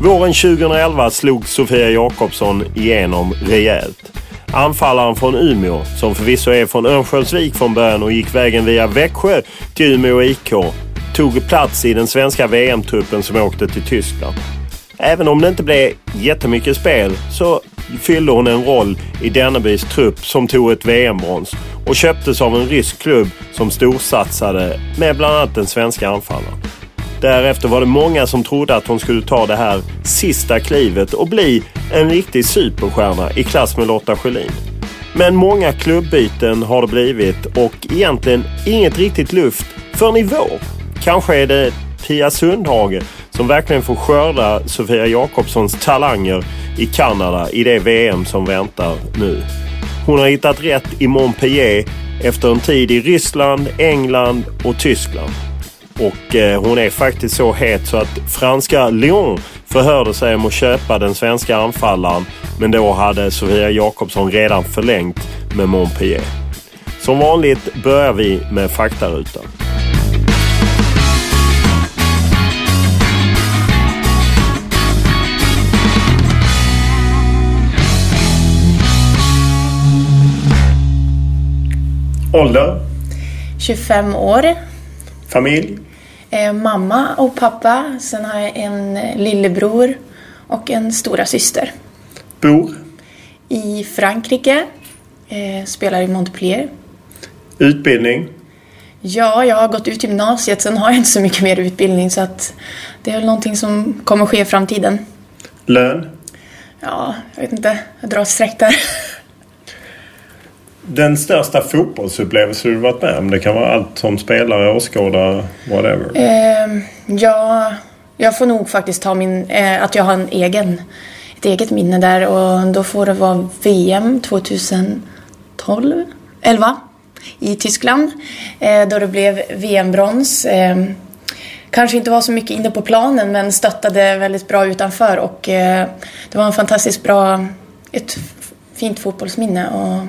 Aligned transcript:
Våren 0.00 0.32
2011 0.32 1.10
slog 1.10 1.48
Sofia 1.48 1.90
Jakobsson 1.90 2.64
igenom 2.74 3.34
rejält. 3.42 4.12
Anfallaren 4.52 5.16
från 5.16 5.34
Umeå, 5.34 5.84
som 5.84 6.14
förvisso 6.14 6.50
är 6.50 6.66
från 6.66 6.86
Örnsköldsvik 6.86 7.54
från 7.54 7.74
början 7.74 8.02
och 8.02 8.12
gick 8.12 8.34
vägen 8.34 8.64
via 8.64 8.86
Växjö 8.86 9.42
till 9.74 9.94
Umeå 9.94 10.22
IK, 10.22 10.52
tog 11.14 11.48
plats 11.48 11.84
i 11.84 11.94
den 11.94 12.06
svenska 12.06 12.46
VM-truppen 12.46 13.22
som 13.22 13.36
åkte 13.36 13.68
till 13.68 13.82
Tyskland. 13.82 14.34
Även 14.98 15.28
om 15.28 15.40
det 15.40 15.48
inte 15.48 15.62
blev 15.62 15.92
jättemycket 16.20 16.76
spel 16.76 17.12
så 17.32 17.60
fyllde 18.00 18.32
hon 18.32 18.46
en 18.46 18.64
roll 18.64 18.98
i 19.22 19.30
Dennebys 19.30 19.84
trupp 19.84 20.26
som 20.26 20.46
tog 20.46 20.70
ett 20.72 20.84
VM-brons 20.84 21.56
och 21.86 21.96
köptes 21.96 22.40
av 22.40 22.54
en 22.54 22.66
rysk 22.66 22.98
klubb 22.98 23.28
som 23.52 23.70
storsatsade 23.70 24.80
med 24.98 25.16
bland 25.16 25.34
annat 25.34 25.54
den 25.54 25.66
svenska 25.66 26.08
anfallaren. 26.08 26.67
Därefter 27.20 27.68
var 27.68 27.80
det 27.80 27.86
många 27.86 28.26
som 28.26 28.44
trodde 28.44 28.76
att 28.76 28.86
hon 28.86 29.00
skulle 29.00 29.22
ta 29.22 29.46
det 29.46 29.56
här 29.56 29.80
sista 30.02 30.60
klivet 30.60 31.14
och 31.14 31.28
bli 31.28 31.62
en 31.92 32.10
riktig 32.10 32.44
superstjärna 32.44 33.30
i 33.32 33.44
klass 33.44 33.76
med 33.76 33.86
Lotta 33.86 34.16
Schelin. 34.16 34.50
Men 35.14 35.36
många 35.36 35.72
klubbyten 35.72 36.62
har 36.62 36.82
det 36.82 36.88
blivit 36.88 37.46
och 37.46 37.74
egentligen 37.92 38.44
inget 38.66 38.98
riktigt 38.98 39.32
luft 39.32 39.66
förrän 39.92 40.16
i 40.16 40.22
vår. 40.22 40.60
Kanske 41.02 41.36
är 41.36 41.46
det 41.46 41.72
Pia 42.06 42.30
Sundhage 42.30 43.02
som 43.30 43.46
verkligen 43.46 43.82
får 43.82 43.96
skörda 43.96 44.68
Sofia 44.68 45.06
Jakobssons 45.06 45.84
talanger 45.84 46.44
i 46.78 46.86
Kanada 46.86 47.50
i 47.50 47.64
det 47.64 47.78
VM 47.78 48.24
som 48.24 48.44
väntar 48.44 48.94
nu. 49.20 49.42
Hon 50.06 50.18
har 50.18 50.28
hittat 50.28 50.62
rätt 50.62 50.86
i 50.98 51.06
Montpellier 51.06 51.84
efter 52.22 52.50
en 52.50 52.60
tid 52.60 52.90
i 52.90 53.00
Ryssland, 53.00 53.68
England 53.78 54.44
och 54.64 54.78
Tyskland. 54.78 55.47
Och 56.00 56.34
eh, 56.34 56.62
hon 56.62 56.78
är 56.78 56.90
faktiskt 56.90 57.36
så 57.36 57.52
het 57.52 57.86
så 57.86 57.96
att 57.96 58.18
franska 58.28 58.90
Lyon 58.90 59.38
förhörde 59.66 60.14
sig 60.14 60.34
om 60.34 60.46
att 60.46 60.52
köpa 60.52 60.98
den 60.98 61.14
svenska 61.14 61.56
anfallaren. 61.56 62.26
Men 62.60 62.70
då 62.70 62.92
hade 62.92 63.30
Sofia 63.30 63.70
Jakobsson 63.70 64.30
redan 64.30 64.64
förlängt 64.64 65.18
med 65.56 65.68
Montpellier. 65.68 66.20
Som 67.00 67.18
vanligt 67.18 67.74
börjar 67.84 68.12
vi 68.12 68.40
med 68.52 68.70
faktarutan. 68.70 69.42
Ålder? 82.32 82.80
25 83.58 84.14
år. 84.14 84.44
Familj? 85.28 85.78
Eh, 86.30 86.52
mamma 86.52 87.14
och 87.14 87.36
pappa. 87.36 87.96
Sen 88.00 88.24
har 88.24 88.40
jag 88.40 88.56
en 88.56 88.96
eh, 88.96 89.16
lillebror 89.16 89.98
och 90.46 90.70
en 90.70 90.92
stora 90.92 91.26
syster. 91.26 91.72
Bor? 92.40 92.74
I 93.48 93.84
Frankrike. 93.84 94.64
Eh, 95.28 95.64
spelar 95.64 96.02
i 96.02 96.08
Montpellier. 96.08 96.68
Utbildning? 97.58 98.28
Ja, 99.00 99.44
jag 99.44 99.56
har 99.56 99.68
gått 99.68 99.88
ut 99.88 100.02
gymnasiet. 100.02 100.62
Sen 100.62 100.76
har 100.76 100.88
jag 100.88 100.96
inte 100.96 101.10
så 101.10 101.20
mycket 101.20 101.42
mer 101.42 101.60
utbildning 101.60 102.10
så 102.10 102.20
att 102.20 102.54
det 103.02 103.10
är 103.10 103.14
väl 103.14 103.26
någonting 103.26 103.56
som 103.56 104.00
kommer 104.04 104.26
ske 104.26 104.40
i 104.40 104.44
framtiden. 104.44 104.98
Lön? 105.66 106.10
Ja, 106.80 107.14
jag 107.34 107.42
vet 107.42 107.52
inte. 107.52 107.78
Jag 108.00 108.10
drar 108.10 108.22
ett 108.22 108.28
streck 108.28 108.58
där. 108.58 108.76
Den 110.90 111.16
största 111.16 111.60
fotbollsupplevelse 111.60 112.68
du 112.68 112.74
varit 112.74 113.02
med 113.02 113.18
om? 113.18 113.30
Det 113.30 113.38
kan 113.38 113.54
vara 113.54 113.72
allt 113.72 113.98
som 113.98 114.18
spelare, 114.18 114.72
åskådare, 114.72 115.44
whatever. 115.70 116.10
Eh, 116.14 116.82
ja, 117.06 117.72
jag 118.16 118.38
får 118.38 118.46
nog 118.46 118.68
faktiskt 118.68 119.02
ta 119.02 119.14
min... 119.14 119.50
Eh, 119.50 119.82
att 119.82 119.94
jag 119.94 120.04
har 120.04 120.12
en 120.12 120.28
egen, 120.30 120.80
ett 121.36 121.44
eget 121.44 121.70
minne 121.70 121.98
där 121.98 122.26
och 122.26 122.72
då 122.72 122.84
får 122.84 123.06
det 123.06 123.12
vara 123.12 123.48
VM 123.62 124.20
2012, 124.20 126.04
11 126.42 126.76
i 127.38 127.56
Tyskland. 127.56 128.10
Eh, 128.60 128.88
då 128.88 128.98
det 128.98 129.06
blev 129.06 129.40
VM-brons. 129.56 130.44
Eh, 130.44 130.76
kanske 131.70 131.96
inte 131.96 132.10
var 132.10 132.20
så 132.20 132.32
mycket 132.32 132.50
inne 132.50 132.70
på 132.70 132.82
planen 132.82 133.32
men 133.32 133.52
stöttade 133.52 134.18
väldigt 134.18 134.48
bra 134.48 134.66
utanför 134.66 135.16
och 135.16 135.48
eh, 135.48 135.88
det 136.30 136.38
var 136.38 136.44
en 136.44 136.52
fantastiskt 136.52 137.02
bra... 137.02 137.46
Ett 137.92 138.16
fint 138.74 138.98
fotbollsminne. 138.98 139.68
Och, 139.68 140.06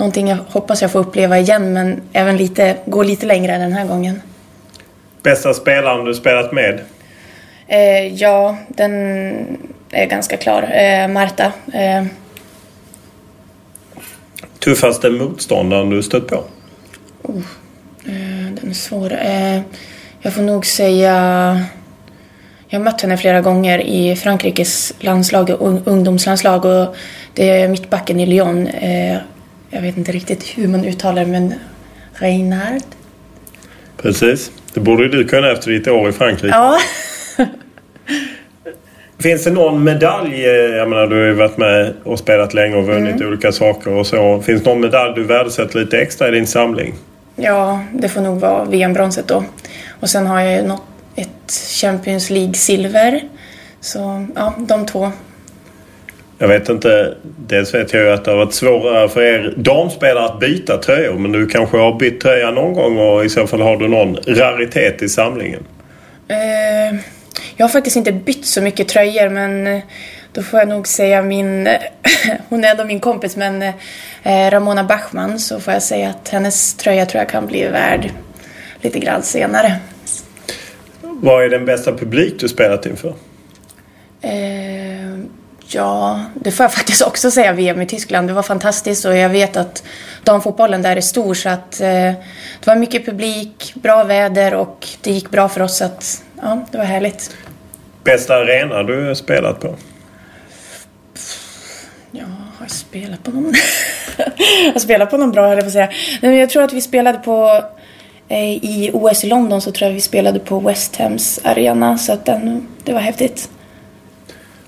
någonting 0.00 0.28
jag 0.28 0.38
hoppas 0.48 0.82
jag 0.82 0.92
får 0.92 0.98
uppleva 1.00 1.38
igen 1.38 1.72
men 1.72 2.02
även 2.12 2.36
lite, 2.36 2.76
gå 2.86 3.02
lite 3.02 3.26
längre 3.26 3.58
den 3.58 3.72
här 3.72 3.86
gången. 3.86 4.22
Bästa 5.22 5.54
spelaren 5.54 6.04
du 6.04 6.14
spelat 6.14 6.52
med? 6.52 6.80
Eh, 7.66 8.14
ja, 8.14 8.56
den 8.68 8.92
är 9.90 10.06
ganska 10.06 10.36
klar. 10.36 10.62
Eh, 10.62 11.08
Marta. 11.08 11.52
Eh. 11.72 12.04
Tuffaste 14.58 15.10
motståndaren 15.10 15.90
du 15.90 16.02
stött 16.02 16.26
på? 16.26 16.44
Oh, 17.22 17.42
eh, 18.06 18.52
den 18.60 18.70
är 18.70 18.74
svår. 18.74 19.12
Eh, 19.12 19.60
jag 20.20 20.34
får 20.34 20.42
nog 20.42 20.66
säga... 20.66 21.66
Jag 22.68 22.78
har 22.78 22.84
mött 22.84 23.00
henne 23.00 23.16
flera 23.16 23.40
gånger 23.40 23.78
i 23.78 24.16
Frankrikes 24.16 24.92
landslag 24.98 25.50
och 25.50 25.86
ungdomslandslag 25.86 26.64
och 26.64 26.96
det 27.34 27.50
är 27.50 27.68
mittbacken 27.68 28.20
i 28.20 28.26
Lyon. 28.26 28.68
Jag 29.70 29.82
vet 29.82 29.96
inte 29.96 30.12
riktigt 30.12 30.44
hur 30.44 30.68
man 30.68 30.84
uttalar 30.84 31.24
det, 31.24 31.30
men 31.30 31.54
Reinhard. 32.12 32.82
Precis. 33.96 34.50
Det 34.74 34.80
borde 34.80 35.08
du 35.08 35.24
kunna 35.28 35.50
efter 35.50 35.70
ditt 35.70 35.88
år 35.88 36.08
i 36.08 36.12
Frankrike. 36.12 36.54
Ja. 36.56 36.78
Finns 39.18 39.44
det 39.44 39.50
någon 39.50 39.84
medalj? 39.84 40.42
Jag 40.76 40.88
menar 40.88 41.06
du 41.06 41.16
har 41.16 41.26
ju 41.26 41.32
varit 41.32 41.58
med 41.58 41.94
och 42.04 42.18
spelat 42.18 42.54
länge 42.54 42.76
och 42.76 42.86
vunnit 42.86 43.14
mm. 43.14 43.28
olika 43.28 43.52
saker 43.52 43.90
och 43.90 44.06
så. 44.06 44.42
Finns 44.42 44.62
det 44.62 44.70
någon 44.70 44.80
medalj 44.80 45.14
du 45.14 45.24
värdesätter 45.24 45.78
lite 45.78 45.98
extra 45.98 46.28
i 46.28 46.30
din 46.30 46.46
samling? 46.46 46.94
Ja, 47.36 47.84
det 47.92 48.08
får 48.08 48.20
nog 48.20 48.40
vara 48.40 48.64
VM-bronset 48.64 49.28
då. 49.28 49.44
Och 50.00 50.10
sen 50.10 50.26
har 50.26 50.40
jag 50.40 50.52
ju 50.52 50.68
något, 50.68 50.82
ett 51.16 51.52
Champions 51.80 52.30
League-silver 52.30 53.20
Så 53.80 54.26
ja, 54.34 54.54
de 54.58 54.86
två. 54.86 55.12
Jag 56.42 56.48
vet 56.48 56.68
inte. 56.68 57.14
Dels 57.22 57.74
vet 57.74 57.92
jag 57.92 58.02
ju 58.02 58.10
att 58.10 58.24
det 58.24 58.30
har 58.30 58.38
varit 58.38 58.54
svårare 58.54 59.08
för 59.08 59.22
er 59.22 59.54
damspelare 59.56 60.24
att 60.24 60.40
byta 60.40 60.78
tröjor. 60.78 61.18
Men 61.18 61.32
du 61.32 61.46
kanske 61.46 61.76
har 61.76 61.98
bytt 61.98 62.20
tröja 62.20 62.50
någon 62.50 62.72
gång 62.72 62.98
och 62.98 63.24
i 63.24 63.28
så 63.28 63.46
fall 63.46 63.60
har 63.60 63.76
du 63.76 63.88
någon 63.88 64.16
raritet 64.16 65.02
i 65.02 65.08
samlingen? 65.08 65.64
Eh, 66.28 67.00
jag 67.56 67.64
har 67.64 67.68
faktiskt 67.68 67.96
inte 67.96 68.12
bytt 68.12 68.46
så 68.46 68.62
mycket 68.62 68.88
tröjor 68.88 69.28
men 69.28 69.66
eh, 69.66 69.82
då 70.32 70.42
får 70.42 70.58
jag 70.58 70.68
nog 70.68 70.88
säga 70.88 71.22
min, 71.22 71.68
hon 72.48 72.64
är 72.64 72.70
ändå 72.70 72.84
min 72.84 73.00
kompis 73.00 73.36
men 73.36 73.62
eh, 73.62 74.50
Ramona 74.50 74.84
Bachmann 74.84 75.38
så 75.38 75.60
får 75.60 75.72
jag 75.72 75.82
säga 75.82 76.08
att 76.08 76.28
hennes 76.28 76.74
tröja 76.74 77.06
tror 77.06 77.20
jag 77.20 77.28
kan 77.28 77.46
bli 77.46 77.68
värd 77.68 78.10
lite 78.80 78.98
grann 78.98 79.22
senare. 79.22 79.76
Vad 81.00 81.44
är 81.44 81.48
den 81.48 81.64
bästa 81.64 81.92
publik 81.92 82.34
du 82.38 82.48
spelat 82.48 82.86
inför? 82.86 83.14
Eh, 84.22 84.70
ja, 85.74 86.24
det 86.34 86.50
får 86.50 86.64
jag 86.64 86.72
faktiskt 86.80 87.02
också 87.02 87.30
säga 87.30 87.52
VM 87.52 87.80
i 87.80 87.86
Tyskland. 87.86 88.28
Det 88.28 88.32
var 88.32 88.42
fantastiskt 88.42 89.04
och 89.04 89.16
jag 89.16 89.28
vet 89.28 89.56
att 89.56 89.82
damfotbollen 90.24 90.82
där 90.82 90.96
är 90.96 91.00
stor 91.00 91.34
så 91.34 91.48
att 91.48 91.80
eh, 91.80 91.88
det 92.60 92.66
var 92.66 92.76
mycket 92.76 93.06
publik, 93.06 93.72
bra 93.74 94.04
väder 94.04 94.54
och 94.54 94.88
det 95.00 95.10
gick 95.10 95.30
bra 95.30 95.48
för 95.48 95.62
oss 95.62 95.82
att 95.82 96.24
ja, 96.42 96.66
det 96.70 96.78
var 96.78 96.84
härligt. 96.84 97.36
Bästa 98.04 98.34
arena 98.34 98.82
du 98.82 99.14
spelat 99.14 99.60
på? 99.60 99.76
Ja, 102.10 102.24
har 102.58 102.64
jag 102.64 102.70
spelat 102.70 103.22
på 103.22 103.30
någon? 103.30 103.54
jag 104.64 104.72
har 104.72 104.80
spelat 104.80 105.10
på 105.10 105.16
någon 105.16 105.30
bra, 105.32 105.48
höll 105.48 105.58
jag 105.58 105.72
säga. 105.72 105.86
Nej, 105.86 106.30
men 106.30 106.36
jag 106.36 106.50
tror 106.50 106.62
att 106.62 106.72
vi 106.72 106.80
spelade 106.80 107.18
på... 107.18 107.64
Eh, 108.28 108.52
I 108.52 108.90
OS 108.92 109.24
i 109.24 109.26
London 109.26 109.60
så 109.60 109.72
tror 109.72 109.88
jag 109.88 109.94
vi 109.94 110.00
spelade 110.00 110.38
på 110.38 110.60
West 110.60 110.96
Hams 110.96 111.40
arena, 111.44 111.98
så 111.98 112.12
att 112.12 112.24
den, 112.24 112.68
det 112.84 112.92
var 112.92 113.00
häftigt. 113.00 113.50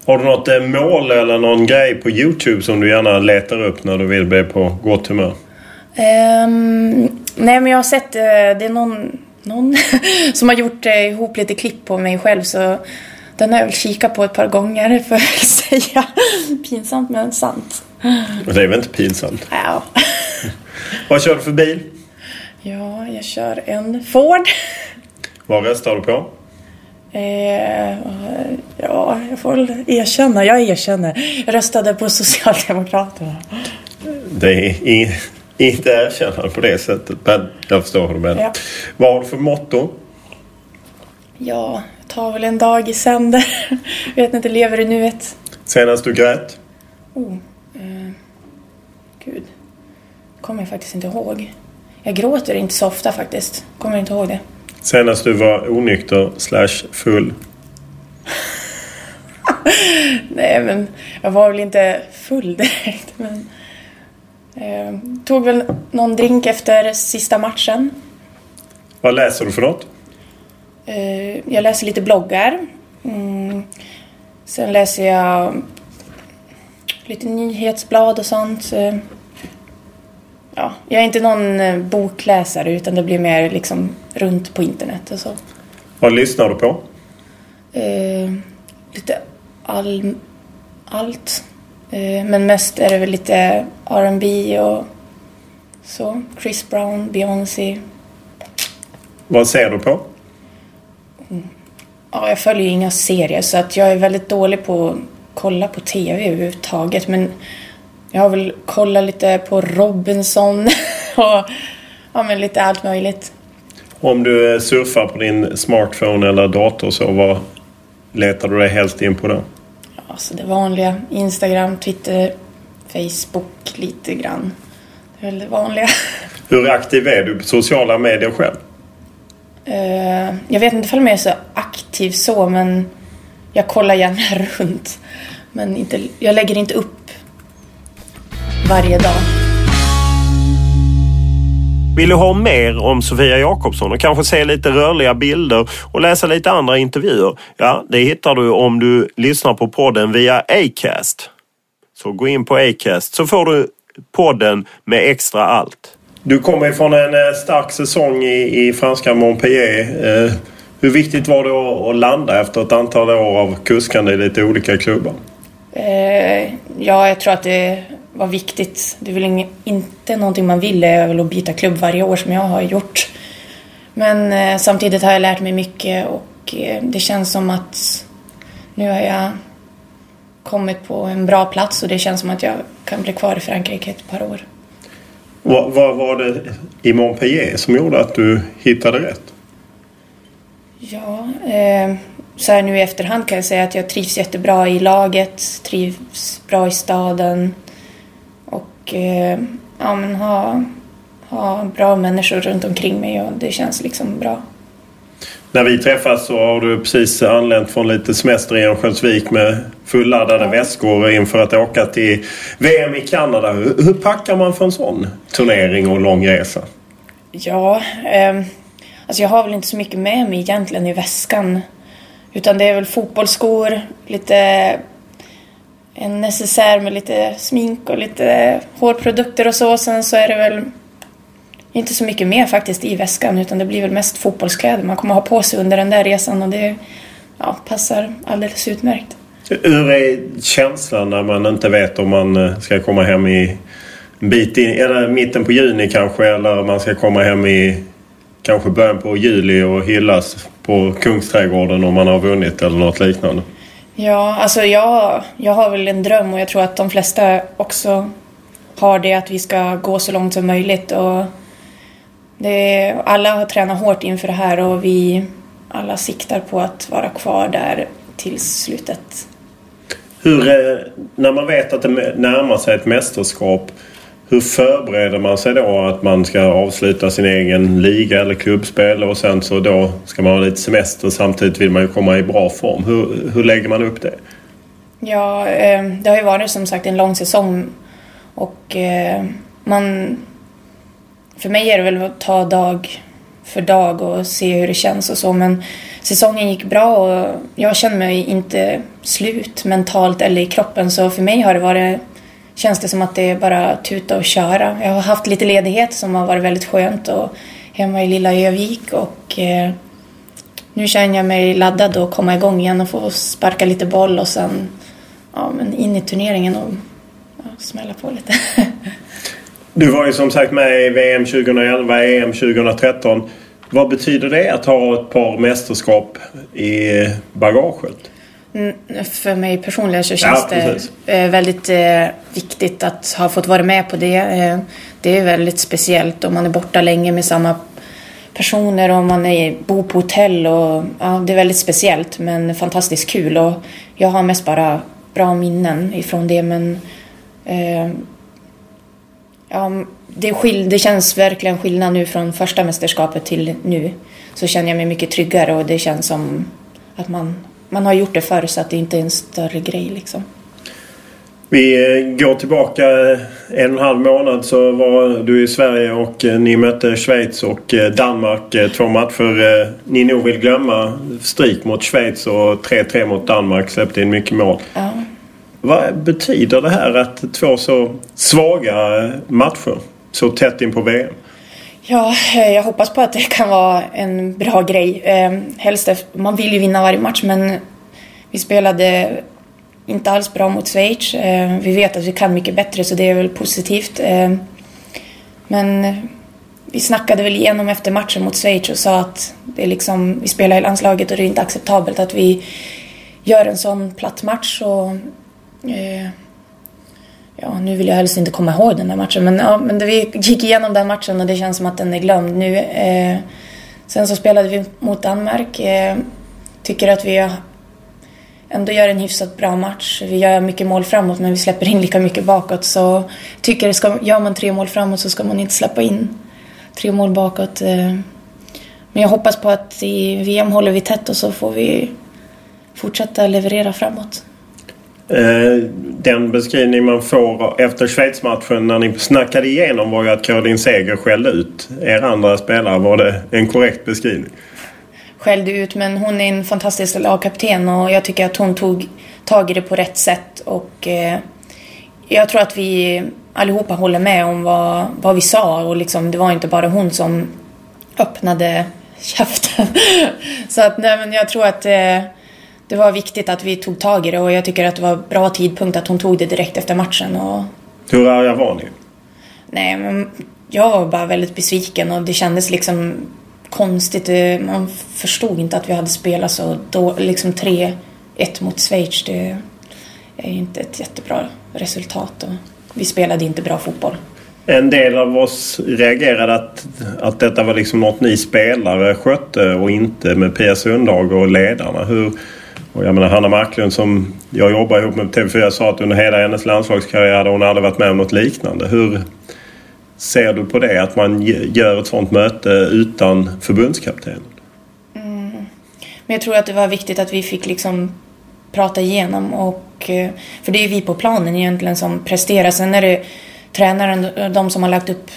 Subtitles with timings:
[0.06, 3.84] Har du något eh, mål eller någon grej på Youtube som du gärna letar upp
[3.84, 5.34] när du vill bli på gott humör?
[6.46, 8.16] Um, nej, men jag har sett...
[8.16, 8.22] Uh,
[8.58, 9.76] det är någon, någon
[10.34, 12.78] som har gjort uh, ihop lite klipp på mig själv, så
[13.37, 16.04] den har jag väl kikat på ett par gånger för att säga.
[16.69, 17.82] Pinsamt men sant.
[18.44, 19.46] Det är väl inte pinsamt?
[19.50, 19.82] Ja.
[21.08, 21.81] Vad kör du för bil?
[22.62, 24.49] Ja, jag kör en Ford.
[25.46, 26.31] Vad röstar du på?
[27.12, 27.99] Eh,
[28.76, 30.44] ja, jag får väl erkänna.
[30.44, 31.43] Jag erkänner.
[31.47, 33.37] Jag röstade på Socialdemokraterna.
[34.31, 35.09] Det är in,
[35.59, 38.43] inte erkännande på det sättet, men jag förstår hur du menar.
[38.43, 38.53] Ja.
[38.97, 39.88] Vad har du för motto?
[41.38, 43.44] Ja, jag tar väl en dag i sänder.
[44.17, 45.37] Vet inte, lever i nuet.
[45.64, 46.59] Senast du grät?
[47.14, 47.37] Oh,
[47.75, 48.11] eh,
[49.25, 49.43] gud.
[50.41, 51.53] kommer jag faktiskt inte ihåg.
[52.03, 53.64] Jag gråter inte så ofta faktiskt.
[53.79, 54.38] Kommer inte ihåg det.
[54.81, 57.35] Senast du var onykter slash full?
[60.29, 60.88] Nej, men
[61.23, 63.14] jag var väl inte full direkt.
[63.17, 63.49] Men,
[64.55, 67.91] eh, tog väl någon drink efter sista matchen.
[69.00, 69.87] Vad läser du för något?
[70.87, 72.59] Eh, jag läser lite bloggar.
[73.03, 73.62] Mm.
[74.44, 75.62] Sen läser jag
[77.05, 78.73] lite nyhetsblad och sånt.
[78.73, 78.94] Eh,
[80.54, 85.10] ja, jag är inte någon eh, bokläsare utan det blir mer liksom runt på internet
[85.10, 85.31] och så.
[85.99, 86.81] Vad lyssnar du på?
[87.72, 88.32] Eh,
[88.93, 89.19] lite
[89.64, 90.14] all,
[90.84, 91.44] allt.
[91.90, 94.84] Eh, men mest är det väl lite R&B och
[95.84, 96.22] så.
[96.40, 97.81] Chris Brown, Beyoncé.
[99.28, 100.00] Vad ser du på?
[102.10, 104.96] Ja, jag följer ju inga serier så att jag är väldigt dålig på att
[105.34, 107.08] kolla på TV överhuvudtaget.
[107.08, 107.31] Men
[108.12, 110.67] jag har väl kollat lite på Robinson
[111.17, 111.44] och
[112.12, 113.32] ja, men lite allt möjligt.
[114.00, 117.38] Om du surfar på din smartphone eller dator så vad
[118.12, 119.43] letar du dig helst in på då?
[120.09, 120.97] Alltså det vanliga.
[121.11, 122.32] Instagram, Twitter,
[122.88, 124.53] Facebook lite grann.
[125.20, 125.88] Det är väl det vanliga.
[126.49, 128.56] Hur aktiv är du på sociala medier själv?
[129.64, 132.87] Eh, jag vet inte om jag är så aktiv så, men
[133.53, 134.99] jag kollar gärna runt.
[135.53, 137.11] Men inte, jag lägger inte upp
[138.69, 139.43] varje dag.
[141.97, 146.26] Vill du ha mer om Sofia Jakobsson och kanske se lite rörliga bilder och läsa
[146.26, 147.38] lite andra intervjuer?
[147.56, 151.31] Ja, det hittar du om du lyssnar på podden via Acast.
[151.99, 153.66] Så gå in på Acast så får du
[154.16, 155.97] podden med extra allt.
[156.23, 159.81] Du kommer ifrån en eh, stark säsong i, i franska Montpellier.
[159.81, 160.33] Eh,
[160.81, 164.42] hur viktigt var det att, att landa efter ett antal år av kuskande i lite
[164.42, 165.12] olika klubbar?
[165.73, 168.97] Eh, ja, jag tror att det var viktigt.
[169.00, 172.16] Det är väl ing- inte någonting man vill, är väl att byta klubb varje år
[172.16, 173.11] som jag har gjort.
[173.95, 178.07] Men eh, samtidigt har jag lärt mig mycket och eh, det känns som att
[178.75, 179.31] nu har jag
[180.42, 182.54] kommit på en bra plats och det känns som att jag
[182.85, 184.47] kan bli kvar i Frankrike ett par år.
[185.42, 186.40] Vad, vad var det
[186.83, 189.23] i Montpellier som gjorde att du hittade rätt?
[190.78, 191.95] Ja, eh,
[192.37, 196.42] så här nu i efterhand kan jag säga att jag trivs jättebra i laget, trivs
[196.49, 197.54] bra i staden
[199.79, 200.65] ja, men ha,
[201.29, 204.43] ha bra människor runt omkring mig och det känns liksom bra.
[205.53, 210.47] När vi träffas så har du precis anlänt från lite semester i Örnsköldsvik med fulladdade
[210.47, 212.25] väskor inför att åka till
[212.59, 213.53] VM i Kanada.
[213.53, 216.61] Hur, hur packar man för en sån turnering och lång resa?
[217.33, 218.37] Ja, eh,
[219.07, 221.61] alltså jag har väl inte så mycket med mig egentligen i väskan.
[222.33, 224.79] Utan det är väl fotbollsskor, lite
[225.94, 229.78] en necessär med lite smink och lite hårprodukter och så.
[229.78, 230.64] Sen så är det väl
[231.72, 235.14] inte så mycket mer faktiskt i väskan utan det blir väl mest fotbollskläder man kommer
[235.14, 236.75] ha på sig under den där resan och det,
[237.38, 239.16] ja, passar alldeles utmärkt.
[239.62, 243.56] Hur är känslan när man inte vet om man eh, ska komma hem i
[244.20, 247.84] en bit in, eller mitten på juni kanske eller man ska komma hem i
[248.42, 253.42] kanske början på juli och hyllas på Kungsträdgården om man har vunnit eller något liknande?
[253.94, 258.11] Ja, alltså jag, jag har väl en dröm och jag tror att de flesta också
[258.78, 260.92] har det att vi ska gå så långt som möjligt.
[260.92, 261.25] Och
[262.38, 265.25] det, alla har tränat hårt inför det här och vi
[265.68, 269.28] alla siktar på att vara kvar där till slutet.
[270.22, 270.78] Hur, eh,
[271.14, 273.72] när man vet att det närmar sig ett mästerskap
[274.33, 279.17] hur förbereder man sig då att man ska avsluta sin egen liga eller klubbspel och
[279.17, 282.51] sen så då ska man ha lite semester samtidigt vill man ju komma i bra
[282.51, 282.85] form.
[282.85, 284.15] Hur, hur lägger man upp det?
[285.01, 287.67] Ja, eh, det har ju varit som sagt en lång säsong
[288.35, 289.25] och eh,
[289.65, 290.17] man...
[291.37, 292.89] För mig är det väl att ta dag
[293.45, 295.62] för dag och se hur det känns och så men
[296.03, 301.23] säsongen gick bra och jag känner mig inte slut mentalt eller i kroppen så för
[301.23, 302.01] mig har det varit
[302.54, 304.76] känns det som att det är bara tuta och köra.
[304.82, 307.35] Jag har haft lite ledighet som har varit väldigt skönt och
[307.73, 309.71] hemma i lilla Övik och eh,
[310.75, 314.28] nu känner jag mig laddad att komma igång igen och få sparka lite boll och
[314.28, 314.68] sen
[315.35, 316.68] ja, men in i turneringen och
[317.37, 318.32] ja, smälla på lite.
[319.75, 323.30] du var ju som sagt med i VM 2011, EM 2013.
[323.71, 326.18] Vad betyder det att ha ett par mästerskap
[326.54, 326.80] i
[327.32, 328.12] bagaget?
[328.54, 330.56] Mm, för mig personligen så känns ja,
[331.06, 334.16] det eh, väldigt eh, viktigt att ha fått vara med på det.
[334.16, 334.59] Eh,
[335.00, 337.56] det är väldigt speciellt om man är borta länge med samma
[338.35, 340.47] personer och man är, bor på hotell.
[340.47, 343.38] Och, ja, det är väldigt speciellt men fantastiskt kul.
[343.38, 343.52] Och
[343.97, 344.80] jag har mest bara
[345.14, 346.80] bra minnen ifrån det men
[347.44, 347.88] eh,
[349.49, 349.71] ja,
[350.06, 353.90] det, skill det känns verkligen skillnad nu från första mästerskapet till nu.
[354.35, 356.44] Så känner jag mig mycket tryggare och det känns som
[356.97, 357.35] att man
[357.73, 360.25] man har gjort det förr så att det inte är en större grej liksom.
[361.49, 362.87] Vi eh, går tillbaka
[363.49, 367.43] en och en halv månad så var du i Sverige och eh, ni mötte Schweiz
[367.43, 368.57] och eh, Danmark.
[368.76, 370.99] Två matcher ni nog vill glömma.
[371.21, 373.71] Stryk mot Schweiz och 3-3 mot Danmark.
[373.71, 374.61] Släppte in mycket mål.
[374.75, 374.93] Ja.
[375.61, 379.79] Vad betyder det här att två så svaga matcher
[380.12, 381.14] så tätt in på VM?
[381.85, 385.01] Ja, eh, jag hoppas på att det kan vara en bra grej.
[385.05, 387.59] Eh, helst, man vill ju vinna varje match men
[388.31, 389.11] vi spelade
[389.87, 391.15] inte alls bra mot Schweiz.
[391.15, 394.01] Eh, vi vet att vi kan mycket bättre så det är väl positivt.
[394.03, 394.41] Ehm,
[395.49, 395.97] men
[396.67, 400.29] vi snackade väl igenom efter matchen mot Schweiz och sa att det är liksom, vi
[400.29, 402.45] spelar i landslaget och det är inte acceptabelt att vi
[403.25, 404.62] gör en sån platt match.
[404.62, 404.91] Och,
[405.71, 406.09] eh,
[407.42, 410.11] ja, nu vill jag helst inte komma ihåg den där matchen, men, ja, men vi
[410.14, 412.56] gick igenom den matchen och det känns som att den är glömd nu.
[412.56, 413.16] Eh,
[413.87, 415.61] sen så spelade vi mot Danmark.
[415.61, 415.96] Eh,
[416.62, 417.28] tycker att vi
[418.49, 420.02] ändå gör en hyfsat bra match.
[420.02, 422.64] Vi gör mycket mål framåt men vi släpper in lika mycket bakåt.
[422.64, 423.04] Så
[423.40, 426.08] tycker ska, gör man tre mål framåt så ska man inte släppa in
[426.75, 427.61] tre mål bakåt.
[427.62, 427.92] Eh,
[428.92, 431.90] men jag hoppas på att i VM håller vi tätt och så får vi
[432.75, 434.25] fortsätta leverera framåt.
[435.08, 435.68] Eh,
[436.02, 440.97] den beskrivning man får efter Schweiz-matchen när ni snackade igenom var ju att Caroline Seger
[440.97, 442.78] skällde ut er andra spelare.
[442.78, 444.30] Var det en korrekt beskrivning?
[445.18, 448.88] Skällde ut, men hon är en fantastisk lagkapten och jag tycker att hon tog
[449.25, 450.42] tag i det på rätt sätt.
[450.44, 451.18] Och eh,
[452.09, 456.18] jag tror att vi allihopa håller med om vad, vad vi sa och liksom, det
[456.18, 457.28] var inte bara hon som
[457.99, 458.64] öppnade
[459.00, 459.66] käften.
[460.49, 461.99] Så att, nej, men jag tror att eh,
[462.73, 464.97] det var viktigt att vi tog tag i det och jag tycker att det var
[465.09, 467.17] bra tidpunkt att hon tog det direkt efter matchen.
[467.17, 467.45] Och...
[467.91, 468.64] Hur arga var ni?
[469.47, 470.11] Nej, men
[470.49, 472.95] jag var bara väldigt besviken och det kändes liksom
[473.50, 474.09] konstigt.
[474.47, 477.75] Man förstod inte att vi hade spelat så då, liksom 3-1
[478.41, 479.05] mot Schweiz.
[479.05, 479.37] Det
[480.17, 482.35] är inte ett jättebra resultat och
[482.75, 483.97] vi spelade inte bra fotboll.
[484.47, 486.67] En del av oss reagerade att,
[487.00, 491.85] att detta var liksom något ni spelare skötte och inte med Pia Sundhage och ledarna.
[491.85, 492.12] Hur,
[492.73, 495.97] och jag menar Hanna Marklund som jag jobbar ihop med på TV4 sa att under
[495.97, 498.69] hela hennes landslagskarriär hade hon aldrig varit med om något liknande.
[498.69, 499.00] Hur
[499.97, 500.83] ser du på det?
[500.83, 504.23] Att man gör ett sånt möte utan förbundskaptenen?
[504.95, 505.31] Mm.
[506.07, 507.91] Men jag tror att det var viktigt att vi fick liksom
[508.52, 510.11] prata igenom och eh,
[510.43, 512.50] för det är vi på planen egentligen som presterar.
[512.50, 513.02] Sen är det
[513.52, 515.11] tränaren, de som har lagt upp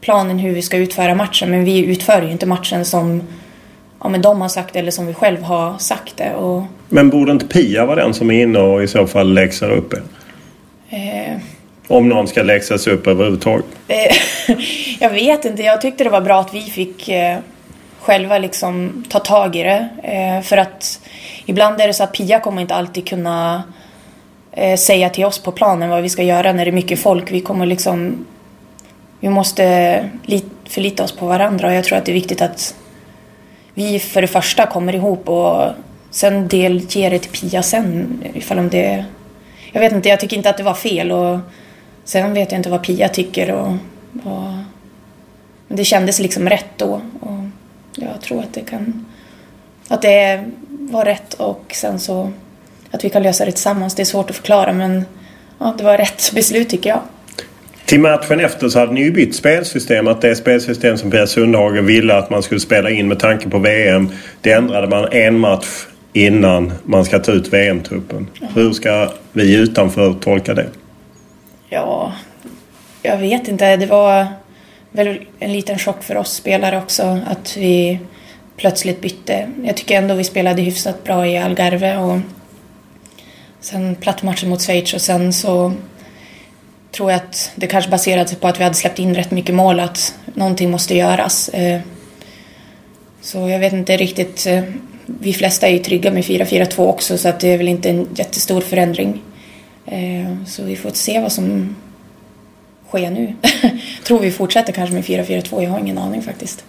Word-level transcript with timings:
planen 0.00 0.38
hur 0.38 0.54
vi 0.54 0.62
ska 0.62 0.76
utföra 0.76 1.14
matchen 1.14 1.50
men 1.50 1.64
vi 1.64 1.84
utför 1.84 2.22
ju 2.22 2.30
inte 2.30 2.46
matchen 2.46 2.84
som 2.84 3.22
ja, 4.02 4.08
men 4.08 4.22
de 4.22 4.40
har 4.40 4.48
sagt 4.48 4.72
det 4.72 4.78
eller 4.78 4.90
som 4.90 5.06
vi 5.06 5.14
själv 5.14 5.42
har 5.42 5.78
sagt 5.78 6.16
det. 6.16 6.34
Och... 6.34 6.62
Men 6.88 7.10
borde 7.10 7.32
inte 7.32 7.46
Pia 7.46 7.86
vara 7.86 8.04
den 8.04 8.14
som 8.14 8.30
är 8.30 8.42
inne 8.42 8.58
och 8.58 8.82
i 8.82 8.88
så 8.88 9.06
fall 9.06 9.32
läxar 9.32 9.70
upp 9.70 9.92
er? 9.92 10.02
Eh... 10.90 11.38
Om 11.88 12.08
någon 12.08 12.28
ska 12.28 12.42
läxas 12.42 12.86
upp 12.86 13.06
överhuvudtaget? 13.06 13.66
Eh, 13.88 14.16
jag 15.00 15.10
vet 15.10 15.44
inte. 15.44 15.62
Jag 15.62 15.80
tyckte 15.80 16.04
det 16.04 16.10
var 16.10 16.20
bra 16.20 16.40
att 16.40 16.54
vi 16.54 16.60
fick 16.60 17.08
eh, 17.08 17.38
själva 18.00 18.38
liksom 18.38 19.04
ta 19.08 19.18
tag 19.18 19.56
i 19.56 19.62
det. 19.62 19.88
Eh, 20.02 20.42
för 20.42 20.56
att 20.56 21.00
ibland 21.46 21.80
är 21.80 21.86
det 21.86 21.94
så 21.94 22.04
att 22.04 22.12
Pia 22.12 22.40
kommer 22.40 22.62
inte 22.62 22.74
alltid 22.74 23.08
kunna 23.08 23.62
eh, 24.52 24.76
säga 24.76 25.10
till 25.10 25.24
oss 25.24 25.38
på 25.38 25.52
planen 25.52 25.90
vad 25.90 26.02
vi 26.02 26.08
ska 26.08 26.22
göra 26.22 26.52
när 26.52 26.64
det 26.64 26.70
är 26.70 26.72
mycket 26.72 26.98
folk. 26.98 27.32
Vi 27.32 27.40
kommer 27.40 27.66
liksom... 27.66 28.26
Vi 29.20 29.28
måste 29.28 30.10
förlita 30.68 31.04
oss 31.04 31.12
på 31.12 31.26
varandra 31.26 31.68
och 31.68 31.74
jag 31.74 31.84
tror 31.84 31.98
att 31.98 32.04
det 32.04 32.12
är 32.12 32.14
viktigt 32.14 32.42
att 32.42 32.74
vi 33.76 33.98
för 33.98 34.20
det 34.20 34.26
första 34.26 34.66
kommer 34.66 34.94
ihop 34.94 35.28
och 35.28 35.70
sen 36.10 36.48
delger 36.48 37.10
det 37.10 37.18
till 37.18 37.30
Pia 37.30 37.62
sen 37.62 38.22
ifall 38.34 38.58
om 38.58 38.68
det... 38.70 39.04
Jag 39.72 39.80
vet 39.80 39.92
inte, 39.92 40.08
jag 40.08 40.20
tycker 40.20 40.36
inte 40.36 40.50
att 40.50 40.56
det 40.56 40.62
var 40.62 40.74
fel 40.74 41.12
och 41.12 41.38
sen 42.04 42.34
vet 42.34 42.52
jag 42.52 42.58
inte 42.58 42.70
vad 42.70 42.82
Pia 42.82 43.08
tycker 43.08 43.50
och... 43.50 43.68
och 44.24 44.52
men 45.68 45.76
det 45.76 45.84
kändes 45.84 46.18
liksom 46.18 46.48
rätt 46.48 46.70
då 46.76 47.00
och 47.20 47.44
jag 47.96 48.20
tror 48.20 48.40
att 48.40 48.54
det 48.54 48.60
kan... 48.60 49.06
Att 49.88 50.02
det 50.02 50.44
var 50.68 51.04
rätt 51.04 51.34
och 51.34 51.64
sen 51.74 52.00
så 52.00 52.32
att 52.90 53.04
vi 53.04 53.10
kan 53.10 53.22
lösa 53.22 53.44
det 53.44 53.52
tillsammans. 53.52 53.94
Det 53.94 54.02
är 54.02 54.04
svårt 54.04 54.30
att 54.30 54.36
förklara 54.36 54.72
men 54.72 55.04
ja, 55.58 55.74
det 55.78 55.84
var 55.84 55.98
rätt 55.98 56.32
beslut 56.34 56.68
tycker 56.68 56.90
jag. 56.90 57.00
Till 57.86 58.00
matchen 58.00 58.40
efter 58.40 58.68
så 58.68 58.78
hade 58.78 58.92
ni 58.92 59.00
ju 59.00 59.10
bytt 59.10 59.36
spelsystem. 59.36 60.08
Att 60.08 60.20
det 60.20 60.36
spelsystem 60.36 60.98
som 60.98 61.10
Pia 61.10 61.26
Sundhage 61.26 61.82
ville 61.82 62.14
att 62.14 62.30
man 62.30 62.42
skulle 62.42 62.60
spela 62.60 62.90
in 62.90 63.08
med 63.08 63.18
tanke 63.18 63.50
på 63.50 63.58
VM. 63.58 64.08
Det 64.40 64.52
ändrade 64.52 64.86
man 64.86 65.12
en 65.12 65.38
match 65.38 65.86
innan 66.12 66.72
man 66.84 67.04
ska 67.04 67.18
ta 67.18 67.32
ut 67.32 67.52
VM-truppen. 67.52 68.30
Hur 68.54 68.72
ska 68.72 69.10
vi 69.32 69.56
utanför 69.56 70.12
tolka 70.12 70.54
det? 70.54 70.66
Ja, 71.68 72.12
jag 73.02 73.18
vet 73.18 73.48
inte. 73.48 73.76
Det 73.76 73.86
var 73.86 74.26
väl 74.90 75.18
en 75.38 75.52
liten 75.52 75.78
chock 75.78 76.02
för 76.02 76.16
oss 76.16 76.32
spelare 76.32 76.78
också 76.78 77.18
att 77.26 77.56
vi 77.56 77.98
plötsligt 78.56 79.00
bytte. 79.00 79.48
Jag 79.64 79.76
tycker 79.76 79.98
ändå 79.98 80.14
vi 80.14 80.24
spelade 80.24 80.62
hyfsat 80.62 81.04
bra 81.04 81.26
i 81.26 81.38
Algarve 81.38 81.96
och 81.96 82.18
sen 83.60 83.94
plattmatchen 83.94 84.48
mot 84.48 84.62
Schweiz 84.62 84.94
och 84.94 85.00
sen 85.00 85.32
så 85.32 85.72
tror 86.96 87.10
jag 87.10 87.16
att 87.16 87.52
det 87.54 87.66
kanske 87.66 87.90
baserade 87.90 88.28
sig 88.28 88.38
på 88.38 88.48
att 88.48 88.60
vi 88.60 88.64
hade 88.64 88.76
släppt 88.76 88.98
in 88.98 89.14
rätt 89.14 89.30
mycket 89.30 89.54
mål 89.54 89.80
att 89.80 90.14
någonting 90.34 90.70
måste 90.70 90.94
göras. 90.94 91.48
Eh, 91.48 91.80
så 93.20 93.48
jag 93.48 93.58
vet 93.58 93.72
inte 93.72 93.96
riktigt. 93.96 94.46
Eh, 94.46 94.62
vi 95.06 95.32
flesta 95.32 95.66
är 95.66 95.72
ju 95.72 95.78
trygga 95.78 96.10
med 96.10 96.24
4-4-2 96.24 96.88
också 96.88 97.18
så 97.18 97.28
att 97.28 97.40
det 97.40 97.48
är 97.48 97.58
väl 97.58 97.68
inte 97.68 97.90
en 97.90 98.08
jättestor 98.14 98.60
förändring. 98.60 99.22
Eh, 99.86 100.44
så 100.46 100.64
vi 100.64 100.76
får 100.76 100.90
se 100.90 101.20
vad 101.20 101.32
som 101.32 101.76
sker 102.88 103.10
nu. 103.10 103.34
Tror 104.04 104.18
vi 104.18 104.30
fortsätter 104.30 104.72
kanske 104.72 104.94
med 104.94 105.04
4-4-2. 105.04 105.62
Jag 105.62 105.70
har 105.70 105.78
ingen 105.78 105.98
aning 105.98 106.22
faktiskt. 106.22 106.64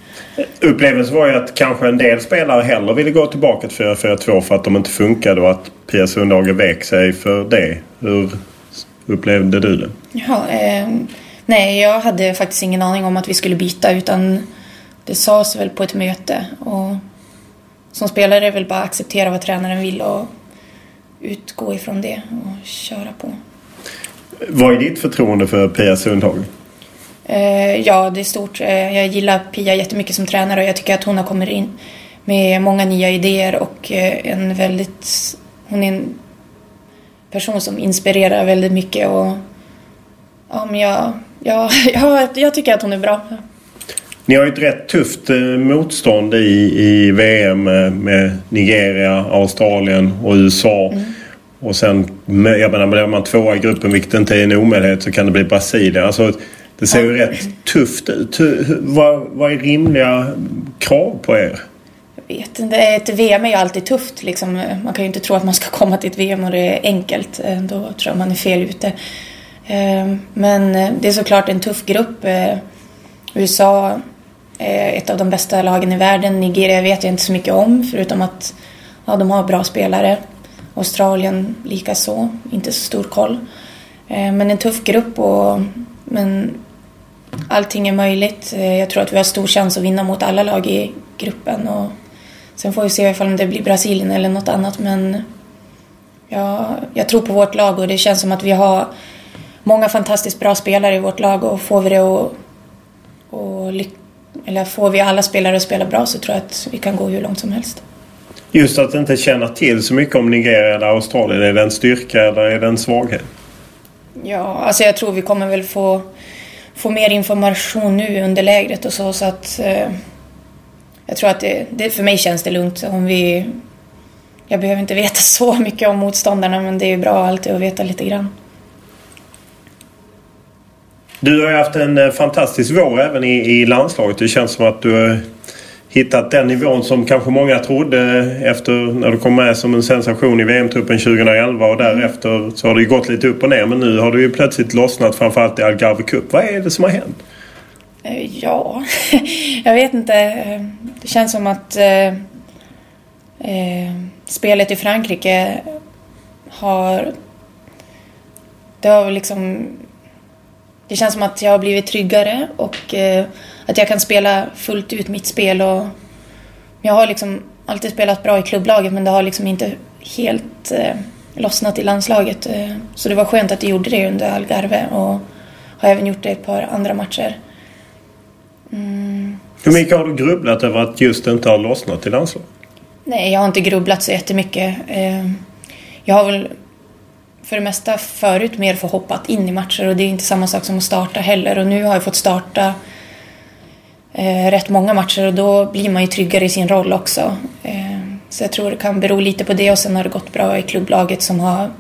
Upplevelsen 0.62 1.16
var 1.16 1.28
ju 1.28 1.36
att 1.36 1.56
kanske 1.56 1.88
en 1.88 1.98
del 1.98 2.22
spelare 2.22 2.64
hellre 2.64 2.94
ville 2.94 3.12
gå 3.12 3.26
tillbaka 3.26 3.68
till 3.68 3.86
4-4-2 3.86 4.42
för 4.42 4.56
att 4.56 4.64
de 4.64 4.76
inte 4.76 4.90
funkade 4.90 5.42
och 5.42 5.52
att 5.52 5.72
Pia 5.92 6.08
Sundhage 6.08 6.48
vek 6.48 6.84
sig 6.84 7.14
för 7.14 7.50
det. 7.50 7.78
Hur 8.00 8.30
upplevde 9.08 9.60
du 9.60 9.76
det? 9.76 9.90
Ja, 10.12 10.48
eh, 10.50 10.88
nej, 11.46 11.80
jag 11.80 12.00
hade 12.00 12.34
faktiskt 12.34 12.64
ingen 12.64 12.82
aning 12.82 13.06
om 13.06 13.18
att 13.18 13.30
vi 13.30 13.34
skulle 13.34 13.56
byta 13.56 13.92
utan 13.92 14.48
det 15.06 15.16
sades 15.16 15.56
väl 15.56 15.70
på 15.70 15.84
ett 15.84 15.94
möte. 15.94 16.46
Och 16.60 16.96
som 17.92 18.08
spelare 18.08 18.48
är 18.48 18.52
väl 18.52 18.66
bara 18.66 18.82
acceptera 18.82 19.30
vad 19.30 19.42
tränaren 19.42 19.82
vill 19.82 20.02
och 20.02 20.26
utgå 21.22 21.74
ifrån 21.74 22.02
det 22.02 22.22
och 22.32 22.68
köra 22.68 23.10
på. 23.18 23.34
Vad 24.50 24.74
är 24.74 24.80
ditt 24.80 25.00
förtroende 25.00 25.48
för 25.48 25.68
Pia 25.68 25.96
Sundhage? 25.96 26.46
Eh, 27.26 27.76
ja, 27.76 28.10
det 28.10 28.20
är 28.20 28.24
stort. 28.24 28.62
Eh, 28.62 28.98
jag 28.98 29.08
gillar 29.08 29.40
Pia 29.40 29.76
jättemycket 29.76 30.16
som 30.16 30.26
tränare 30.26 30.62
och 30.62 30.68
jag 30.68 30.76
tycker 30.76 30.94
att 30.94 31.04
hon 31.04 31.18
har 31.18 31.26
kommit 31.26 31.50
in 31.50 31.70
med 32.26 32.62
många 32.62 32.86
nya 32.86 33.10
idéer 33.10 33.56
och 33.56 33.92
eh, 33.92 34.32
en 34.32 34.54
väldigt... 34.54 35.38
Hon 35.68 35.84
är 35.84 35.88
en 35.88 36.14
person 37.32 37.62
som 37.62 37.80
inspirerar 37.80 38.46
väldigt 38.46 38.72
mycket 38.72 39.08
och 39.08 39.34
ja, 40.50 40.68
men 40.72 40.80
jag, 40.80 41.14
jag, 41.40 41.72
jag, 41.94 42.30
jag 42.36 42.54
tycker 42.54 42.74
att 42.74 42.82
hon 42.82 42.94
är 42.94 42.98
bra. 42.98 43.22
Ni 44.26 44.36
har 44.36 44.46
ju 44.46 44.52
ett 44.52 44.60
rätt 44.60 44.88
tufft 44.88 45.30
motstånd 45.58 46.34
i, 46.34 46.74
i 46.78 47.12
VM 47.12 47.64
med 48.04 48.38
Nigeria, 48.50 49.26
Australien 49.32 50.14
och 50.24 50.34
USA. 50.34 50.90
Mm. 50.92 51.04
Och 51.60 51.76
sen, 51.76 52.06
jag 52.60 52.72
menar, 52.72 52.88
blir 52.88 53.08
man 53.08 53.24
tvåa 53.24 53.56
i 53.56 53.60
gruppen, 53.60 53.92
vilket 53.92 54.14
inte 54.14 54.36
är 54.36 54.44
en 54.44 54.52
omöjlighet, 54.52 55.04
så 55.04 55.12
kan 55.12 55.26
det 55.26 55.32
bli 55.32 55.44
Brasilien. 55.44 56.06
Alltså, 56.06 56.32
det 56.80 56.88
ser 56.88 57.02
ju 57.02 57.18
rätt 57.18 57.40
tufft 57.74 58.10
ut. 58.10 58.38
Vad, 58.80 59.28
vad 59.32 59.52
är 59.52 59.58
rimliga 59.58 60.28
krav 60.80 61.20
på 61.22 61.38
er? 61.38 61.60
Vet 62.28 62.60
inte. 62.60 62.76
Ett 62.76 63.10
VM 63.10 63.46
är 63.46 63.50
ju 63.50 63.56
alltid 63.56 63.86
tufft. 63.86 64.24
Liksom. 64.24 64.54
Man 64.84 64.94
kan 64.94 65.04
ju 65.04 65.08
inte 65.08 65.20
tro 65.20 65.36
att 65.36 65.44
man 65.44 65.54
ska 65.54 65.70
komma 65.70 65.98
till 65.98 66.12
ett 66.12 66.18
VM 66.18 66.44
och 66.44 66.52
det 66.52 66.58
är 66.58 66.80
enkelt. 66.84 67.40
Eh, 67.44 67.62
då 67.62 67.80
tror 67.80 67.98
jag 68.06 68.18
man 68.18 68.32
är 68.32 68.36
fel 68.36 68.62
ute. 68.62 68.88
Eh, 69.66 70.16
men 70.34 70.76
eh, 70.76 70.90
det 71.00 71.08
är 71.08 71.12
såklart 71.12 71.50
en 71.50 71.60
tuff 71.60 71.86
grupp. 71.86 72.26
USA 73.34 74.00
är 74.58 74.94
ett 74.94 75.10
av 75.10 75.18
de 75.18 75.30
bästa 75.30 75.62
lagen 75.62 75.92
i 75.92 75.98
världen. 75.98 76.40
Nigeria 76.40 76.82
vet 76.82 77.04
jag 77.04 77.14
inte 77.14 77.24
så 77.24 77.32
mycket 77.32 77.54
om, 77.54 77.84
förutom 77.84 78.22
att 78.22 78.54
ja, 79.06 79.16
de 79.16 79.32
har 79.32 79.44
bra 79.44 79.64
spelare. 79.64 80.18
Australien 80.74 81.56
likaså, 81.64 82.30
inte 82.52 82.72
så 82.72 82.82
stor 82.82 83.04
koll. 83.04 83.40
Men 84.08 84.52
en 84.52 84.58
tuff 84.58 84.84
grupp 84.84 85.20
och 85.20 85.60
men 86.04 86.58
allting 87.50 87.88
är 87.88 87.92
möjligt. 87.92 88.54
Jag 88.58 88.90
tror 88.90 89.04
att 89.04 89.14
vi 89.14 89.18
har 89.18 89.24
stor 89.24 89.48
chans 89.48 89.78
att 89.78 89.84
vinna 89.84 90.04
mot 90.04 90.24
alla 90.24 90.44
lag 90.44 90.68
i 90.68 90.92
gruppen 91.18 91.68
och 91.68 91.92
sen 92.58 92.74
får 92.74 92.84
vi 92.84 92.90
se 92.90 93.10
ifall 93.10 93.38
det 93.38 93.48
blir 93.48 93.64
Brasilien 93.64 94.12
eller 94.12 94.30
något 94.30 94.48
annat 94.48 94.80
men 94.80 95.22
ja, 96.28 96.76
jag 96.94 97.10
tror 97.10 97.22
på 97.22 97.34
vårt 97.34 97.56
lag 97.56 97.80
och 97.80 97.88
det 97.88 97.98
känns 97.98 98.22
som 98.22 98.32
att 98.32 98.44
vi 98.44 98.52
har 98.52 98.88
många 99.64 99.90
fantastiskt 99.90 100.40
bra 100.40 100.56
spelare 100.56 100.96
i 100.96 101.00
vårt 101.00 101.20
lag 101.20 101.44
och 101.44 101.62
får 101.62 101.82
vi 101.82 101.90
det 101.90 101.98
att 101.98 102.32
och, 103.30 103.72
eller 104.46 104.66
får 104.66 104.90
vi 104.90 105.00
alla 105.00 105.22
spelare 105.22 105.56
att 105.56 105.62
spela 105.62 105.86
bra 105.86 106.06
så 106.06 106.20
tror 106.20 106.36
jag 106.36 106.46
att 106.46 106.68
vi 106.72 106.78
kan 106.78 106.96
gå 106.96 107.08
hur 107.08 107.22
långt 107.22 107.40
som 107.40 107.52
helst. 107.52 107.84
Just 108.52 108.80
att 108.80 108.94
inte 108.94 109.18
känna 109.18 109.48
till 109.48 109.84
så 109.84 109.94
mycket 109.94 110.16
om 110.16 110.30
Nigeria 110.30 110.76
eller 110.76 110.88
Australien. 110.88 111.42
Är 111.42 111.54
det 111.54 111.62
en 111.62 111.72
styrka 111.72 112.24
eller 112.24 112.42
är 112.42 112.60
det 112.60 112.68
en 112.68 112.78
svaghet? 112.78 113.24
Ja, 114.24 114.64
alltså 114.66 114.84
jag 114.84 114.98
tror 114.98 115.12
vi 115.12 115.22
kommer 115.22 115.48
väl 115.48 115.64
få, 115.64 116.02
få 116.76 116.90
mer 116.90 117.10
information 117.10 117.98
nu 117.98 118.24
under 118.24 118.44
lägret 118.44 118.86
och 118.86 118.94
så. 118.94 119.14
så 119.14 119.26
att 119.26 119.60
eh, 119.64 119.88
jag 121.08 121.18
tror 121.18 121.30
att 121.30 121.40
det, 121.40 121.66
det, 121.72 121.90
för 121.90 122.04
mig 122.04 122.18
känns 122.18 122.44
det 122.44 122.52
lugnt. 122.52 122.84
Om 122.92 123.06
vi, 123.06 123.46
jag 124.48 124.60
behöver 124.60 124.82
inte 124.82 124.96
veta 124.96 125.16
så 125.16 125.54
mycket 125.54 125.90
om 125.90 125.98
motståndarna 125.98 126.60
men 126.60 126.78
det 126.78 126.94
är 126.94 126.98
bra 126.98 127.28
alltid 127.28 127.54
att 127.54 127.62
veta 127.62 127.84
lite 127.84 128.06
grann. 128.06 128.30
Du 131.20 131.42
har 131.42 131.52
ju 131.52 131.58
haft 131.58 131.76
en 131.76 131.98
eh, 131.98 132.10
fantastisk 132.10 132.72
vår 132.72 133.02
även 133.02 133.24
i, 133.24 133.36
i 133.36 133.66
landslaget. 133.66 134.18
Det 134.18 134.28
känns 134.28 134.52
som 134.52 134.66
att 134.66 134.82
du 134.82 135.20
hittat 135.90 136.32
den 136.32 136.48
nivån 136.48 136.84
som 136.84 137.06
kanske 137.06 137.30
många 137.30 137.60
trodde 137.60 138.00
efter 138.46 138.72
när 138.94 139.12
du 139.12 139.18
kom 139.18 139.36
med 139.36 139.58
som 139.58 139.74
en 139.74 139.84
sensation 139.84 140.40
i 140.40 140.44
VM-truppen 140.44 141.00
2011 141.00 141.66
och 141.66 141.78
därefter 141.78 142.52
så 142.56 142.68
har 142.68 142.76
det 142.76 142.82
ju 142.82 142.88
gått 142.88 143.10
lite 143.10 143.28
upp 143.28 143.44
och 143.44 143.50
ner 143.50 143.66
men 143.66 143.80
nu 143.80 144.00
har 144.00 144.12
du 144.12 144.22
ju 144.22 144.32
plötsligt 144.32 144.74
lossnat 144.74 145.16
framförallt 145.16 145.60
i 145.60 145.64
Algarve 145.64 146.04
Cup. 146.04 146.34
Vad 146.34 146.44
är 146.44 146.60
det 146.60 146.72
som 146.72 146.84
har 146.84 146.92
hänt? 146.92 147.24
Eh, 148.08 148.40
ja, 148.44 148.84
jag 149.66 149.74
vet 149.74 149.94
inte. 149.94 150.14
Eh, 150.14 150.62
det 151.02 151.08
känns 151.08 151.32
som 151.32 151.48
att 151.48 151.76
eh, 151.76 152.08
eh, 153.40 153.94
spelet 154.26 154.72
i 154.72 154.76
Frankrike 154.76 155.62
har... 156.50 157.14
Det 158.80 158.90
har 158.90 159.12
liksom... 159.12 159.68
Det 160.88 160.96
känns 160.96 161.14
som 161.14 161.24
att 161.24 161.42
jag 161.42 161.52
har 161.52 161.60
blivit 161.60 161.88
tryggare 161.88 162.48
och 162.56 162.94
eh, 162.94 163.26
att 163.66 163.78
jag 163.78 163.88
kan 163.88 164.00
spela 164.00 164.46
fullt 164.56 164.94
ut 164.94 165.08
mitt 165.08 165.26
spel. 165.26 165.62
Och 165.62 165.86
jag 166.82 166.94
har 166.94 167.08
liksom 167.08 167.44
alltid 167.66 167.92
spelat 167.92 168.24
bra 168.24 168.40
i 168.40 168.42
klubblaget 168.42 168.94
men 168.94 169.04
det 169.04 169.12
har 169.12 169.24
liksom 169.24 169.48
inte 169.48 169.72
helt 170.18 170.72
eh, 170.72 170.96
lossnat 171.34 171.80
i 171.80 171.84
landslaget. 171.84 172.46
Eh, 172.46 172.76
så 172.96 173.10
det 173.10 173.16
var 173.16 173.26
skönt 173.26 173.52
att 173.52 173.64
jag 173.64 173.70
gjorde 173.70 173.90
det 173.90 174.08
under 174.08 174.32
Algarve 174.32 174.88
och 174.92 175.20
har 175.80 175.90
även 175.90 176.06
gjort 176.06 176.24
det 176.24 176.30
i 176.30 176.32
ett 176.32 176.46
par 176.46 176.62
andra 176.62 176.94
matcher. 176.94 177.38
Mm. 178.72 179.40
Hur 179.64 179.72
mycket 179.72 179.98
har 179.98 180.06
du 180.06 180.16
grubblat 180.16 180.64
över 180.64 180.80
att 180.80 181.02
just 181.02 181.26
det 181.26 181.32
inte 181.32 181.50
har 181.50 181.58
lossnat 181.58 182.08
i 182.08 182.10
landslaget? 182.10 182.50
Nej, 183.04 183.32
jag 183.32 183.40
har 183.40 183.48
inte 183.48 183.62
grubblat 183.62 184.04
så 184.04 184.12
jättemycket. 184.12 184.76
Eh, 184.88 185.26
jag 186.04 186.16
har 186.16 186.26
väl 186.26 186.48
för 187.44 187.56
det 187.56 187.62
mesta 187.62 187.98
förut 187.98 188.58
mer 188.58 188.76
få 188.76 188.88
hoppat 188.88 189.30
in 189.30 189.50
i 189.50 189.52
matcher 189.52 189.88
och 189.88 189.96
det 189.96 190.04
är 190.04 190.08
inte 190.08 190.24
samma 190.24 190.48
sak 190.48 190.66
som 190.66 190.78
att 190.78 190.84
starta 190.84 191.20
heller. 191.20 191.58
Och 191.58 191.68
nu 191.68 191.84
har 191.84 191.94
jag 191.94 192.04
fått 192.04 192.16
starta 192.16 192.74
eh, 194.14 194.52
rätt 194.52 194.70
många 194.70 194.94
matcher 194.94 195.28
och 195.28 195.34
då 195.34 195.66
blir 195.66 195.90
man 195.90 196.02
ju 196.02 196.08
tryggare 196.08 196.46
i 196.46 196.50
sin 196.50 196.68
roll 196.68 196.94
också. 196.94 197.38
Eh, 197.64 198.00
så 198.30 198.44
jag 198.44 198.52
tror 198.52 198.72
det 198.72 198.78
kan 198.78 199.00
bero 199.00 199.20
lite 199.20 199.46
på 199.46 199.54
det 199.54 199.72
och 199.72 199.80
sen 199.80 199.96
har 199.96 200.04
det 200.04 200.10
gått 200.10 200.34
bra 200.34 200.58
i 200.58 200.62
klubblaget 200.62 201.22
som 201.22 201.40
har 201.40 201.72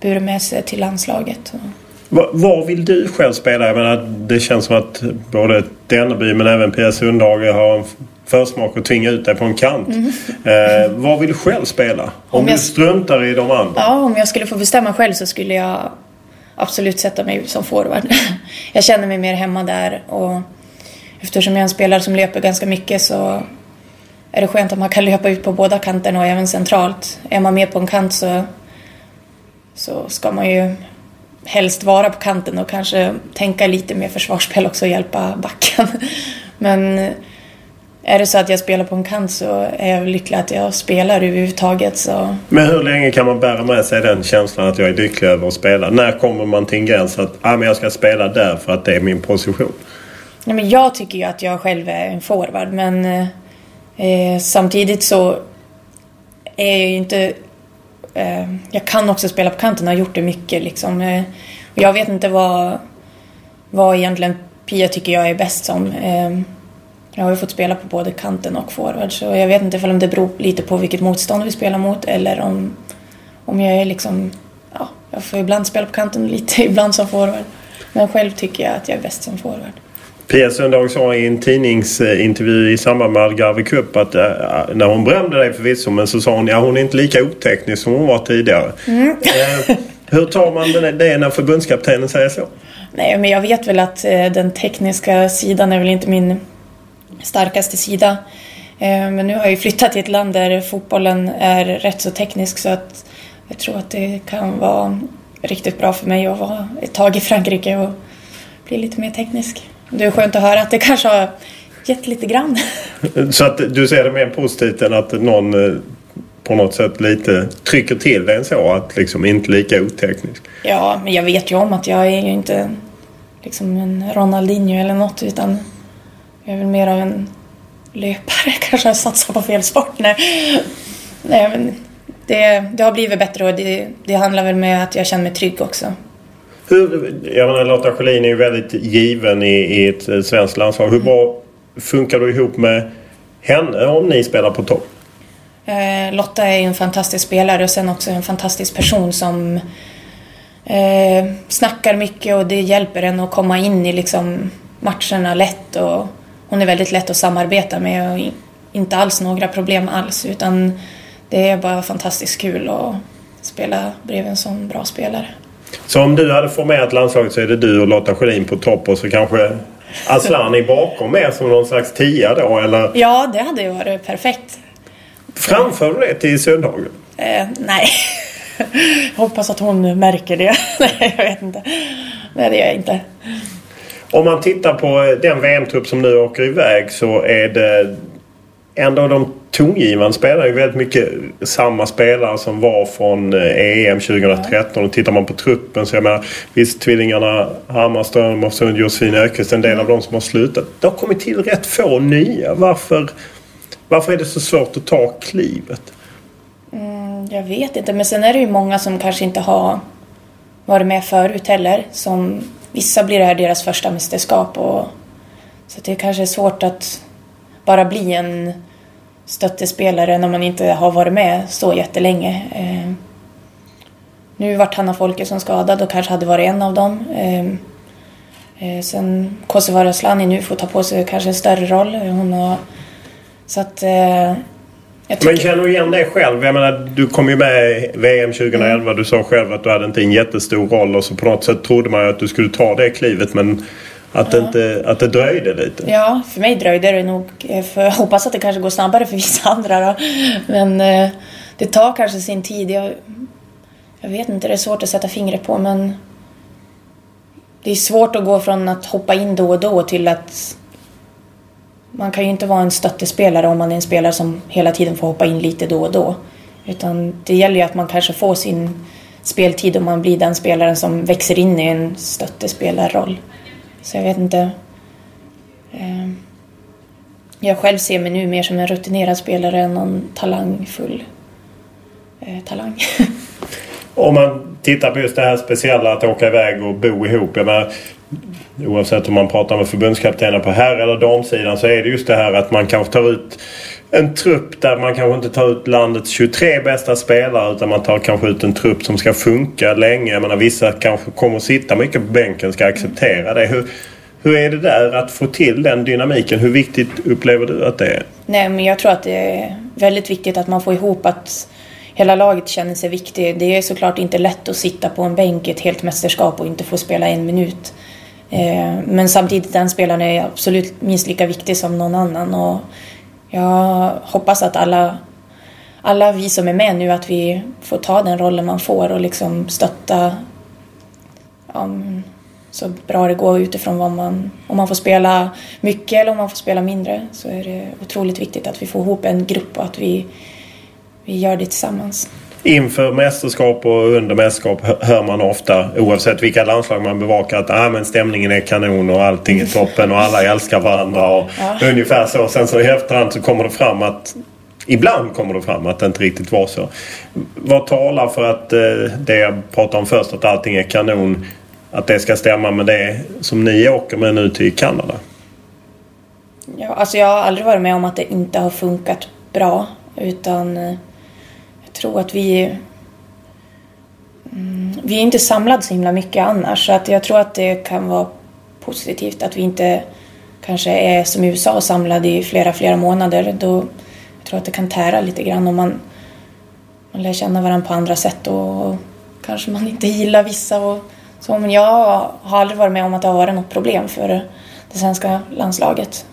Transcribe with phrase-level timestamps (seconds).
[0.00, 1.54] burit med sig till landslaget.
[2.12, 3.66] Var vill du själv spela?
[3.66, 7.84] Jag menar, det känns som att både Dennerby men även Pia Sundhage har
[8.26, 9.88] försmak och tvinga ut dig på en kant.
[9.88, 10.12] Mm.
[10.44, 12.02] Eh, vad vill du själv spela?
[12.02, 12.56] Om, om jag...
[12.56, 13.72] du struntar i de andra?
[13.76, 15.90] Ja, om jag skulle få bestämma själv så skulle jag
[16.54, 18.02] absolut sätta mig som forward.
[18.72, 20.40] jag känner mig mer hemma där och
[21.20, 23.42] eftersom jag är en spelare som löper ganska mycket så
[24.32, 27.20] är det skönt att man kan löpa ut på båda kanterna och även centralt.
[27.30, 28.44] Är man med på en kant så,
[29.74, 30.74] så ska man ju
[31.44, 35.86] helst vara på kanten och kanske tänka lite mer försvarsspel också och hjälpa backen.
[36.58, 36.98] Men
[38.04, 40.74] är det så att jag spelar på en kant så är jag lycklig att jag
[40.74, 41.96] spelar överhuvudtaget.
[41.96, 42.36] Så...
[42.48, 45.48] Men hur länge kan man bära med sig den känslan att jag är lycklig över
[45.48, 45.90] att spela?
[45.90, 48.84] När kommer man till en gräns att ah, men jag ska spela där för att
[48.84, 49.72] det är min position?
[50.44, 53.04] Nej, men jag tycker ju att jag själv är en forward men
[53.96, 55.36] eh, samtidigt så
[56.56, 57.32] är jag ju inte...
[58.14, 61.00] Eh, jag kan också spela på kanten och har gjort det mycket liksom.
[61.00, 61.22] Eh,
[61.74, 62.78] och jag vet inte vad,
[63.70, 65.86] vad egentligen Pia tycker jag är bäst som.
[65.86, 66.40] Eh,
[67.14, 69.98] jag har ju fått spela på både kanten och forward så jag vet inte om
[69.98, 72.76] det beror lite på vilket motstånd vi spelar mot eller om,
[73.44, 74.30] om jag är liksom...
[74.72, 77.44] Ja, jag får ibland spela på kanten lite, ibland som forward.
[77.92, 79.72] Men själv tycker jag att jag är bäst som forward.
[80.26, 84.22] Pia Sundhag sa i en tidningsintervju i samband med Algarve Cup att äh,
[84.74, 87.82] när hon berömde dig förvisso men så sa hon ja hon är inte lika oteknisk
[87.82, 88.72] som hon var tidigare.
[88.86, 89.08] Mm.
[89.10, 89.76] Äh,
[90.10, 92.48] hur tar man det när förbundskaptenen säger så?
[92.92, 96.40] Nej men jag vet väl att äh, den tekniska sidan är väl inte min
[97.22, 98.16] starkaste sida.
[98.78, 102.10] Eh, men nu har jag ju flyttat till ett land där fotbollen är rätt så
[102.10, 103.04] teknisk så att
[103.48, 105.00] jag tror att det kan vara
[105.42, 107.90] riktigt bra för mig att vara ett tag i Frankrike och
[108.68, 109.62] bli lite mer teknisk.
[109.94, 111.30] Det är skönt att höra att det kanske har
[111.84, 112.58] gett lite grann.
[113.30, 115.78] Så att du ser det mer positivt än att någon eh,
[116.44, 120.42] på något sätt lite trycker till dig så att liksom inte lika oteknisk?
[120.62, 122.70] Ja, men jag vet ju om att jag är ju inte
[123.42, 125.58] liksom en Ronaldinho eller något utan
[126.44, 127.28] jag är väl mer av en
[127.92, 129.94] löpare, kanske jag satsar på fel sport.
[129.96, 130.16] Nej,
[131.22, 131.74] Nej men
[132.26, 135.32] det, det har blivit bättre och det, det handlar väl med att jag känner mig
[135.32, 135.92] trygg också.
[136.72, 140.90] Hur, jag menar Lotta Schelin är ju väldigt given i, i ett eh, svenskt landslag.
[140.90, 141.36] Hur bra
[141.76, 142.90] funkar du ihop med
[143.40, 144.86] henne om ni spelar på topp?
[145.66, 149.60] Eh, Lotta är en fantastisk spelare och sen också en fantastisk person som
[150.64, 156.06] eh, snackar mycket och det hjälper en att komma in i liksom matcherna lätt och
[156.48, 158.32] hon är väldigt lätt att samarbeta med och
[158.72, 160.72] inte alls några problem alls utan
[161.28, 162.94] det är bara fantastiskt kul att
[163.42, 165.26] spela bredvid en sån bra spelare.
[165.86, 168.88] Så om du hade formerat landslaget så är det du och Lotta Schelin på topp
[168.88, 169.50] och så kanske
[170.06, 172.90] Aslani bakom er som någon slags tia då eller?
[172.94, 174.58] Ja, det hade ju varit perfekt.
[175.34, 176.88] Framför du det till Sundhagen?
[177.16, 177.86] Eh, nej.
[178.58, 178.66] jag
[179.16, 180.54] hoppas att hon märker det.
[180.80, 181.62] nej, jag vet inte.
[182.34, 183.00] Nej, det gör jag inte.
[184.10, 187.96] Om man tittar på den VM-trupp som nu åker iväg så är det
[188.74, 191.08] ändå de tongivande spelarna är väldigt mycket
[191.42, 194.84] samma spelare som var från eh, EM 2013.
[194.84, 199.52] Och tittar man på truppen så jag menar visst tvillingarna Hammarström och Sund Josefin Öqvist
[199.52, 200.64] en del av de som har slutat.
[200.80, 202.54] Det har kommit till rätt få nya.
[202.54, 203.10] Varför,
[203.88, 205.92] varför är det så svårt att ta klivet?
[206.72, 209.80] Mm, jag vet inte men sen är det ju många som kanske inte har
[210.64, 211.86] varit med förut heller.
[211.92, 212.40] Som
[212.72, 214.86] vissa blir det här deras första mästerskap och
[215.66, 217.02] så det kanske är svårt att
[217.64, 218.52] bara bli en
[219.24, 222.42] stöttespelare när man inte har varit med så jättelänge.
[222.54, 222.92] Eh,
[224.36, 227.04] nu vart Hanna Folkesson skadad och kanske hade varit en av dem.
[227.14, 227.46] Eh,
[228.68, 231.94] eh, sen Kosovare Asllani nu får ta på sig kanske en större roll.
[231.94, 232.56] Hon har,
[233.46, 234.34] så att eh,
[235.08, 235.26] Tycker...
[235.26, 236.44] Men känner du igen det själv?
[236.44, 238.82] Jag menar, du kom ju med i VM 2011.
[238.82, 238.96] Mm.
[238.96, 241.64] Du sa själv att du hade inte en jättestor roll och så på något sätt
[241.64, 243.64] trodde man ju att du skulle ta det klivet men
[244.12, 245.90] att, det, inte, att det dröjde lite.
[245.90, 247.28] Ja, för mig dröjde det nog.
[247.72, 249.94] För jag hoppas att det kanske går snabbare för vissa andra då.
[250.46, 251.10] Men eh,
[251.56, 252.70] det tar kanske sin tid.
[252.70, 252.92] Jag,
[254.00, 255.94] jag vet inte, det är svårt att sätta fingret på men
[257.62, 260.56] det är svårt att gå från att hoppa in då och då till att
[261.90, 264.96] man kan ju inte vara en stöttespelare om man är en spelare som hela tiden
[264.96, 266.14] får hoppa in lite då och då.
[266.66, 268.84] Utan det gäller ju att man kanske får sin
[269.22, 273.18] speltid och man blir den spelaren som växer in i en stöttespelarroll.
[273.82, 274.50] Så jag vet inte.
[275.72, 276.16] Ehm,
[277.40, 281.04] jag själv ser mig nu mer som en rutinerad spelare än någon talangfull
[282.20, 282.74] eh, talang.
[283.94, 287.36] Om man tittar på just det här speciella att åka iväg och bo ihop.
[287.36, 287.72] Jag menar,
[288.66, 292.16] oavsett om man pratar med förbundskaptenen på herr eller damsidan så är det just det
[292.16, 293.38] här att man kanske tar ut
[293.90, 297.98] en trupp där man kanske inte tar ut landets 23 bästa spelare utan man tar
[297.98, 300.12] kanske ut en trupp som ska funka länge.
[300.12, 303.46] Jag menar vissa kanske kommer att sitta mycket på bänken ska acceptera det.
[303.46, 303.64] Hur,
[304.22, 306.38] Hur är det där att få till den dynamiken?
[306.38, 308.02] Hur viktigt upplever du att det är?
[308.26, 311.48] Nej, men jag tror att det är väldigt viktigt att man får ihop att
[311.94, 313.38] hela laget känner sig viktig.
[313.38, 316.46] Det är såklart inte lätt att sitta på en bänk i ett helt mästerskap och
[316.46, 317.74] inte få spela en minut.
[318.32, 322.34] Eh, men samtidigt, den spelaren är absolut minst lika viktig som någon annan.
[322.34, 322.60] Och
[323.28, 324.98] jag hoppas att alla,
[325.82, 329.00] alla vi som är med nu, att vi får ta den rollen man får och
[329.00, 330.16] liksom stötta
[331.54, 332.02] um,
[332.50, 334.30] så bra det går utifrån vad man...
[334.46, 338.18] Om man får spela mycket eller om man får spela mindre så är det otroligt
[338.18, 340.06] viktigt att vi får ihop en grupp och att vi,
[341.04, 342.08] vi gör det tillsammans.
[342.44, 347.70] Inför mästerskap och under mästerskap hör man ofta oavsett vilka landslag man bevakar att ah,
[347.70, 351.08] men stämningen är kanon och allting är toppen och alla älskar varandra.
[351.08, 351.68] Och ja.
[351.68, 352.28] Ungefär så.
[352.28, 354.16] Sen så i efterhand så kommer det fram att
[354.66, 356.68] Ibland kommer det fram att det inte riktigt var så.
[357.34, 361.26] Vad talar för att eh, det jag pratade om först att allting är kanon
[361.70, 364.94] att det ska stämma med det som ni åker med nu till Kanada?
[366.56, 370.56] Ja, alltså jag har aldrig varit med om att det inte har funkat bra utan
[370.56, 370.74] eh,
[371.72, 372.56] tror att vi
[374.32, 377.54] mm, vi är inte samlade så himla mycket annars så att jag tror att det
[377.54, 378.06] kan vara
[378.60, 379.82] positivt att vi inte
[380.46, 383.34] kanske är som i USA och samlade i flera, flera månader.
[383.38, 383.56] Då,
[384.18, 385.80] jag tror att det kan tära lite grann om man,
[386.92, 388.76] man lär känna varandra på andra sätt och, och
[389.24, 390.78] kanske man inte gillar vissa och
[391.20, 394.08] så, men jag har aldrig varit med om att det har varit något problem för
[394.72, 396.06] det svenska landslaget.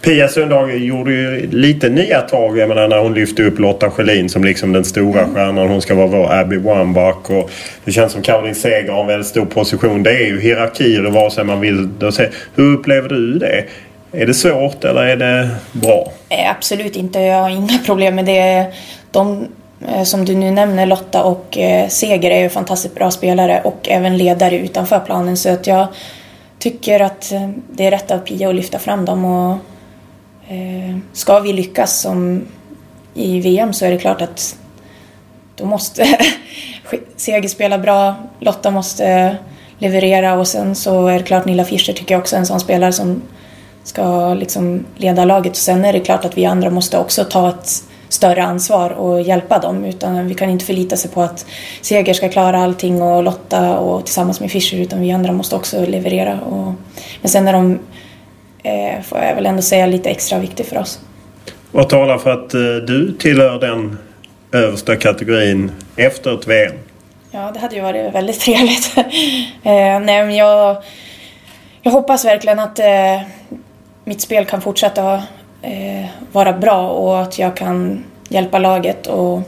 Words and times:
Pia 0.00 0.28
Sundhage 0.28 0.74
gjorde 0.74 1.12
ju 1.12 1.50
lite 1.50 1.88
nya 1.88 2.20
tag 2.20 2.58
jag 2.58 2.68
menar, 2.68 2.88
när 2.88 2.98
hon 2.98 3.14
lyfte 3.14 3.42
upp 3.42 3.58
Lotta 3.58 3.90
Schelin 3.90 4.28
som 4.28 4.44
liksom 4.44 4.72
den 4.72 4.84
stora 4.84 5.20
mm. 5.20 5.34
stjärnan. 5.34 5.68
Hon 5.68 5.82
ska 5.82 5.94
vara 5.94 6.06
vår 6.06 6.32
Abby 6.32 6.56
Wambach 6.56 7.30
och 7.30 7.50
det 7.84 7.92
känns 7.92 8.12
som 8.12 8.22
Caroline 8.22 8.54
Seger 8.54 8.92
har 8.92 9.00
en 9.00 9.06
väldigt 9.06 9.26
stor 9.26 9.46
position. 9.46 10.02
Det 10.02 10.10
är 10.10 10.26
ju 10.26 10.40
hierarkier 10.40 11.02
vare 11.02 11.30
sig 11.30 11.44
man 11.44 11.60
vill. 11.60 11.88
Hur 12.54 12.74
upplever 12.74 13.08
du 13.08 13.38
det? 13.38 13.64
Är 14.12 14.26
det 14.26 14.34
svårt 14.34 14.84
eller 14.84 15.02
är 15.02 15.16
det 15.16 15.48
bra? 15.72 16.12
Absolut 16.56 16.96
inte. 16.96 17.20
Jag 17.20 17.40
har 17.40 17.50
inga 17.50 17.78
problem 17.86 18.14
med 18.14 18.24
det. 18.24 18.66
De 19.10 19.46
Eh, 19.84 20.02
som 20.02 20.24
du 20.24 20.34
nu 20.34 20.50
nämner, 20.50 20.86
Lotta 20.86 21.24
och 21.24 21.58
eh, 21.58 21.88
Seger 21.88 22.30
är 22.30 22.42
ju 22.42 22.48
fantastiskt 22.48 22.94
bra 22.94 23.10
spelare 23.10 23.60
och 23.64 23.88
även 23.88 24.16
ledare 24.16 24.58
utanför 24.58 25.00
planen 25.00 25.36
så 25.36 25.52
att 25.52 25.66
jag 25.66 25.86
tycker 26.58 27.00
att 27.00 27.32
eh, 27.32 27.48
det 27.70 27.86
är 27.86 27.90
rätt 27.90 28.10
av 28.10 28.18
Pia 28.18 28.48
att 28.48 28.54
lyfta 28.54 28.78
fram 28.78 29.04
dem 29.04 29.24
och 29.24 29.56
Eh, 30.48 30.96
ska 31.12 31.40
vi 31.40 31.52
lyckas 31.52 32.00
som 32.00 32.46
i 33.14 33.40
VM 33.40 33.72
så 33.72 33.84
är 33.84 33.90
det 33.90 33.98
klart 33.98 34.22
att 34.22 34.58
då 35.56 35.64
måste 35.64 36.06
Seger 37.16 37.48
spela 37.48 37.78
bra, 37.78 38.14
Lotta 38.40 38.70
måste 38.70 39.36
leverera 39.78 40.34
och 40.34 40.48
sen 40.48 40.74
så 40.74 41.06
är 41.06 41.18
det 41.18 41.24
klart 41.24 41.44
Nilla 41.44 41.64
Fischer 41.64 41.92
tycker 41.92 42.14
jag 42.14 42.20
också 42.20 42.36
är 42.36 42.40
en 42.40 42.46
sån 42.46 42.60
spelare 42.60 42.92
som 42.92 43.22
ska 43.84 44.34
liksom 44.34 44.84
leda 44.96 45.24
laget 45.24 45.52
och 45.52 45.56
sen 45.56 45.84
är 45.84 45.92
det 45.92 46.00
klart 46.00 46.24
att 46.24 46.38
vi 46.38 46.44
andra 46.44 46.70
måste 46.70 46.98
också 46.98 47.24
ta 47.24 47.48
ett 47.48 47.82
större 48.08 48.42
ansvar 48.42 48.90
och 48.90 49.22
hjälpa 49.22 49.58
dem 49.58 49.84
utan 49.84 50.28
vi 50.28 50.34
kan 50.34 50.50
inte 50.50 50.64
förlita 50.64 50.96
sig 50.96 51.10
på 51.10 51.22
att 51.22 51.46
Seger 51.80 52.14
ska 52.14 52.28
klara 52.28 52.58
allting 52.58 53.02
och 53.02 53.22
Lotta 53.22 53.78
och 53.78 54.04
tillsammans 54.04 54.40
med 54.40 54.50
Fischer 54.50 54.80
utan 54.80 55.00
vi 55.00 55.12
andra 55.12 55.32
måste 55.32 55.56
också 55.56 55.86
leverera. 55.86 56.40
Och, 56.40 56.72
men 57.20 57.30
sen 57.30 57.48
är 57.48 57.52
de, 57.52 57.78
eh, 58.66 59.02
får 59.02 59.18
jag 59.18 59.34
väl 59.34 59.46
ändå 59.46 59.62
säga, 59.62 59.86
lite 59.86 60.10
extra 60.10 60.38
viktig 60.38 60.66
för 60.66 60.78
oss. 60.78 61.00
Vad 61.70 61.88
talar 61.88 62.18
för 62.18 62.30
att 62.30 62.54
eh, 62.54 62.60
du 62.60 63.12
tillhör 63.18 63.60
den 63.60 63.98
översta 64.52 64.96
kategorin 64.96 65.72
efter 65.96 66.34
ett 66.34 66.46
VM? 66.46 66.74
Ja, 67.30 67.50
det 67.54 67.58
hade 67.58 67.76
ju 67.76 67.82
varit 67.82 68.14
väldigt 68.14 68.40
trevligt. 68.40 68.96
eh, 69.62 70.00
nej, 70.00 70.36
jag, 70.36 70.76
jag 71.82 71.90
hoppas 71.90 72.24
verkligen 72.24 72.58
att 72.58 72.78
eh, 72.78 73.20
mitt 74.04 74.20
spel 74.20 74.44
kan 74.44 74.60
fortsätta 74.60 75.14
eh, 75.62 76.06
vara 76.32 76.52
bra 76.52 76.88
och 76.88 77.22
att 77.22 77.38
jag 77.38 77.56
kan 77.56 78.04
hjälpa 78.28 78.58
laget 78.58 79.06
och 79.06 79.40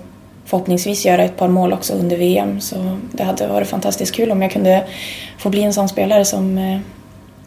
förhoppningsvis 0.44 1.06
göra 1.06 1.22
ett 1.22 1.36
par 1.36 1.48
mål 1.48 1.72
också 1.72 1.92
under 1.92 2.16
VM. 2.16 2.60
Så 2.60 2.98
det 3.12 3.22
hade 3.22 3.46
varit 3.46 3.68
fantastiskt 3.68 4.14
kul 4.14 4.30
om 4.30 4.42
jag 4.42 4.52
kunde 4.52 4.84
få 5.38 5.48
bli 5.48 5.62
en 5.62 5.72
sån 5.72 5.88
spelare 5.88 6.24
som 6.24 6.58
eh, 6.58 6.78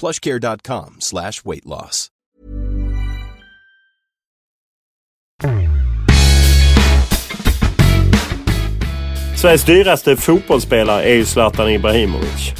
plushcare.com 0.00 0.96
slash 0.98 1.44
weight 1.44 1.64
loss. 1.64 2.10
Sveriges 9.36 9.64
dyraste 9.64 10.16
fotbollsspelare 10.16 11.02
är 11.02 11.14
ju 11.14 11.24
Zlatan 11.24 11.70
Ibrahimovic. 11.70 12.52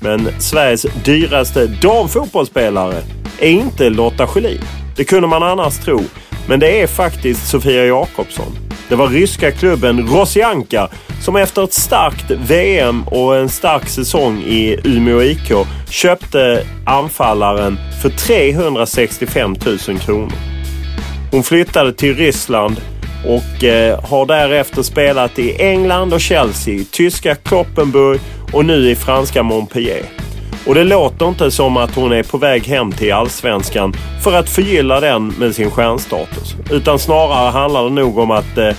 Men 0.00 0.40
Sveriges 0.40 0.82
dyraste 1.04 1.66
damfotbollsspelare 1.66 3.02
är 3.38 3.50
inte 3.50 3.90
Lotta 3.90 4.26
Schelin. 4.26 4.60
Det 4.96 5.04
kunde 5.04 5.28
man 5.28 5.42
annars 5.42 5.78
tro. 5.78 6.00
Men 6.48 6.60
det 6.60 6.82
är 6.82 6.86
faktiskt 6.86 7.48
Sofia 7.48 7.84
Jakobsson. 7.84 8.52
Det 8.90 8.96
var 8.96 9.08
ryska 9.08 9.50
klubben 9.50 10.08
Rosianka 10.08 10.88
som 11.22 11.36
efter 11.36 11.64
ett 11.64 11.72
starkt 11.72 12.30
VM 12.30 13.02
och 13.02 13.36
en 13.36 13.48
stark 13.48 13.88
säsong 13.88 14.38
i 14.38 14.80
Umeå 14.84 15.22
IK 15.22 15.52
köpte 15.90 16.66
anfallaren 16.86 17.78
för 18.02 18.08
365 18.08 19.56
000 19.88 19.98
kronor. 19.98 20.32
Hon 21.30 21.42
flyttade 21.42 21.92
till 21.92 22.16
Ryssland 22.16 22.80
och 23.26 23.64
eh, 23.64 24.04
har 24.04 24.26
därefter 24.26 24.82
spelat 24.82 25.38
i 25.38 25.62
England 25.62 26.12
och 26.12 26.20
Chelsea, 26.20 26.84
tyska 26.90 27.34
Kloppenburg 27.34 28.20
och 28.52 28.64
nu 28.64 28.90
i 28.90 28.96
franska 28.96 29.42
Montpellier. 29.42 30.19
Och 30.66 30.74
det 30.74 30.84
låter 30.84 31.28
inte 31.28 31.50
som 31.50 31.76
att 31.76 31.94
hon 31.94 32.12
är 32.12 32.22
på 32.22 32.38
väg 32.38 32.66
hem 32.66 32.92
till 32.92 33.12
allsvenskan 33.12 33.94
för 34.22 34.32
att 34.32 34.48
förgylla 34.48 35.00
den 35.00 35.28
med 35.28 35.54
sin 35.54 35.70
stjärnstatus. 35.70 36.54
Utan 36.70 36.98
snarare 36.98 37.50
handlar 37.50 37.84
det 37.84 37.90
nog 37.90 38.18
om 38.18 38.30
att 38.30 38.58
eh, 38.58 38.70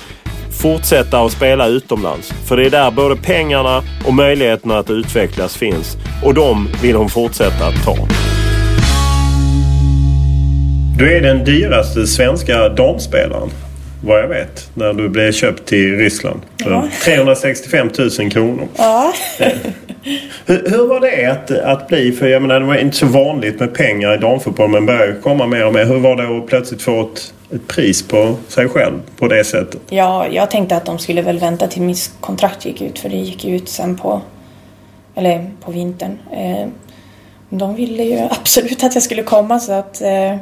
fortsätta 0.62 1.20
att 1.20 1.32
spela 1.32 1.68
utomlands. 1.68 2.34
För 2.48 2.58
det 2.58 2.66
är 2.66 2.70
där 2.70 2.92
både 2.92 3.16
pengarna 3.16 3.84
och 4.06 4.14
möjligheterna 4.14 4.78
att 4.78 4.90
utvecklas 4.90 5.58
finns. 5.58 5.98
Och 6.24 6.34
de 6.34 6.70
vill 6.82 6.96
hon 6.96 7.10
fortsätta 7.10 7.68
att 7.68 7.84
ta. 7.86 7.96
Du 10.98 11.18
är 11.18 11.22
den 11.22 11.44
dyraste 11.44 12.08
svenska 12.08 12.70
damspelaren 12.70 13.50
vad 14.04 14.20
jag 14.20 14.28
vet, 14.28 14.70
när 14.74 14.94
du 14.94 15.10
blev 15.10 15.32
köpt 15.32 15.66
till 15.66 15.98
Ryssland. 15.98 16.40
Ja. 16.58 16.88
365 17.06 17.90
000 18.20 18.32
kronor. 18.32 18.68
Ja 18.78 19.14
hur, 20.46 20.70
hur, 20.70 20.88
var 20.88 21.00
det 21.00 21.26
att, 21.26 21.52
att 21.52 21.88
bli? 21.88 22.12
För 22.12 22.28
jag 22.28 22.42
menar, 22.42 22.60
det 22.60 22.66
var 22.66 22.76
inte 22.76 22.98
så 22.98 23.06
vanligt 23.06 23.60
med 23.60 23.74
pengar 23.74 24.14
i 24.14 24.18
damfotboll 24.18 24.70
men 24.70 24.86
börjar 24.86 25.22
komma 25.22 25.48
mer 25.48 25.66
och 25.66 25.74
mer. 25.74 25.86
Hur 25.86 26.00
var 26.00 26.16
det 26.16 26.38
att 26.38 26.48
plötsligt 26.48 26.82
få 26.82 27.02
ett, 27.02 27.34
ett 27.56 27.68
pris 27.68 28.08
på 28.08 28.36
sig 28.48 28.70
själv 28.70 29.00
på 29.18 29.28
det 29.28 29.44
sättet? 29.44 29.82
Ja, 29.90 30.28
jag 30.28 30.52
tänkte 30.52 30.76
att 30.76 30.86
de 30.86 31.00
skulle 31.00 31.22
väl 31.22 31.40
vänta 31.40 31.68
till 31.68 31.82
mitt 31.82 32.12
kontrakt 32.20 32.66
gick 32.66 32.82
ut 32.82 33.00
för 33.00 33.10
det 33.10 33.18
gick 33.18 33.46
ut 33.46 33.70
sen 33.70 33.98
på, 33.98 34.22
eller 35.16 35.52
på 35.66 35.72
vintern. 35.72 36.18
Eh, 36.32 36.68
de 37.50 37.76
ville 37.76 38.04
ju 38.04 38.20
absolut 38.32 38.84
att 38.84 38.94
jag 38.94 39.04
skulle 39.04 39.24
komma 39.24 39.60
så 39.60 39.72
att 39.72 40.02
eh, 40.02 40.36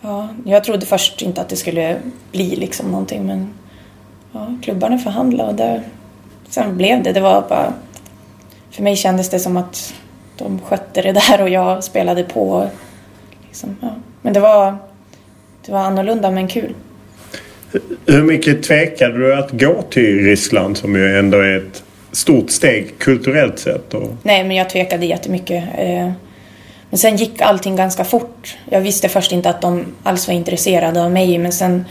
Ja, 0.00 0.28
jag 0.44 0.64
trodde 0.64 0.86
först 0.86 1.22
inte 1.22 1.40
att 1.40 1.48
det 1.48 1.56
skulle 1.56 1.96
bli 2.32 2.56
liksom 2.56 2.90
någonting 2.90 3.26
men 3.26 3.48
ja, 4.32 4.54
klubbarna 4.62 4.98
förhandlade 4.98 5.50
och 5.50 5.54
där, 5.54 5.82
sen 6.48 6.76
blev 6.76 7.02
det. 7.02 7.12
Det 7.12 7.20
var 7.20 7.44
bara... 7.48 7.72
För 8.70 8.82
mig 8.82 8.96
kändes 8.96 9.30
det 9.30 9.38
som 9.38 9.56
att 9.56 9.94
de 10.36 10.60
skötte 10.60 11.02
det 11.02 11.12
där 11.28 11.42
och 11.42 11.48
jag 11.48 11.84
spelade 11.84 12.22
på. 12.22 12.68
Liksom, 13.46 13.76
ja. 13.80 13.94
Men 14.22 14.32
det 14.32 14.40
var, 14.40 14.76
det 15.66 15.72
var 15.72 15.80
annorlunda 15.80 16.30
men 16.30 16.48
kul. 16.48 16.74
Hur 18.06 18.22
mycket 18.22 18.62
tvekade 18.62 19.18
du 19.18 19.34
att 19.34 19.50
gå 19.50 19.82
till 19.82 20.24
Ryssland 20.24 20.76
som 20.76 20.96
ju 20.96 21.18
ändå 21.18 21.38
är 21.38 21.56
ett 21.56 21.82
stort 22.12 22.50
steg 22.50 22.98
kulturellt 22.98 23.58
sett? 23.58 23.94
Och... 23.94 24.10
Nej, 24.22 24.44
men 24.44 24.56
jag 24.56 24.70
tvekade 24.70 25.06
jättemycket. 25.06 25.64
Eh, 25.78 26.10
men 26.90 26.98
sen 26.98 27.16
gick 27.16 27.40
allting 27.40 27.76
ganska 27.76 28.04
fort. 28.04 28.56
Jag 28.70 28.80
visste 28.80 29.08
först 29.08 29.32
inte 29.32 29.50
att 29.50 29.60
de 29.60 29.84
alls 30.02 30.28
var 30.28 30.34
intresserade 30.34 31.02
av 31.02 31.10
mig 31.10 31.38
men 31.38 31.52
sen 31.52 31.84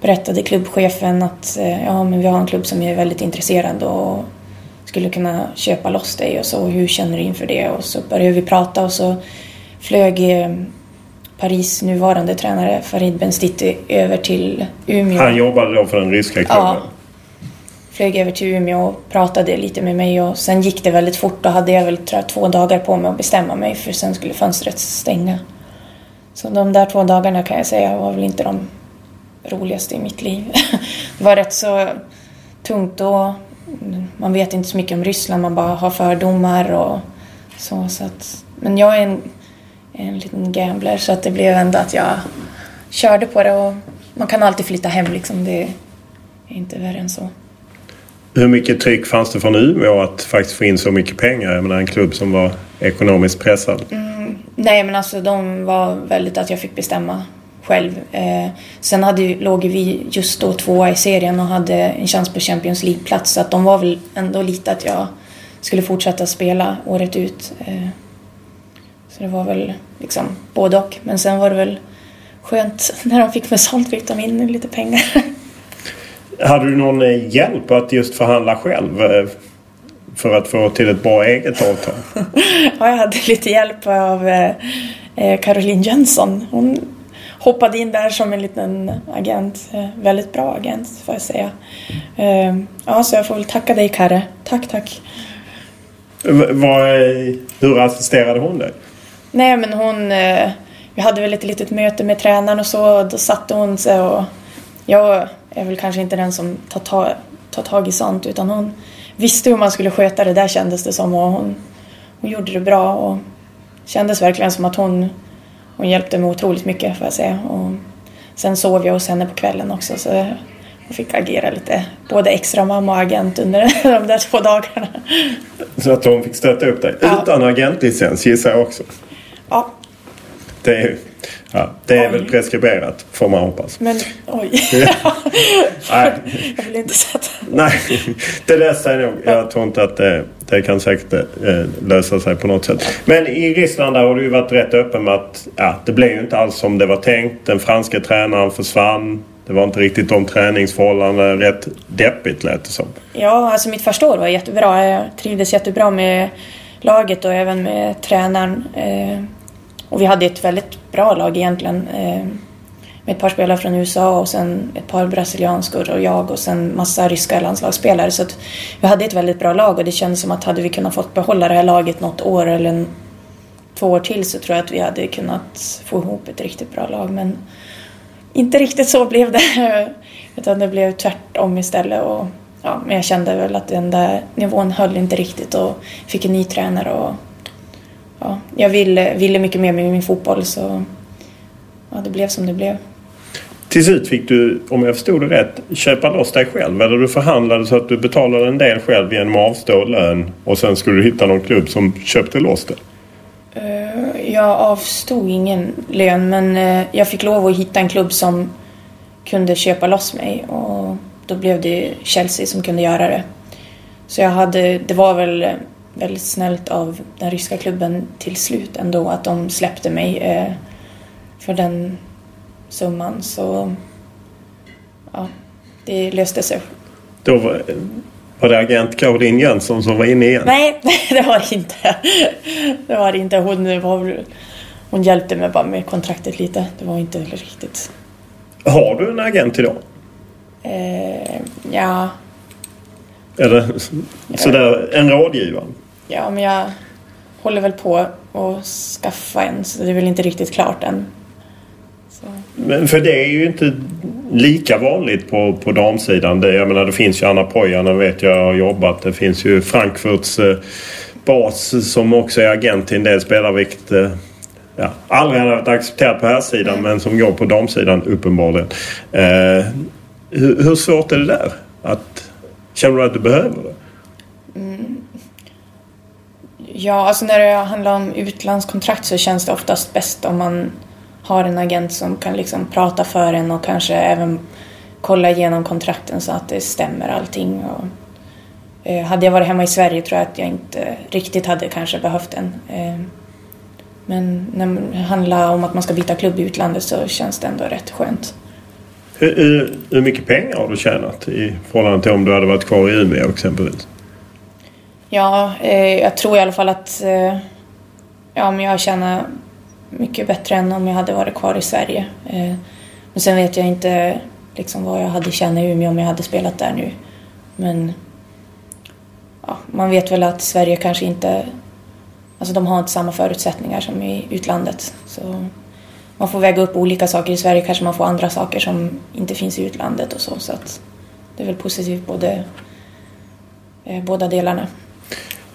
berättade 0.00 0.42
klubbchefen 0.42 1.22
att 1.22 1.58
eh, 1.58 1.84
ja, 1.84 2.04
men 2.04 2.20
vi 2.20 2.26
har 2.26 2.40
en 2.40 2.46
klubb 2.46 2.66
som 2.66 2.82
är 2.82 2.96
väldigt 2.96 3.20
intresserad 3.20 3.82
och 3.82 4.24
skulle 4.92 5.10
kunna 5.10 5.46
köpa 5.54 5.90
loss 5.90 6.16
dig 6.16 6.38
och 6.38 6.46
så. 6.46 6.66
Hur 6.66 6.86
känner 6.86 7.16
du 7.16 7.22
inför 7.22 7.46
det? 7.46 7.68
Och 7.68 7.84
så 7.84 8.00
började 8.08 8.32
vi 8.32 8.42
prata 8.42 8.84
och 8.84 8.92
så 8.92 9.16
flög 9.80 10.30
eh, 10.30 10.50
Paris 11.38 11.82
nuvarande 11.82 12.34
tränare 12.34 12.80
Farid 12.82 13.18
Benstiti 13.18 13.76
över 13.88 14.16
till 14.16 14.66
Umeå. 14.86 15.18
Han 15.18 15.36
jobbade 15.36 15.74
då 15.74 15.86
för 15.86 16.00
den 16.00 16.10
ryska 16.10 16.34
klubben? 16.34 16.56
Ja, 16.56 16.82
flög 17.90 18.16
över 18.16 18.30
till 18.30 18.46
Umeå 18.46 18.86
och 18.86 19.08
pratade 19.10 19.56
lite 19.56 19.82
med 19.82 19.96
mig 19.96 20.22
och 20.22 20.38
sen 20.38 20.62
gick 20.62 20.84
det 20.84 20.90
väldigt 20.90 21.16
fort. 21.16 21.42
Då 21.42 21.48
hade 21.48 21.72
jag 21.72 21.84
väl 21.84 21.96
tror 21.96 22.20
jag, 22.20 22.28
två 22.28 22.48
dagar 22.48 22.78
på 22.78 22.96
mig 22.96 23.10
att 23.10 23.16
bestämma 23.16 23.54
mig 23.54 23.74
för 23.74 23.92
sen 23.92 24.14
skulle 24.14 24.34
fönstret 24.34 24.78
stänga. 24.78 25.38
Så 26.34 26.48
de 26.48 26.72
där 26.72 26.86
två 26.86 27.04
dagarna 27.04 27.42
kan 27.42 27.56
jag 27.56 27.66
säga 27.66 27.96
var 27.96 28.12
väl 28.12 28.24
inte 28.24 28.42
de 28.42 28.68
roligaste 29.44 29.94
i 29.94 29.98
mitt 29.98 30.22
liv. 30.22 30.44
Det 31.18 31.24
var 31.24 31.36
rätt 31.36 31.52
så 31.52 31.88
tungt 32.62 32.96
då. 32.96 33.34
Man 34.16 34.32
vet 34.32 34.52
inte 34.52 34.68
så 34.68 34.76
mycket 34.76 34.96
om 34.96 35.04
Ryssland, 35.04 35.42
man 35.42 35.54
bara 35.54 35.74
har 35.74 35.90
fördomar 35.90 36.72
och 36.72 36.98
så. 37.56 37.88
så 37.88 38.04
att, 38.04 38.44
men 38.56 38.78
jag 38.78 38.98
är 38.98 39.02
en, 39.02 39.22
en 39.92 40.18
liten 40.18 40.52
gambler 40.52 40.96
så 40.96 41.12
att 41.12 41.22
det 41.22 41.30
blev 41.30 41.54
ändå 41.54 41.78
att 41.78 41.94
jag 41.94 42.10
körde 42.90 43.26
på 43.26 43.42
det 43.42 43.52
och 43.52 43.74
man 44.14 44.26
kan 44.28 44.42
alltid 44.42 44.66
flytta 44.66 44.88
hem 44.88 45.12
liksom. 45.12 45.44
Det 45.44 45.62
är 45.62 45.68
inte 46.48 46.78
värre 46.78 46.98
än 46.98 47.08
så. 47.08 47.28
Hur 48.34 48.48
mycket 48.48 48.80
tryck 48.80 49.06
fanns 49.06 49.32
det 49.32 49.40
från 49.40 49.56
Umeå 49.56 50.00
att 50.00 50.22
faktiskt 50.22 50.56
få 50.56 50.64
in 50.64 50.78
så 50.78 50.90
mycket 50.90 51.16
pengar? 51.16 51.52
Jag 51.52 51.62
menar 51.62 51.76
en 51.76 51.86
klubb 51.86 52.14
som 52.14 52.32
var 52.32 52.52
ekonomiskt 52.80 53.38
pressad. 53.38 53.84
Mm, 53.90 54.38
nej 54.56 54.84
men 54.84 54.94
alltså 54.94 55.20
de 55.20 55.64
var 55.64 55.94
väldigt 55.94 56.38
att 56.38 56.50
jag 56.50 56.60
fick 56.60 56.74
bestämma 56.74 57.24
själv. 57.62 58.00
Eh, 58.12 58.48
sen 58.80 59.02
hade, 59.02 59.34
låg 59.34 59.64
vi 59.64 60.06
just 60.10 60.40
då 60.40 60.52
tvåa 60.52 60.90
i 60.90 60.94
serien 60.94 61.40
och 61.40 61.46
hade 61.46 61.74
en 61.74 62.06
chans 62.06 62.28
på 62.28 62.40
Champions 62.40 62.82
League-plats 62.82 63.32
så 63.32 63.40
att 63.40 63.50
de 63.50 63.64
var 63.64 63.78
väl 63.78 63.98
ändå 64.14 64.42
lite 64.42 64.72
att 64.72 64.84
jag 64.84 65.06
skulle 65.60 65.82
fortsätta 65.82 66.26
spela 66.26 66.76
året 66.86 67.16
ut. 67.16 67.52
Eh, 67.58 67.88
så 69.08 69.22
det 69.22 69.28
var 69.28 69.44
väl 69.44 69.72
liksom 69.98 70.26
både 70.54 70.78
och. 70.78 70.98
Men 71.02 71.18
sen 71.18 71.38
var 71.38 71.50
det 71.50 71.56
väl 71.56 71.78
skönt 72.42 72.94
när 73.02 73.20
de 73.20 73.32
fick 73.32 73.50
mig 73.50 73.58
sålt 73.58 73.90
fick 73.90 74.08
de 74.08 74.20
in 74.20 74.46
lite 74.46 74.68
pengar. 74.68 75.02
Hade 76.40 76.64
du 76.64 76.76
någon 76.76 77.02
eh, 77.02 77.34
hjälp 77.34 77.70
att 77.70 77.92
just 77.92 78.14
förhandla 78.14 78.56
själv? 78.56 79.02
Eh, 79.02 79.28
för 80.16 80.34
att 80.34 80.48
få 80.48 80.70
till 80.70 80.88
ett 80.88 81.02
bra 81.02 81.24
eget 81.24 81.62
avtal? 81.62 81.94
ja, 82.78 82.88
jag 82.88 82.96
hade 82.96 83.16
lite 83.28 83.50
hjälp 83.50 83.86
av 83.86 84.28
eh, 84.28 85.40
Caroline 85.40 85.82
Jönsson. 85.82 86.46
Hon 86.50 86.80
hoppade 87.42 87.78
in 87.78 87.92
där 87.92 88.10
som 88.10 88.32
en 88.32 88.42
liten 88.42 88.92
agent. 89.14 89.70
Väldigt 89.96 90.32
bra 90.32 90.54
agent 90.54 90.88
får 91.04 91.14
jag 91.14 91.22
säga. 91.22 91.50
Ja, 92.84 93.02
så 93.02 93.16
jag 93.16 93.26
får 93.26 93.34
väl 93.34 93.44
tacka 93.44 93.74
dig 93.74 93.88
Karre. 93.88 94.22
Tack, 94.44 94.68
tack. 94.68 95.00
Var, 96.50 96.96
hur 97.60 97.80
assisterade 97.80 98.40
hon 98.40 98.58
dig? 98.58 98.72
Nej, 99.30 99.56
men 99.56 99.72
hon... 99.72 100.08
Vi 100.94 101.02
hade 101.02 101.20
väl 101.20 101.34
ett 101.34 101.44
litet 101.44 101.70
möte 101.70 102.04
med 102.04 102.18
tränaren 102.18 102.60
och 102.60 102.66
så. 102.66 103.02
Då 103.02 103.18
satte 103.18 103.54
hon 103.54 103.78
sig 103.78 104.00
och 104.00 104.22
jag 104.86 105.28
är 105.50 105.64
väl 105.64 105.76
kanske 105.76 106.00
inte 106.00 106.16
den 106.16 106.32
som 106.32 106.56
tar, 106.68 106.80
ta, 106.80 107.12
tar 107.50 107.62
tag 107.62 107.88
i 107.88 107.92
sånt 107.92 108.26
utan 108.26 108.50
hon 108.50 108.72
visste 109.16 109.50
hur 109.50 109.56
man 109.56 109.70
skulle 109.70 109.90
sköta 109.90 110.24
det 110.24 110.32
där 110.32 110.48
kändes 110.48 110.84
det 110.84 110.92
som 110.92 111.14
och 111.14 111.30
hon, 111.30 111.54
hon 112.20 112.30
gjorde 112.30 112.52
det 112.52 112.60
bra 112.60 112.94
och 112.94 113.18
kändes 113.84 114.22
verkligen 114.22 114.52
som 114.52 114.64
att 114.64 114.76
hon, 114.76 115.10
hon 115.82 115.90
hjälpte 115.90 116.18
mig 116.18 116.30
otroligt 116.30 116.64
mycket 116.64 116.98
får 116.98 117.06
jag 117.06 117.12
säga. 117.12 117.38
Och 117.48 117.70
sen 118.34 118.56
sov 118.56 118.86
jag 118.86 118.92
hos 118.92 119.08
henne 119.08 119.26
på 119.26 119.34
kvällen 119.34 119.70
också 119.70 119.96
så 119.96 120.08
jag 120.88 120.96
fick 120.96 121.14
agera 121.14 121.50
lite 121.50 121.84
både 122.08 122.30
extra 122.30 122.64
mamma 122.64 122.92
och 122.92 122.98
agent 122.98 123.38
under 123.38 123.60
de 124.00 124.06
där 124.06 124.18
två 124.18 124.40
dagarna. 124.40 124.86
Så 125.76 125.92
att 125.92 126.04
hon 126.04 126.22
fick 126.22 126.34
stötta 126.34 126.66
upp 126.66 126.82
dig? 126.82 126.94
Ja. 127.00 127.20
Utan 127.22 127.42
agentlicens 127.42 128.26
gissar 128.26 128.50
jag 128.50 128.60
också? 128.60 128.82
Ja. 129.48 129.70
Det 130.62 130.76
är 130.76 130.96
Ja, 131.52 131.70
det 131.86 131.96
är 131.96 132.06
oj. 132.06 132.12
väl 132.12 132.24
preskriberat 132.24 133.06
får 133.12 133.28
man 133.28 133.40
hoppas. 133.40 133.80
Men 133.80 133.96
oj. 134.26 134.50
Nej. 135.90 136.12
Jag 136.56 136.64
vill 136.64 136.76
inte 136.76 136.94
sätta... 136.94 137.26
Nej, 137.50 137.72
det 138.46 138.56
löser 138.56 138.82
sig 138.82 138.98
nog. 138.98 139.14
Jag 139.24 139.50
tror 139.50 139.64
inte 139.64 139.82
att 139.82 139.96
det, 139.96 140.24
det 140.56 140.62
kan 140.62 140.80
säkert 140.80 141.12
eh, 141.12 141.86
lösa 141.86 142.20
sig 142.20 142.36
på 142.36 142.46
något 142.46 142.64
sätt. 142.64 143.00
Men 143.04 143.26
i 143.26 143.54
Ryssland 143.54 143.96
där 143.96 144.04
har 144.04 144.14
du 144.14 144.22
ju 144.22 144.28
varit 144.28 144.52
rätt 144.52 144.74
öppen 144.74 145.04
med 145.04 145.14
att 145.14 145.48
ja, 145.56 145.74
det 145.84 145.92
blev 145.92 146.10
ju 146.10 146.20
inte 146.20 146.38
alls 146.38 146.54
som 146.54 146.78
det 146.78 146.86
var 146.86 146.96
tänkt. 146.96 147.46
Den 147.46 147.58
franska 147.58 148.00
tränaren 148.00 148.50
försvann. 148.50 149.24
Det 149.46 149.52
var 149.52 149.64
inte 149.64 149.80
riktigt 149.80 150.08
de 150.08 150.24
träningsförhållandena. 150.24 151.36
Rätt 151.36 151.68
deppigt 151.86 152.44
lät 152.44 152.64
det 152.64 152.70
som. 152.70 152.86
Ja, 153.12 153.52
alltså 153.52 153.68
mitt 153.68 153.82
första 153.82 154.06
år 154.06 154.16
var 154.16 154.28
jättebra. 154.28 154.86
Jag 154.86 155.02
trivdes 155.16 155.52
jättebra 155.52 155.90
med 155.90 156.28
laget 156.80 157.24
och 157.24 157.32
även 157.32 157.62
med 157.62 158.02
tränaren. 158.02 158.64
Eh, 158.76 159.24
och 159.88 160.00
vi 160.00 160.04
hade 160.04 160.26
ett 160.26 160.44
väldigt 160.44 160.92
bra 160.92 161.14
lag 161.14 161.36
egentligen. 161.36 161.88
Eh, 161.94 162.26
med 163.04 163.14
ett 163.14 163.20
par 163.20 163.28
spelare 163.28 163.58
från 163.58 163.74
USA 163.74 164.18
och 164.18 164.28
sen 164.28 164.72
ett 164.74 164.86
par 164.86 165.06
brasilianskor 165.06 165.90
och 165.90 166.02
jag 166.02 166.30
och 166.30 166.38
sen 166.38 166.76
massa 166.76 167.08
ryska 167.08 167.40
landslagsspelare. 167.40 168.10
Så 168.10 168.22
att 168.22 168.38
vi 168.80 168.86
hade 168.86 169.04
ett 169.04 169.14
väldigt 169.14 169.38
bra 169.38 169.52
lag 169.52 169.78
och 169.78 169.84
det 169.84 169.92
kändes 169.92 170.20
som 170.20 170.30
att 170.30 170.44
hade 170.44 170.62
vi 170.62 170.68
kunnat 170.68 170.94
få 170.94 171.04
behålla 171.14 171.48
det 171.48 171.54
här 171.54 171.62
laget 171.62 172.00
något 172.00 172.20
år 172.20 172.46
eller 172.46 172.70
en, 172.70 172.86
två 173.74 173.90
år 173.90 174.00
till 174.00 174.24
så 174.24 174.38
tror 174.38 174.56
jag 174.56 174.64
att 174.64 174.72
vi 174.72 174.78
hade 174.78 175.06
kunnat 175.06 175.80
få 175.84 175.98
ihop 175.98 176.28
ett 176.28 176.40
riktigt 176.40 176.72
bra 176.72 176.86
lag. 176.86 177.10
Men 177.10 177.38
inte 178.32 178.58
riktigt 178.58 178.88
så 178.88 179.04
blev 179.04 179.32
det. 179.32 179.40
Utan 180.36 180.58
det 180.58 180.68
blev 180.68 180.92
tvärtom 180.92 181.58
istället. 181.58 182.02
Och 182.02 182.26
ja, 182.62 182.80
men 182.86 182.96
jag 182.96 183.04
kände 183.04 183.36
väl 183.36 183.56
att 183.56 183.68
den 183.68 183.90
där 183.90 184.22
nivån 184.34 184.70
höll 184.70 184.96
inte 184.96 185.16
riktigt 185.16 185.54
och 185.54 185.76
fick 186.06 186.24
en 186.24 186.32
ny 186.32 186.44
tränare 186.44 186.92
och 186.92 187.14
ja, 188.18 188.38
jag 188.56 188.68
ville, 188.68 189.14
ville 189.14 189.38
mycket 189.38 189.60
mer 189.60 189.72
med 189.72 189.84
min 189.84 190.02
fotboll 190.02 190.44
så 190.44 190.82
ja, 191.90 192.00
det 192.04 192.10
blev 192.10 192.28
som 192.28 192.46
det 192.46 192.52
blev. 192.52 192.76
Till 193.72 193.84
slut 193.84 194.08
fick 194.08 194.28
du, 194.28 194.62
om 194.68 194.82
jag 194.82 194.94
förstod 194.94 195.20
det 195.20 195.26
rätt, 195.26 195.60
köpa 195.74 196.10
loss 196.10 196.32
dig 196.32 196.46
själv. 196.46 196.82
Eller 196.82 196.98
du 196.98 197.08
förhandlade 197.08 197.66
så 197.66 197.76
att 197.76 197.88
du 197.88 197.96
betalade 197.96 198.48
en 198.48 198.58
del 198.58 198.78
själv 198.80 199.12
genom 199.12 199.36
att 199.36 199.50
avstå 199.50 199.84
lön 199.84 200.32
och 200.44 200.58
sen 200.58 200.76
skulle 200.76 200.96
du 200.96 201.04
hitta 201.04 201.26
någon 201.26 201.40
klubb 201.40 201.68
som 201.68 201.92
köpte 202.04 202.40
loss 202.40 202.64
det. 202.64 202.74
Eh, 203.54 204.32
jag 204.32 204.44
avstod 204.44 205.30
ingen 205.30 205.72
lön 205.88 206.28
men 206.28 206.56
eh, 206.56 206.86
jag 206.92 207.08
fick 207.08 207.22
lov 207.22 207.46
att 207.46 207.56
hitta 207.56 207.80
en 207.80 207.88
klubb 207.88 208.12
som 208.12 208.50
kunde 209.24 209.54
köpa 209.54 209.86
loss 209.86 210.14
mig 210.14 210.44
och 210.48 210.96
då 211.26 211.34
blev 211.34 211.60
det 211.60 211.90
Chelsea 212.02 212.46
som 212.46 212.62
kunde 212.62 212.82
göra 212.82 213.08
det. 213.08 213.22
Så 214.06 214.20
jag 214.20 214.30
hade, 214.30 214.78
det 214.78 214.94
var 214.94 215.14
väl 215.14 215.42
eh, 215.42 215.50
väldigt 215.94 216.22
snällt 216.22 216.68
av 216.68 217.00
den 217.18 217.30
ryska 217.30 217.56
klubben 217.56 218.06
till 218.18 218.36
slut 218.36 218.76
ändå 218.76 219.08
att 219.08 219.24
de 219.24 219.50
släppte 219.50 219.90
mig 219.90 220.22
för 221.38 221.54
den 221.54 221.98
summan 222.72 223.22
så 223.22 223.74
ja, 225.12 225.28
det 225.84 226.10
löste 226.10 226.42
sig. 226.42 226.60
Då 227.22 227.38
var, 227.38 227.62
var 228.40 228.48
det 228.48 228.58
agent 228.58 228.96
Caroline 228.96 229.38
Jönsson 229.38 229.82
som 229.82 229.98
var 229.98 230.04
inne 230.04 230.26
igen? 230.26 230.42
Nej, 230.46 230.80
det 231.08 231.22
var 231.22 231.38
det 231.38 231.54
inte. 231.54 231.96
Det 232.86 232.96
var 232.96 233.12
det 233.12 233.18
inte. 233.18 233.36
Hon, 233.36 233.80
var, 233.80 234.24
hon 234.90 235.02
hjälpte 235.02 235.36
mig 235.36 235.48
bara 235.48 235.64
med 235.64 235.86
kontraktet 235.86 236.38
lite. 236.38 236.66
Det 236.78 236.84
var 236.84 236.98
inte 236.98 237.18
riktigt. 237.18 237.90
Har 238.64 238.94
du 238.94 239.10
en 239.10 239.20
agent 239.20 239.58
idag? 239.58 239.76
Eh, 240.62 241.40
ja. 241.72 242.08
Eller 243.38 243.72
sådär 244.34 244.94
en 244.94 245.10
rådgivare? 245.10 245.64
Ja, 246.08 246.30
men 246.30 246.42
jag 246.42 246.70
håller 247.42 247.60
väl 247.60 247.72
på 247.72 248.06
att 248.32 248.64
skaffa 248.64 249.42
en 249.42 249.64
så 249.64 249.82
det 249.82 249.90
är 249.90 249.94
väl 249.94 250.06
inte 250.06 250.22
riktigt 250.22 250.52
klart 250.52 250.84
än. 250.84 251.06
Men 252.56 252.88
för 252.88 253.00
det 253.00 253.24
är 253.24 253.28
ju 253.28 253.46
inte 253.46 253.72
lika 254.32 254.78
vanligt 254.78 255.30
på, 255.30 255.52
på 255.64 255.72
damsidan. 255.72 256.40
Det, 256.40 256.54
jag 256.54 256.68
menar 256.68 256.84
det 256.84 256.92
finns 256.92 257.22
ju 257.22 257.26
Anna 257.26 257.44
Pojanen 257.44 257.98
vet 257.98 258.22
jag 258.22 258.44
har 258.44 258.54
jobbat. 258.54 259.02
Det 259.02 259.12
finns 259.12 259.44
ju 259.44 259.60
Frankfurts 259.60 260.38
eh, 260.38 260.56
bas 261.24 261.92
som 261.92 262.14
också 262.14 262.40
är 262.40 262.48
agent 262.48 262.88
till 262.88 262.96
en 262.96 263.04
del 263.04 263.20
spelare 263.20 263.52
vilket 263.52 263.92
eh, 263.92 264.10
ja, 264.76 264.90
aldrig 265.08 265.40
har 265.40 265.48
varit 265.48 265.68
accepterat 265.68 266.20
på 266.20 266.26
här 266.26 266.40
sidan 266.40 266.82
men 266.82 267.00
som 267.00 267.18
går 267.18 267.32
på 267.32 267.44
damsidan 267.44 268.02
uppenbarligen. 268.02 268.68
Eh, 269.12 269.64
hur, 270.30 270.62
hur, 270.62 270.74
svårt 270.74 271.12
är 271.12 271.18
det 271.18 271.26
där? 271.26 271.52
Att, 271.82 272.30
känner 272.74 272.96
du 272.96 273.04
att 273.04 273.12
du 273.12 273.20
behöver 273.20 273.56
det? 273.62 273.74
Mm. 274.60 274.96
Ja, 276.74 277.08
alltså 277.08 277.24
när 277.24 277.38
det 277.38 277.54
handlar 277.54 277.96
om 277.96 278.12
utlandskontrakt 278.12 279.04
så 279.04 279.16
känns 279.16 279.46
det 279.46 279.52
oftast 279.52 279.92
bäst 279.92 280.24
om 280.24 280.38
man 280.38 280.70
har 281.22 281.44
en 281.44 281.58
agent 281.58 281.92
som 281.92 282.16
kan 282.16 282.36
liksom 282.36 282.66
prata 282.66 283.04
för 283.04 283.34
en 283.34 283.50
och 283.50 283.64
kanske 283.64 283.94
även 283.94 284.38
kolla 285.00 285.30
igenom 285.30 285.64
kontrakten 285.64 286.20
så 286.20 286.32
att 286.32 286.48
det 286.48 286.60
stämmer 286.60 287.08
allting. 287.08 287.64
Och, 287.64 287.84
eh, 288.84 289.04
hade 289.06 289.26
jag 289.26 289.32
varit 289.32 289.46
hemma 289.46 289.62
i 289.62 289.66
Sverige 289.66 290.02
tror 290.02 290.18
jag 290.18 290.28
att 290.28 290.38
jag 290.38 290.48
inte 290.48 290.96
riktigt 291.10 291.46
hade 291.46 291.68
kanske 291.68 291.98
behövt 291.98 292.34
en. 292.34 292.54
Eh, 292.68 293.00
men 294.06 294.46
när 294.54 294.66
det 294.92 294.98
handlar 294.98 295.54
om 295.54 295.64
att 295.64 295.74
man 295.74 295.82
ska 295.82 295.94
byta 295.94 296.14
klubb 296.14 296.40
i 296.40 296.42
utlandet 296.42 296.82
så 296.82 297.06
känns 297.06 297.38
det 297.38 297.46
ändå 297.46 297.64
rätt 297.64 297.90
skönt. 297.90 298.34
Hur, 299.18 299.36
hur, 299.36 299.78
hur 299.90 300.00
mycket 300.00 300.26
pengar 300.26 300.56
har 300.56 300.68
du 300.68 300.76
tjänat 300.76 301.28
i 301.28 301.54
förhållande 301.70 302.02
till 302.02 302.12
om 302.12 302.24
du 302.24 302.34
hade 302.34 302.46
varit 302.46 302.64
kvar 302.64 302.90
i 302.90 302.92
Umeå 302.92 303.28
exempelvis? 303.28 303.88
Ja, 305.08 305.52
eh, 305.60 305.98
jag 305.98 306.16
tror 306.16 306.36
i 306.36 306.40
alla 306.40 306.52
fall 306.52 306.68
att 306.68 307.02
eh, 307.02 307.36
ja, 308.34 308.50
men 308.50 308.60
jag 308.60 308.80
tjänar 308.80 309.24
mycket 309.98 310.26
bättre 310.26 310.54
än 310.54 310.72
om 310.72 310.86
jag 310.86 310.94
hade 310.94 311.12
varit 311.12 311.34
kvar 311.34 311.54
i 311.54 311.62
Sverige. 311.62 312.06
Eh, 312.26 312.54
men 313.12 313.20
sen 313.20 313.36
vet 313.36 313.56
jag 313.56 313.66
inte 313.66 314.20
liksom 314.56 314.84
vad 314.84 315.02
jag 315.02 315.08
hade 315.08 315.30
tjänat 315.30 315.64
i 315.64 315.66
Umeå 315.66 315.90
om 315.90 315.98
jag 315.98 316.06
hade 316.06 316.22
spelat 316.22 316.58
där 316.58 316.72
nu. 316.72 316.90
Men 317.56 317.92
ja, 319.46 319.58
man 319.66 319.90
vet 319.90 320.12
väl 320.12 320.22
att 320.22 320.40
Sverige 320.40 320.76
kanske 320.76 321.04
inte... 321.04 321.46
Alltså 322.38 322.54
de 322.54 322.66
har 322.66 322.78
inte 322.78 322.90
samma 322.90 323.12
förutsättningar 323.12 323.80
som 323.80 324.02
i 324.02 324.26
utlandet. 324.30 324.94
Så 325.06 325.44
man 326.16 326.28
får 326.28 326.40
väga 326.40 326.62
upp 326.62 326.76
olika 326.76 327.06
saker. 327.06 327.32
I 327.32 327.36
Sverige 327.36 327.60
kanske 327.60 327.84
man 327.84 327.94
får 327.94 328.04
andra 328.04 328.30
saker 328.30 328.60
som 328.60 328.90
inte 329.12 329.34
finns 329.34 329.58
i 329.58 329.66
utlandet 329.66 330.12
och 330.12 330.20
så. 330.20 330.38
Så 330.38 330.52
att 330.52 330.80
det 331.36 331.42
är 331.42 331.46
väl 331.46 331.56
positivt 331.56 332.06
både, 332.06 332.44
eh, 333.84 334.04
båda 334.04 334.28
delarna. 334.28 334.66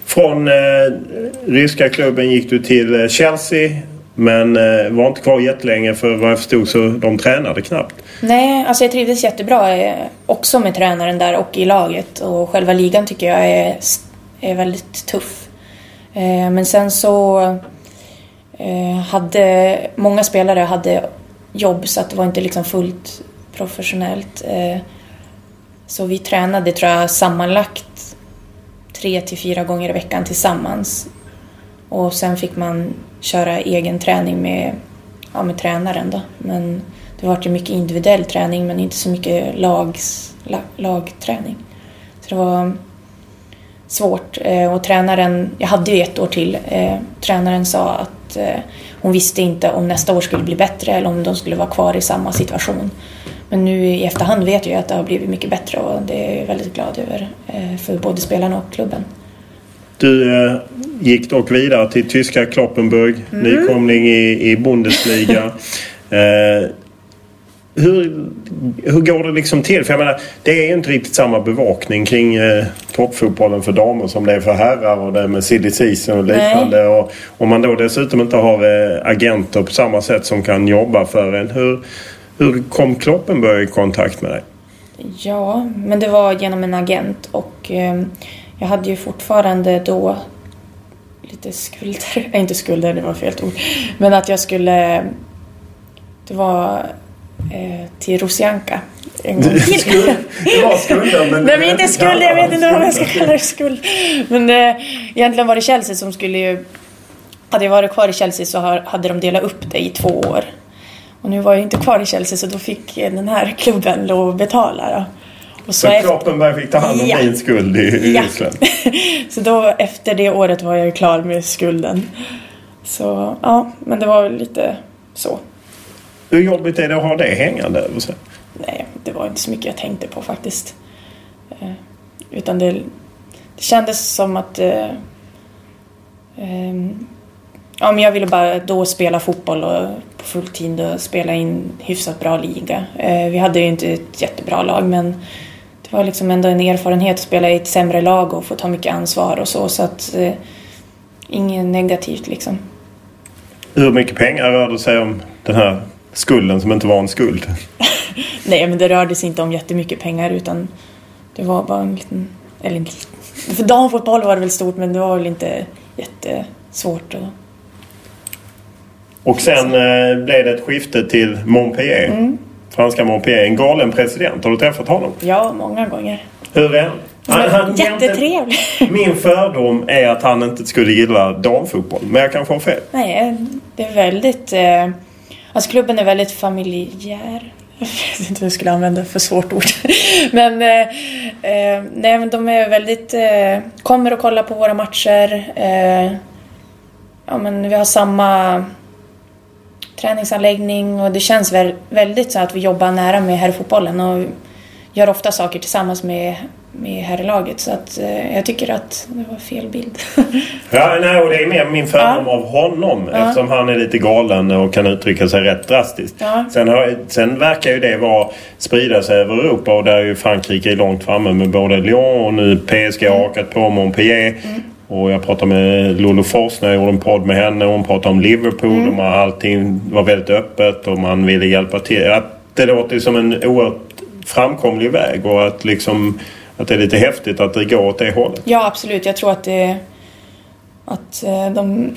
Från 0.05 0.47
eh, 0.47 0.53
ryska 1.45 1.89
klubben 1.89 2.31
gick 2.31 2.49
du 2.49 2.59
till 2.59 3.01
eh, 3.01 3.07
Chelsea 3.07 3.69
men 4.19 4.57
eh, 4.57 4.91
var 4.91 5.07
inte 5.07 5.21
kvar 5.21 5.39
jättelänge 5.39 5.93
för 5.93 6.15
vad 6.15 6.31
jag 6.31 6.37
förstod 6.37 6.67
så 6.67 6.87
de 6.87 7.17
tränade 7.17 7.61
knappt. 7.61 7.95
Nej, 8.21 8.65
alltså 8.67 8.83
jag 8.83 8.91
trivdes 8.91 9.23
jättebra 9.23 9.77
eh, 9.77 10.05
också 10.25 10.59
med 10.59 10.75
tränaren 10.75 11.17
där 11.17 11.35
och 11.35 11.57
i 11.57 11.65
laget. 11.65 12.19
Och 12.19 12.49
själva 12.49 12.73
ligan 12.73 13.05
tycker 13.05 13.27
jag 13.27 13.49
är, 13.49 13.77
är 14.41 14.55
väldigt 14.55 15.05
tuff. 15.05 15.47
Eh, 16.13 16.49
men 16.49 16.65
sen 16.65 16.91
så 16.91 17.39
eh, 18.57 18.97
hade 19.07 19.79
många 19.95 20.23
spelare 20.23 20.59
hade 20.59 21.09
jobb 21.53 21.87
så 21.87 22.01
att 22.01 22.09
det 22.09 22.15
var 22.15 22.25
inte 22.25 22.41
liksom 22.41 22.63
fullt 22.63 23.21
professionellt. 23.55 24.43
Eh, 24.47 24.77
så 25.87 26.05
vi 26.05 26.17
tränade 26.17 26.71
tror 26.71 26.91
jag 26.91 27.11
sammanlagt 27.11 28.15
tre 28.93 29.21
till 29.21 29.37
fyra 29.37 29.63
gånger 29.63 29.89
i 29.89 29.93
veckan 29.93 30.23
tillsammans. 30.23 31.07
Och 31.89 32.13
sen 32.13 32.37
fick 32.37 32.55
man 32.55 32.93
köra 33.19 33.59
egen 33.59 33.99
träning 33.99 34.41
med, 34.41 34.73
ja, 35.33 35.43
med 35.43 35.57
tränaren 35.57 36.09
då. 36.09 36.21
Men 36.37 36.81
det 37.19 37.27
var 37.27 37.39
ju 37.41 37.49
mycket 37.49 37.69
individuell 37.69 38.25
träning 38.25 38.67
men 38.67 38.79
inte 38.79 38.95
så 38.95 39.09
mycket 39.09 39.59
lags, 39.59 40.33
lag, 40.43 40.61
lagträning. 40.75 41.55
Så 42.21 42.29
det 42.29 42.35
var 42.35 42.77
svårt. 43.87 44.37
Eh, 44.41 44.73
och 44.73 44.83
tränaren, 44.83 45.51
jag 45.57 45.67
hade 45.67 45.91
ju 45.91 46.01
ett 46.01 46.19
år 46.19 46.27
till, 46.27 46.57
eh, 46.65 46.95
tränaren 47.21 47.65
sa 47.65 47.89
att 47.89 48.37
eh, 48.37 48.59
hon 49.01 49.11
visste 49.11 49.41
inte 49.41 49.71
om 49.71 49.87
nästa 49.87 50.13
år 50.13 50.21
skulle 50.21 50.43
bli 50.43 50.55
bättre 50.55 50.91
eller 50.91 51.09
om 51.09 51.23
de 51.23 51.35
skulle 51.35 51.55
vara 51.55 51.69
kvar 51.69 51.97
i 51.97 52.01
samma 52.01 52.31
situation. 52.31 52.91
Men 53.49 53.65
nu 53.65 53.85
i 53.85 54.05
efterhand 54.05 54.43
vet 54.43 54.65
jag 54.65 54.79
att 54.79 54.87
det 54.87 54.95
har 54.95 55.03
blivit 55.03 55.29
mycket 55.29 55.49
bättre 55.49 55.79
och 55.79 56.01
det 56.01 56.25
är 56.25 56.39
jag 56.39 56.47
väldigt 56.47 56.73
glad 56.73 56.97
över 56.97 57.29
för 57.77 57.97
både 57.97 58.21
spelarna 58.21 58.57
och 58.57 58.73
klubben. 58.73 59.05
Du 59.97 60.45
eh, 60.45 60.55
gick 60.99 61.29
dock 61.29 61.51
vidare 61.51 61.91
till 61.91 62.09
tyska 62.09 62.45
Kloppenburg, 62.45 63.15
mm. 63.31 63.43
nykomling 63.43 64.07
i, 64.07 64.51
i 64.51 64.57
Bundesliga. 64.57 65.43
eh, 66.09 66.69
hur, 67.79 68.29
hur 68.83 69.01
går 69.01 69.23
det 69.23 69.31
liksom 69.31 69.63
till? 69.63 69.83
För 69.83 69.93
jag 69.93 69.99
menar, 69.99 70.19
det 70.43 70.51
är 70.51 70.67
ju 70.67 70.73
inte 70.73 70.89
riktigt 70.89 71.15
samma 71.15 71.39
bevakning 71.39 72.05
kring 72.05 72.35
eh, 72.35 72.65
toppfotbollen 72.91 73.61
för 73.61 73.71
damer 73.71 74.07
som 74.07 74.25
det 74.25 74.33
är 74.33 74.39
för 74.39 74.53
herrar 74.53 74.97
och 74.97 75.13
det 75.13 75.19
är 75.19 75.27
med 75.27 75.43
silly 75.43 75.71
season 75.71 76.17
och 76.17 76.23
liknande. 76.23 76.87
Och 76.87 77.11
om 77.37 77.49
man 77.49 77.61
då 77.61 77.75
dessutom 77.75 78.21
inte 78.21 78.37
har 78.37 78.53
eh, 78.53 79.05
agenter 79.05 79.63
på 79.63 79.71
samma 79.71 80.01
sätt 80.01 80.25
som 80.25 80.43
kan 80.43 80.67
jobba 80.67 81.05
för 81.05 81.33
en. 81.33 81.49
Hur, 81.49 81.79
hur 82.37 82.63
kom 82.69 82.95
Kloppenburg 82.95 83.69
i 83.69 83.71
kontakt 83.71 84.21
med 84.21 84.31
dig? 84.31 84.41
Ja, 85.17 85.69
men 85.75 85.99
det 85.99 86.07
var 86.07 86.33
genom 86.33 86.63
en 86.63 86.73
agent 86.73 87.29
och 87.31 87.71
eh, 87.71 88.01
jag 88.59 88.67
hade 88.67 88.89
ju 88.89 88.95
fortfarande 88.95 89.79
då 89.79 90.17
lite 91.21 91.51
skulder, 91.51 92.29
inte 92.33 92.55
skulder, 92.55 92.93
det 92.93 93.01
var 93.01 93.13
fel 93.13 93.33
ord, 93.43 93.53
men 93.97 94.13
att 94.13 94.29
jag 94.29 94.39
skulle, 94.39 95.03
det 96.27 96.33
var 96.33 96.85
eh, 97.53 97.89
till 97.99 98.19
Rosianka 98.19 98.81
en 99.23 99.41
gång 99.41 99.59
till. 99.59 100.15
det 100.45 100.61
var 100.63 100.77
skulder 100.77 101.31
men... 101.31 101.43
Nej 101.43 101.59
men 101.59 101.69
inte 101.69 101.87
skulder, 101.87 102.21
jag 102.21 102.35
vet 102.35 102.53
inte 102.53 102.71
vad 102.71 102.81
jag 102.81 102.93
ska 102.93 103.05
kalla 103.05 103.31
det 103.31 103.39
skuld. 103.39 103.85
Men 104.29 104.49
eh, 104.49 104.75
egentligen 105.15 105.47
var 105.47 105.55
det 105.55 105.61
Chelsea 105.61 105.95
som 105.95 106.13
skulle 106.13 106.37
ju, 106.37 106.65
hade 107.49 107.65
jag 107.65 107.71
varit 107.71 107.91
kvar 107.91 108.09
i 108.09 108.13
Chelsea 108.13 108.45
så 108.45 108.59
hade 108.85 109.07
de 109.07 109.19
delat 109.19 109.43
upp 109.43 109.71
det 109.71 109.77
i 109.77 109.89
två 109.89 110.09
år. 110.09 110.43
Och 111.21 111.29
nu 111.29 111.39
var 111.39 111.53
jag 111.53 111.63
inte 111.63 111.77
kvar 111.77 111.99
i 111.99 112.05
Chelsea 112.05 112.37
så 112.37 112.47
då 112.47 112.59
fick 112.59 112.95
den 112.95 113.29
här 113.29 113.55
klubben 113.57 114.07
lov 114.07 114.29
att 114.29 114.35
betala. 114.35 114.91
Då. 114.91 115.05
Och 115.67 115.75
så, 115.75 115.81
så 115.81 115.87
efter... 115.87 116.07
Kloppenberg 116.07 116.61
fick 116.61 116.71
ta 116.71 116.77
hand 116.77 117.01
om 117.01 117.07
ja. 117.07 117.17
din 117.17 117.37
skuld 117.37 117.77
i, 117.77 117.79
i 117.79 118.13
ja. 118.15 118.21
Ryssland? 118.21 118.55
så 119.29 119.41
då 119.41 119.75
efter 119.79 120.15
det 120.15 120.29
året 120.29 120.61
var 120.61 120.75
jag 120.75 120.95
klar 120.95 121.21
med 121.21 121.45
skulden. 121.45 122.09
Så 122.83 123.35
ja, 123.41 123.71
men 123.79 123.99
det 123.99 124.05
var 124.05 124.29
lite 124.29 124.77
så. 125.13 125.39
Hur 126.29 126.41
jobbigt 126.41 126.79
är 126.79 126.89
det 126.89 126.95
att 126.95 127.03
ha 127.03 127.15
det 127.15 127.35
hängande 127.35 127.79
över 127.79 127.99
sig? 127.99 128.15
Nej, 128.53 128.85
det 129.03 129.11
var 129.11 129.27
inte 129.27 129.41
så 129.41 129.51
mycket 129.51 129.65
jag 129.65 129.77
tänkte 129.77 130.07
på 130.07 130.21
faktiskt. 130.21 130.75
Eh, 131.49 131.71
utan 132.31 132.59
det, 132.59 132.71
det 133.55 133.63
kändes 133.63 134.15
som 134.15 134.37
att 134.37 134.59
eh, 134.59 134.85
eh, 136.37 136.75
ja, 137.79 137.91
men 137.91 137.99
jag 137.99 138.11
ville 138.11 138.27
bara 138.27 138.59
då 138.59 138.85
spela 138.85 139.19
fotboll 139.19 139.63
och 139.63 139.87
på 140.17 140.23
fulltid 140.23 140.79
och 140.79 141.01
spela 141.01 141.33
in 141.33 141.71
hyfsat 141.79 142.19
bra 142.19 142.37
liga. 142.37 142.85
Eh, 142.97 143.29
vi 143.29 143.37
hade 143.37 143.59
ju 143.59 143.65
inte 143.65 143.87
ett 143.87 144.21
jättebra 144.21 144.63
lag 144.63 144.83
men 144.85 145.15
det 145.89 145.95
var 145.95 146.03
liksom 146.03 146.31
ändå 146.31 146.49
en 146.49 146.59
erfarenhet 146.59 147.13
att 147.13 147.19
spela 147.19 147.49
i 147.49 147.55
ett 147.55 147.67
sämre 147.67 148.01
lag 148.01 148.33
och 148.33 148.45
få 148.45 148.55
ta 148.55 148.67
mycket 148.67 148.93
ansvar 148.93 149.39
och 149.39 149.47
så. 149.47 149.69
Så 149.69 149.83
att 149.83 150.15
eh, 150.15 150.33
inget 151.27 151.65
negativt 151.65 152.27
liksom. 152.27 152.59
Hur 153.73 153.91
mycket 153.91 154.15
pengar 154.15 154.51
rör 154.51 154.69
det 154.69 154.79
sig 154.79 154.97
om 154.97 155.21
den 155.43 155.55
här 155.55 155.81
skulden 156.13 156.61
som 156.61 156.71
inte 156.71 156.87
var 156.87 156.99
en 156.99 157.07
skuld? 157.07 157.47
Nej, 158.45 158.67
men 158.67 158.77
det 158.77 158.89
rörde 158.89 159.15
sig 159.15 159.29
inte 159.29 159.41
om 159.41 159.51
jättemycket 159.51 159.99
pengar 159.99 160.29
utan 160.29 160.67
det 161.35 161.43
var 161.43 161.63
bara 161.63 161.81
en 161.81 161.95
liten... 161.95 162.27
Eller 162.61 162.75
inte, 162.75 162.91
för 163.33 163.63
damfotboll 163.63 164.23
var 164.23 164.35
det 164.35 164.39
väl 164.39 164.49
stort 164.49 164.77
men 164.77 164.93
det 164.93 164.99
var 164.99 165.17
väl 165.17 165.27
inte 165.27 165.65
jättesvårt. 165.95 167.13
Och, 167.13 167.27
Och 169.23 169.41
sen 169.41 169.65
eh, 169.65 170.25
blev 170.25 170.45
det 170.45 170.53
ett 170.53 170.65
skifte 170.65 171.09
till 171.09 171.39
Montpellier. 171.45 172.07
Mm. 172.07 172.37
Franska 172.77 173.03
Montpellier. 173.03 173.43
En 173.45 173.55
galen 173.55 173.91
president. 173.91 174.43
Har 174.43 174.51
du 174.51 174.57
träffat 174.57 174.87
honom? 174.87 175.11
ja, 175.19 175.53
många 175.53 175.85
gånger. 175.87 176.23
Hur 176.53 176.75
är 176.75 176.81
han? 176.81 176.91
Han- 177.27 177.49
han- 177.49 177.75
Jättetrevlig. 177.75 178.57
Min 178.91 179.15
fördom 179.15 179.83
är 179.87 180.07
att 180.07 180.23
han 180.23 180.43
inte 180.43 180.65
skulle 180.65 180.91
gilla 180.91 181.31
damfotboll. 181.31 182.01
Men 182.03 182.21
jag 182.21 182.31
kanske 182.31 182.53
har 182.53 182.59
fel. 182.59 182.79
Nej, 182.91 183.35
det 183.75 183.83
är 183.83 183.93
väldigt... 183.93 184.53
Eh, 184.53 184.89
alltså 185.53 185.71
klubben 185.71 185.99
är 185.99 186.03
väldigt 186.05 186.31
familjär. 186.31 187.53
Jag 187.79 187.87
vet 188.19 188.29
inte 188.29 188.41
vad 188.41 188.45
jag 188.45 188.51
skulle 188.51 188.71
använda 188.71 189.05
för 189.05 189.19
svårt 189.19 189.53
ord. 189.53 189.63
Men, 190.31 190.61
eh, 190.61 190.81
eh, 191.51 191.83
nej, 191.93 192.17
men 192.19 192.29
de 192.29 192.49
är 192.49 192.69
väldigt... 192.69 193.13
Eh, 193.13 193.59
kommer 193.83 194.13
och 194.13 194.19
kollar 194.19 194.43
på 194.43 194.53
våra 194.53 194.73
matcher. 194.73 195.51
Eh, 195.55 196.11
ja, 197.25 197.37
men 197.37 197.69
vi 197.69 197.75
har 197.75 197.85
samma 197.85 198.63
träningsanläggning 200.01 201.01
och 201.01 201.11
det 201.11 201.19
känns 201.19 201.53
väl, 201.53 201.73
väldigt 201.89 202.31
så 202.31 202.39
att 202.39 202.55
vi 202.55 202.59
jobbar 202.59 202.91
nära 202.91 203.19
med 203.19 203.37
herrfotbollen 203.39 203.99
och 203.99 204.23
gör 204.93 205.09
ofta 205.09 205.31
saker 205.31 205.59
tillsammans 205.59 206.03
med, 206.03 206.35
med 206.71 207.03
herrlaget. 207.03 207.59
Så 207.59 207.71
att, 207.71 207.99
eh, 207.99 208.35
jag 208.35 208.45
tycker 208.45 208.71
att 208.71 209.07
det 209.09 209.23
var 209.31 209.39
fel 209.39 209.67
bild. 209.69 209.97
Ja, 210.71 210.97
nej, 211.01 211.21
och 211.21 211.29
det 211.29 211.35
är 211.35 211.47
mer 211.47 211.65
min 211.65 211.87
fördom 211.87 212.23
Ja. 212.27 212.31
av 212.33 212.47
honom 212.47 213.09
Ja. 213.11 213.17
eftersom 213.17 213.49
han 213.49 213.69
är 213.69 213.75
lite 213.75 213.97
galen 213.97 214.51
och 214.51 214.73
kan 214.73 214.85
uttrycka 214.87 215.27
sig 215.29 215.41
rätt 215.41 215.67
drastiskt. 215.67 216.15
Ja. 216.17 216.45
Sen, 216.53 216.67
har, 216.67 216.97
sen 217.07 217.39
verkar 217.39 217.71
ju 217.71 217.79
det 217.79 217.97
vara 217.97 218.27
sprida 218.57 219.01
sig 219.03 219.17
över 219.21 219.33
Europa 219.35 219.73
och 219.73 219.83
där 219.83 219.97
är 219.97 220.05
ju 220.05 220.15
Frankrike 220.15 220.75
långt 220.75 221.03
framme 221.03 221.33
med 221.33 221.49
både 221.49 221.77
Lyon 221.77 222.25
och 222.25 222.33
nu 222.33 222.57
PSG 222.57 223.07
har 223.09 223.17
hakat 223.19 223.49
på 223.53 223.69
Montpellier. 223.69 224.35
Och 224.87 225.11
jag 225.11 225.23
pratade 225.25 225.45
med 225.45 226.01
Lolo 226.01 226.23
Fors 226.23 226.61
när 226.61 226.69
jag 226.69 226.77
gjorde 226.77 226.91
en 226.91 226.99
podd 226.99 227.25
med 227.25 227.35
henne. 227.35 227.65
Hon 227.65 227.83
pratade 227.83 228.09
om 228.09 228.21
Liverpool 228.21 228.87
och 228.87 228.93
man, 228.93 229.13
allting 229.13 229.81
var 229.91 230.03
väldigt 230.03 230.29
öppet 230.29 230.87
och 230.87 230.99
man 230.99 231.25
ville 231.25 231.45
hjälpa 231.45 231.79
till. 231.79 232.11
Att 232.11 232.39
det 232.53 232.65
låter 232.65 232.99
som 232.99 233.15
en 233.15 233.43
oerhört 233.43 233.81
framkomlig 234.25 234.91
väg 234.91 235.25
och 235.25 235.47
att 235.47 235.65
liksom 235.65 236.19
att 236.57 236.67
det 236.67 236.73
är 236.73 236.77
lite 236.79 236.97
häftigt 236.97 237.39
att 237.39 237.53
det 237.53 237.65
går 237.65 237.85
åt 237.85 237.97
det 237.97 238.15
hållet. 238.15 238.41
Ja, 238.43 238.65
absolut. 238.67 239.05
Jag 239.05 239.17
tror 239.17 239.31
att 239.31 239.43
det... 239.43 239.77
Att 240.85 241.23
eh, 241.23 241.49
de 241.49 241.91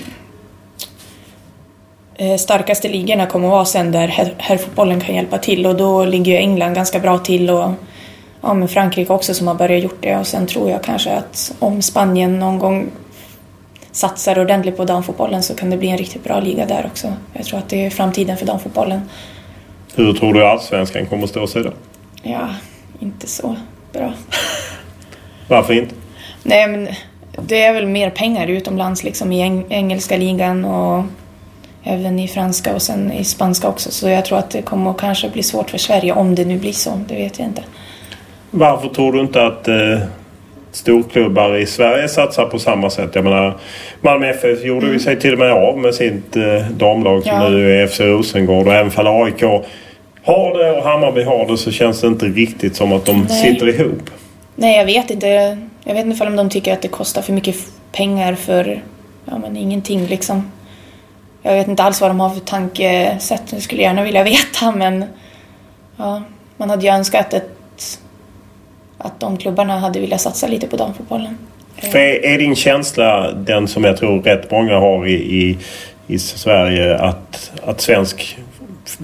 eh, 2.17 2.37
starkaste 2.37 2.89
ligorna 2.89 3.27
kommer 3.27 3.47
att 3.47 3.53
vara 3.53 3.65
sen 3.65 3.93
där 3.93 4.09
herr- 4.09 4.35
herrfotbollen 4.39 5.01
kan 5.01 5.15
hjälpa 5.15 5.39
till 5.39 5.67
och 5.67 5.77
då 5.77 6.05
ligger 6.05 6.33
ju 6.33 6.39
England 6.39 6.75
ganska 6.75 6.99
bra 6.99 7.19
till 7.19 7.51
och 7.51 7.71
ja, 8.41 8.55
men 8.55 8.69
Frankrike 8.69 9.13
också 9.13 9.35
som 9.35 9.47
har 9.49 9.55
börjat 9.55 9.83
gjort 9.83 9.99
det 10.03 10.17
och 10.17 10.27
sen 10.27 10.47
tror 10.47 10.71
jag 10.71 10.83
kanske 10.83 11.13
att 11.13 11.53
om 11.59 11.83
Spanien 11.83 12.39
någon 12.39 12.59
gång 12.59 12.87
satsar 13.93 14.39
ordentligt 14.39 14.77
på 14.77 14.85
damfotbollen 14.85 15.43
så 15.43 15.55
kan 15.55 15.71
det 15.71 15.77
bli 15.77 15.89
en 15.89 15.99
riktigt 15.99 16.25
bra 16.25 16.41
liga 16.41 16.67
där 16.67 16.87
också. 16.87 17.13
Jag 17.33 17.47
tror 17.47 17.59
att 17.59 17.69
det 17.69 17.87
är 17.87 17.91
framtiden 17.91 18.37
för 18.37 18.47
damfotbollen. 18.47 19.01
Hur 19.95 20.13
tror 20.13 20.35
du 20.35 20.45
allsvenskan 20.47 21.07
kommer 21.07 21.25
att 21.25 21.31
stå 21.31 21.47
sig 21.47 21.63
då? 21.63 21.71
Ja, 22.23 22.49
inte 22.99 23.27
så 23.27 23.57
bra. 23.93 24.13
Varför 25.49 25.73
inte? 25.73 25.95
Nej, 26.43 26.69
men 26.69 26.89
det 27.47 27.63
är 27.63 27.73
väl 27.75 27.87
mer 27.87 28.11
pengar 28.11 28.47
utomlands 28.47 29.05
liksom 29.05 29.33
i 29.33 29.43
eng- 29.43 29.67
engelska 29.69 30.17
ligan 30.17 30.65
och 30.65 31.05
även 31.83 32.19
i 32.19 32.29
franska 32.29 32.75
och 32.75 32.83
sen 32.83 33.13
i 33.13 33.25
spanska 33.25 33.69
också. 33.69 33.91
Så 33.91 34.09
jag 34.09 34.25
tror 34.25 34.39
att 34.39 34.51
det 34.51 34.63
kommer 34.63 34.91
att 34.91 34.99
kanske 35.01 35.29
bli 35.31 35.43
svårt 35.43 35.71
för 35.71 35.79
Sverige 35.79 36.13
om 36.13 36.35
det 36.35 36.45
nu 36.45 36.59
blir 36.59 36.73
så. 36.73 37.01
Det 37.09 37.15
vet 37.15 37.39
jag 37.39 37.49
inte. 37.49 37.63
Varför 38.51 38.89
tror 38.89 39.13
du 39.13 39.21
inte 39.21 39.47
att 39.47 39.69
eh, 39.69 39.99
storklubbar 40.73 41.57
i 41.57 41.67
Sverige 41.67 42.09
satsar 42.09 42.45
på 42.47 42.59
samma 42.59 42.91
sätt? 42.91 43.11
Jag 43.15 43.25
menar, 43.25 43.57
Malmö 44.01 44.31
FF 44.31 44.65
gjorde 44.65 44.87
ju 44.87 44.99
sig 45.01 45.21
till 45.21 45.33
och 45.33 45.39
med 45.39 45.53
av 45.53 45.79
med 45.79 45.95
sitt 45.95 46.37
eh, 46.37 46.67
damlag 46.71 47.23
som 47.23 47.33
Ja. 47.33 47.49
nu 47.49 47.83
är 47.83 47.87
FC 47.87 48.01
Rosengård. 48.01 48.67
Och 48.67 48.75
även 48.75 48.91
fall 48.91 49.07
AIK 49.07 49.43
har 50.25 50.59
det 50.59 50.71
och 50.71 50.85
Hammarby 50.85 51.23
har 51.23 51.47
det 51.47 51.57
så 51.57 51.71
känns 51.71 52.01
det 52.01 52.07
inte 52.07 52.27
riktigt 52.27 52.77
som 52.77 52.93
att 52.93 53.05
de 53.07 53.27
Nej. 53.29 53.43
sitter 53.43 53.69
ihop. 53.69 54.11
Nej, 54.57 54.77
jag 54.77 54.85
vet 54.85 55.11
inte. 55.11 55.59
Jag 55.85 55.95
vet 55.95 56.07
inte 56.07 56.25
om 56.27 56.37
de 56.37 56.51
tycker 56.51 56.73
att 56.73 56.83
det 56.83 56.89
kostar 56.89 57.23
för 57.23 57.33
mycket 57.33 57.57
pengar 57.93 58.35
för 58.35 58.83
ja, 59.25 59.39
men 59.39 59.57
ingenting 59.57 60.07
liksom. 60.07 60.53
Jag 61.43 61.55
vet 61.55 61.69
inte 61.69 61.83
alls 61.83 62.01
vad 62.01 62.11
de 62.11 62.21
har 62.21 62.31
för 62.31 62.41
tankesätt. 62.41 63.43
Jag 63.51 63.63
skulle 63.63 63.83
gärna 63.83 64.03
vilja 64.03 64.25
veta 64.25 64.73
men 64.77 65.05
ja, 65.97 66.23
man 66.57 66.71
hade 66.71 66.83
ju 66.87 66.93
önskat 66.93 67.35
ett, 67.35 67.51
att 69.01 69.21
de 69.21 69.37
klubbarna 69.37 69.79
hade 69.79 70.01
velat 70.01 70.21
satsa 70.21 70.47
lite 70.47 70.67
på 70.67 70.77
damfotbollen. 70.77 71.39
För 71.77 71.99
är, 71.99 72.39
din 72.39 72.57
känsla 72.57 73.33
den 73.33 73.69
som 73.69 73.85
jag 73.85 73.97
tror 73.97 74.23
rätt 74.23 74.51
många 74.51 74.79
har 74.79 75.07
i, 75.07 75.13
i, 75.13 75.59
i 76.07 76.19
Sverige 76.19 76.99
att, 76.99 77.53
att 77.65 77.81
svensk 77.81 78.39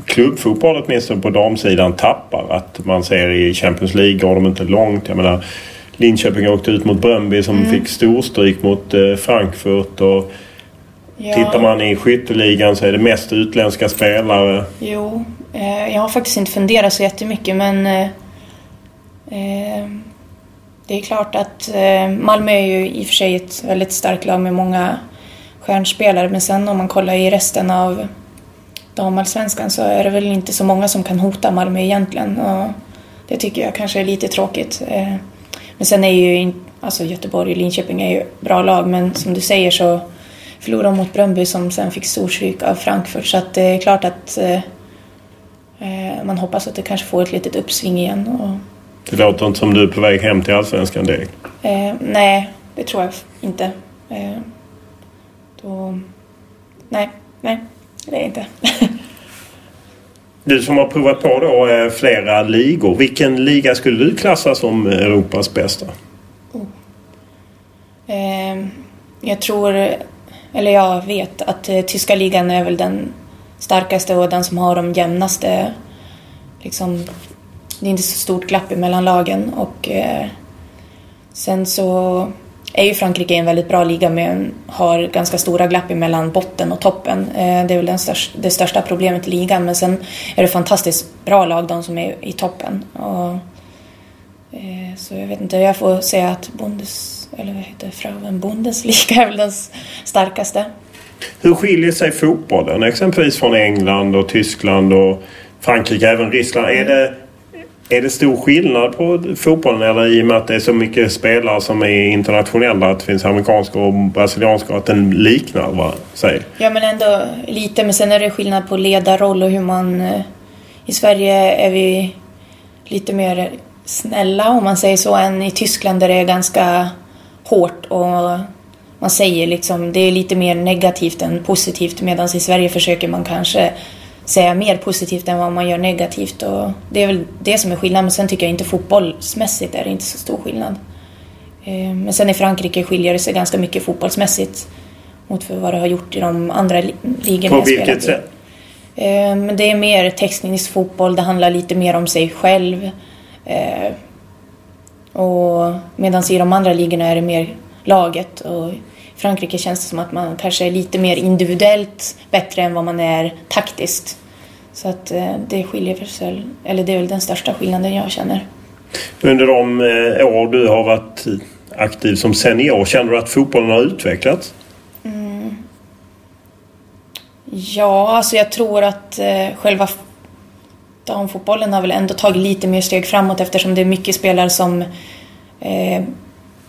klubbfotboll 0.05 0.83
åtminstone 0.85 1.23
på 1.23 1.31
damsidan 1.31 1.93
tappar? 1.93 2.47
Att 2.51 2.85
man 2.85 3.05
ser 3.05 3.31
i 3.31 3.55
Champions 3.55 3.95
League 3.95 4.19
går 4.19 4.35
de 4.35 4.47
inte 4.47 4.65
långt. 4.65 5.09
Jag 5.09 5.17
menar, 5.17 5.45
Linköping 5.97 6.49
åkte 6.49 6.71
ut 6.71 6.85
mot 6.85 7.01
Bröndby 7.01 7.43
som 7.43 7.65
fick 7.65 7.89
storstryk 7.89 8.63
mot 8.63 8.95
eh, 8.95 9.17
Frankfurt. 9.17 10.01
Och 10.01 10.33
Ja. 11.19 11.35
Tittar 11.35 11.61
man 11.61 11.81
i 11.81 11.97
skytteligan 11.97 12.77
så 12.77 12.87
är 12.87 12.93
det 12.93 12.99
mest 12.99 13.33
utländska 13.33 13.89
spelare. 13.89 14.65
Jo, 14.79 15.25
eh, 15.53 15.95
jag 15.95 16.01
har 16.01 16.09
faktiskt 16.09 16.37
inte 16.37 16.51
funderat 16.51 16.93
så 16.93 17.03
jättemycket 17.03 17.57
men 17.57 17.87
eh, 17.87 18.07
Ehm, 19.31 20.05
det 20.87 20.99
är 20.99 21.03
klart 21.03 21.35
att 21.35 21.69
eh, 21.75 22.09
Malmö 22.09 22.53
är 22.53 22.67
ju 22.67 22.89
i 22.89 23.03
och 23.03 23.07
för 23.07 23.15
sig 23.15 23.37
ett 23.37 23.65
väldigt 23.65 23.93
starkt 23.93 24.25
lag 24.25 24.41
med 24.41 24.55
många 24.55 24.99
stjärnspelare 25.61 26.29
men 26.29 26.41
sen 26.41 26.69
om 26.69 26.77
man 26.77 26.89
kollar 26.89 27.15
i 27.15 27.31
resten 27.31 27.71
av 27.71 28.09
damallsvenskan 28.95 29.71
så 29.71 29.83
är 29.83 30.05
det 30.05 30.11
väl 30.11 30.27
inte 30.27 30.53
så 30.53 30.65
många 30.65 30.89
som 30.89 31.03
kan 31.03 31.21
hota 31.21 31.51
Malmö 31.51 31.81
egentligen 31.81 32.39
och 32.39 32.67
det 33.29 33.37
tycker 33.37 33.63
jag 33.63 33.75
kanske 33.75 34.01
är 34.01 34.05
lite 34.05 34.29
tråkigt. 34.29 34.83
Eh, 34.89 35.15
men 35.79 35.87
sen 35.87 36.05
är 36.05 36.13
ju 36.13 36.37
in, 36.37 36.55
alltså 36.81 37.05
Göteborg 37.05 37.51
och 37.51 37.57
Linköping 37.57 38.03
är 38.03 38.11
ju 38.11 38.25
bra 38.41 38.63
lag 38.63 38.87
men 38.87 39.15
som 39.15 39.35
du 39.35 39.41
säger 39.41 39.71
så 39.71 40.01
förlorade 40.61 40.89
de 40.89 40.97
mot 40.97 41.13
Bröndby 41.13 41.47
som 41.47 41.71
sen 41.71 41.91
fick 41.91 42.05
storstryk 42.05 42.63
av 42.63 42.75
Frankfurt. 42.75 43.27
Så 43.27 43.37
att 43.37 43.55
det 43.55 43.63
är 43.63 43.81
klart 43.81 44.05
att 44.05 44.39
eh, 44.39 44.61
eh 45.79 46.25
man 46.25 46.39
hoppas 46.39 46.67
att 46.67 46.75
det 46.75 46.83
kanske 46.83 47.07
får 47.07 47.23
ett 47.23 47.33
litet 47.33 47.57
uppsving 47.57 47.99
igen. 47.99 48.29
Och, 48.29 48.76
det 49.11 49.17
låter 49.17 49.47
inte 49.47 49.59
som 49.59 49.75
du 49.75 49.83
är 49.83 49.87
på 49.87 50.01
väg 50.01 50.21
hem 50.21 50.43
till 50.43 50.55
Allsvenskan 50.55 51.05
direkt. 51.05 51.33
eh, 51.63 51.95
nej, 52.01 52.53
det 52.75 52.85
tror 52.85 53.03
jag 53.03 53.13
inte. 53.41 53.71
Eh, 54.09 54.39
då, 55.63 55.99
nej, 56.89 57.11
nej, 57.41 57.59
det 58.07 58.17
är 58.17 58.21
det 58.21 58.25
inte. 58.25 58.47
Du 60.45 60.63
som 60.63 60.79
har 60.79 60.87
provat 60.87 61.23
på 61.23 61.39
då 61.41 61.67
eh, 61.67 61.91
flera 61.91 62.43
ligor. 62.43 62.95
Vilken 62.97 63.45
liga 63.45 63.75
skulle 63.75 64.05
du 64.05 64.17
klassa 64.17 64.55
som 64.55 64.87
Europas 64.87 65.55
bästa? 65.55 65.87
Eh, 68.07 68.67
jag 69.21 69.41
tror, 69.41 69.89
eller 70.53 70.71
jag 70.71 71.07
vet 71.07 71.43
att 71.43 71.69
eh, 71.69 71.81
tyska 71.81 72.15
ligan 72.15 72.51
är 72.51 72.65
väl 72.65 72.77
den 72.77 73.13
starkaste 73.59 74.17
och 74.17 74.29
den 74.31 74.45
som 74.45 74.59
har 74.59 74.77
de 74.77 74.93
jämnaste, 74.93 75.73
liksom, 76.61 77.05
det 77.81 77.87
är 77.87 77.91
inte 77.91 78.03
så 78.03 78.19
stort 78.19 78.47
glapp 78.47 78.71
mellan 78.71 79.05
lagen 79.05 79.55
och 79.55 79.89
eh, 79.91 80.27
sen 81.33 81.67
så 81.67 82.29
är 82.73 82.85
ju 82.85 82.95
Frankrike 82.95 83.35
en 83.35 83.45
väldigt 83.45 83.69
bra 83.69 83.85
liga 83.85 84.11
men 84.11 84.55
har 84.67 85.03
ganska 85.03 85.39
stora 85.39 85.67
glapp 85.67 85.89
mellan 85.89 86.33
botten 86.33 86.73
och 86.73 86.81
toppen. 86.81 87.29
Eh, 87.29 87.67
det 87.67 87.75
är 87.75 87.77
väl 87.77 87.87
den 87.87 87.99
största, 87.99 88.39
det 88.39 88.51
största 88.51 88.83
problemet 88.83 89.29
i 89.29 89.31
ligan 89.31 89.65
men 89.65 89.75
sen 89.75 89.97
är 90.37 90.43
det 90.43 90.49
fantastiskt 90.49 91.07
bra 91.25 91.47
lag 91.47 91.67
de 91.67 91.83
som 91.83 91.99
är 91.99 92.17
i 92.21 92.33
toppen. 92.33 92.85
Och, 92.93 93.37
Eh, 94.53 94.97
Så 94.97 95.15
jag 95.15 95.27
vet 95.27 95.41
inte, 95.41 95.57
jag 95.57 95.77
får 95.77 96.01
säga 96.01 96.29
att 96.29 96.51
Bundes, 96.53 97.29
eller 97.39 97.55
vad 97.55 97.63
heter 97.63 97.91
Frauen 97.91 98.41
Bundesliga 98.41 99.23
är 99.23 99.27
väl 99.27 99.37
den 99.37 99.53
starkaste. 100.05 100.65
Hur 101.41 101.55
skiljer 101.55 101.93
sig 101.93 102.13
fotbollen 102.13 102.83
exempelvis 102.83 103.39
från 103.39 103.55
England 103.55 104.17
och 104.17 104.29
Tyskland 104.29 104.93
och 104.93 105.23
Frankrike, 105.61 106.09
även 106.09 106.33
Ryssland? 106.33 106.67
Är 106.67 106.85
det, 106.85 107.15
är 107.89 108.03
det 108.03 108.11
stor 108.11 108.37
skillnad 108.37 108.97
på 108.97 109.23
fotbollen 109.37 109.83
eller 109.83 110.07
i 110.07 110.23
och 110.23 110.27
med 110.27 110.37
att 110.37 110.47
det 110.47 110.55
är 110.55 110.61
så 110.61 110.73
mycket 110.73 111.13
spelare 111.13 111.61
som 111.61 111.83
är 111.83 112.09
internationella, 112.09 112.91
att 112.91 112.99
det 112.99 113.05
finns 113.05 113.25
amerikanska 113.25 113.79
och 113.79 113.93
brasilianska, 113.93 114.77
att 114.77 114.87
den 114.87 115.11
liknar 115.11 115.71
vad 115.71 115.95
säger? 116.15 116.43
Ja 116.59 116.71
men 116.71 116.83
ändå 116.83 117.23
lite, 117.47 117.85
men 117.85 117.95
sen 117.95 118.13
är 118.13 118.21
det 118.21 118.31
skillnad 118.31 118.69
på 118.69 118.77
ledarroll 118.77 119.43
och 119.43 119.51
hur 119.51 119.61
man... 119.61 120.01
Eh, 120.01 120.21
I 120.87 120.93
Sverige 120.93 121.35
är 121.67 121.71
vi 121.71 122.15
lite 122.85 123.13
mer 123.13 123.51
snälla 123.85 124.49
om 124.49 124.65
man 124.65 124.77
säger 124.77 124.97
så 124.97 125.17
än 125.17 125.43
i 125.43 125.51
Tyskland 125.51 126.01
där 126.01 126.09
det 126.09 126.15
är 126.15 126.25
ganska 126.25 126.89
hårt 127.45 127.87
och 127.89 128.39
man 128.99 129.11
säger 129.11 129.47
liksom 129.47 129.93
det 129.93 130.01
är 130.01 130.13
lite 130.13 130.37
mer 130.37 130.55
negativt 130.55 131.23
än 131.23 131.45
positivt 131.45 132.03
medan 132.03 132.29
i 132.35 132.41
Sverige 132.41 132.69
försöker 132.69 133.09
man 133.09 133.25
kanske 133.25 133.73
säga 134.27 134.55
mer 134.55 134.77
positivt 134.77 135.29
än 135.29 135.39
vad 135.39 135.53
man 135.53 135.69
gör 135.69 135.79
negativt 135.79 136.43
och 136.43 136.71
det 136.91 137.03
är 137.03 137.07
väl 137.07 137.25
det 137.39 137.59
som 137.59 137.73
är 137.73 137.77
skillnaden 137.77 138.05
men 138.05 138.11
sen 138.11 138.29
tycker 138.29 138.47
jag 138.47 138.51
inte 138.51 138.65
fotbollsmässigt 138.65 139.75
är 139.75 139.85
det 139.85 139.91
inte 139.91 140.05
så 140.05 140.19
stor 140.19 140.39
skillnad. 140.45 140.75
Eh, 141.65 141.95
men 141.95 142.13
sen 142.13 142.31
i 142.31 142.35
Frankrike 142.35 142.85
skiljer 142.85 143.13
det 143.13 143.19
sig 143.19 143.33
ganska 143.33 143.59
mycket 143.59 143.83
fotbollsmässigt 143.83 144.69
mot 145.29 145.51
vad 145.51 145.75
det 145.75 145.79
har 145.79 145.87
gjort 145.87 146.17
i 146.17 146.21
de 146.21 146.51
andra 146.51 146.83
ligorna 147.23 147.57
På 147.57 147.65
vilket 147.65 148.03
sätt? 148.03 148.31
Eh, 148.97 149.37
men 149.37 149.57
det 149.57 149.71
är 149.71 149.77
mer 149.77 150.11
teknisk 150.11 150.71
fotboll, 150.71 151.17
det 151.17 151.23
handlar 151.23 151.51
lite 151.51 151.75
mer 151.75 151.97
om 151.97 152.07
sig 152.07 152.31
själv. 152.31 152.91
Eh, 153.45 153.93
och 155.13 155.75
medan 155.97 156.23
i 156.31 156.39
de 156.39 156.53
andra 156.53 156.73
ligorna 156.73 157.05
är 157.05 157.15
det 157.15 157.23
mer 157.23 157.57
laget. 157.85 158.41
Och 158.41 158.73
Frankrike 159.17 159.59
känns 159.59 159.81
det 159.81 159.89
som 159.89 159.99
att 159.99 160.13
man 160.13 160.37
kanske 160.37 160.67
är 160.67 160.71
lite 160.71 160.99
mer 160.99 161.17
individuellt 161.17 162.17
bättre 162.31 162.63
än 162.63 162.75
vad 162.75 162.85
man 162.85 163.01
är 163.01 163.35
taktiskt. 163.49 164.19
Så 164.73 164.89
att 164.89 165.13
det 165.49 165.65
skiljer 165.65 166.05
sig, 166.05 166.43
eller 166.65 166.85
det 166.85 166.93
är 166.93 166.99
väl 166.99 167.09
den 167.09 167.21
största 167.21 167.55
skillnaden 167.55 167.95
jag 167.95 168.11
känner. 168.11 168.47
Under 169.23 169.47
de 169.47 169.81
år 170.25 170.53
du 170.53 170.69
har 170.69 170.85
varit 170.85 171.25
aktiv 171.77 172.15
som 172.15 172.35
senior, 172.35 172.85
känner 172.85 173.13
du 173.13 173.19
att 173.19 173.29
fotbollen 173.29 173.71
har 173.71 173.83
utvecklats? 173.83 174.55
Mm. 175.05 175.57
Ja, 177.51 178.09
alltså 178.09 178.37
jag 178.37 178.53
tror 178.53 178.85
att 178.85 179.19
eh, 179.19 179.49
själva 179.57 179.89
damfotbollen 181.05 181.73
har 181.73 181.81
väl 181.81 181.91
ändå 181.91 182.15
tagit 182.15 182.37
lite 182.37 182.67
mer 182.67 182.81
steg 182.81 183.07
framåt 183.07 183.41
eftersom 183.41 183.75
det 183.75 183.81
är 183.81 183.85
mycket 183.85 184.15
spelare 184.15 184.51
som 184.51 184.83
eh, 185.61 186.03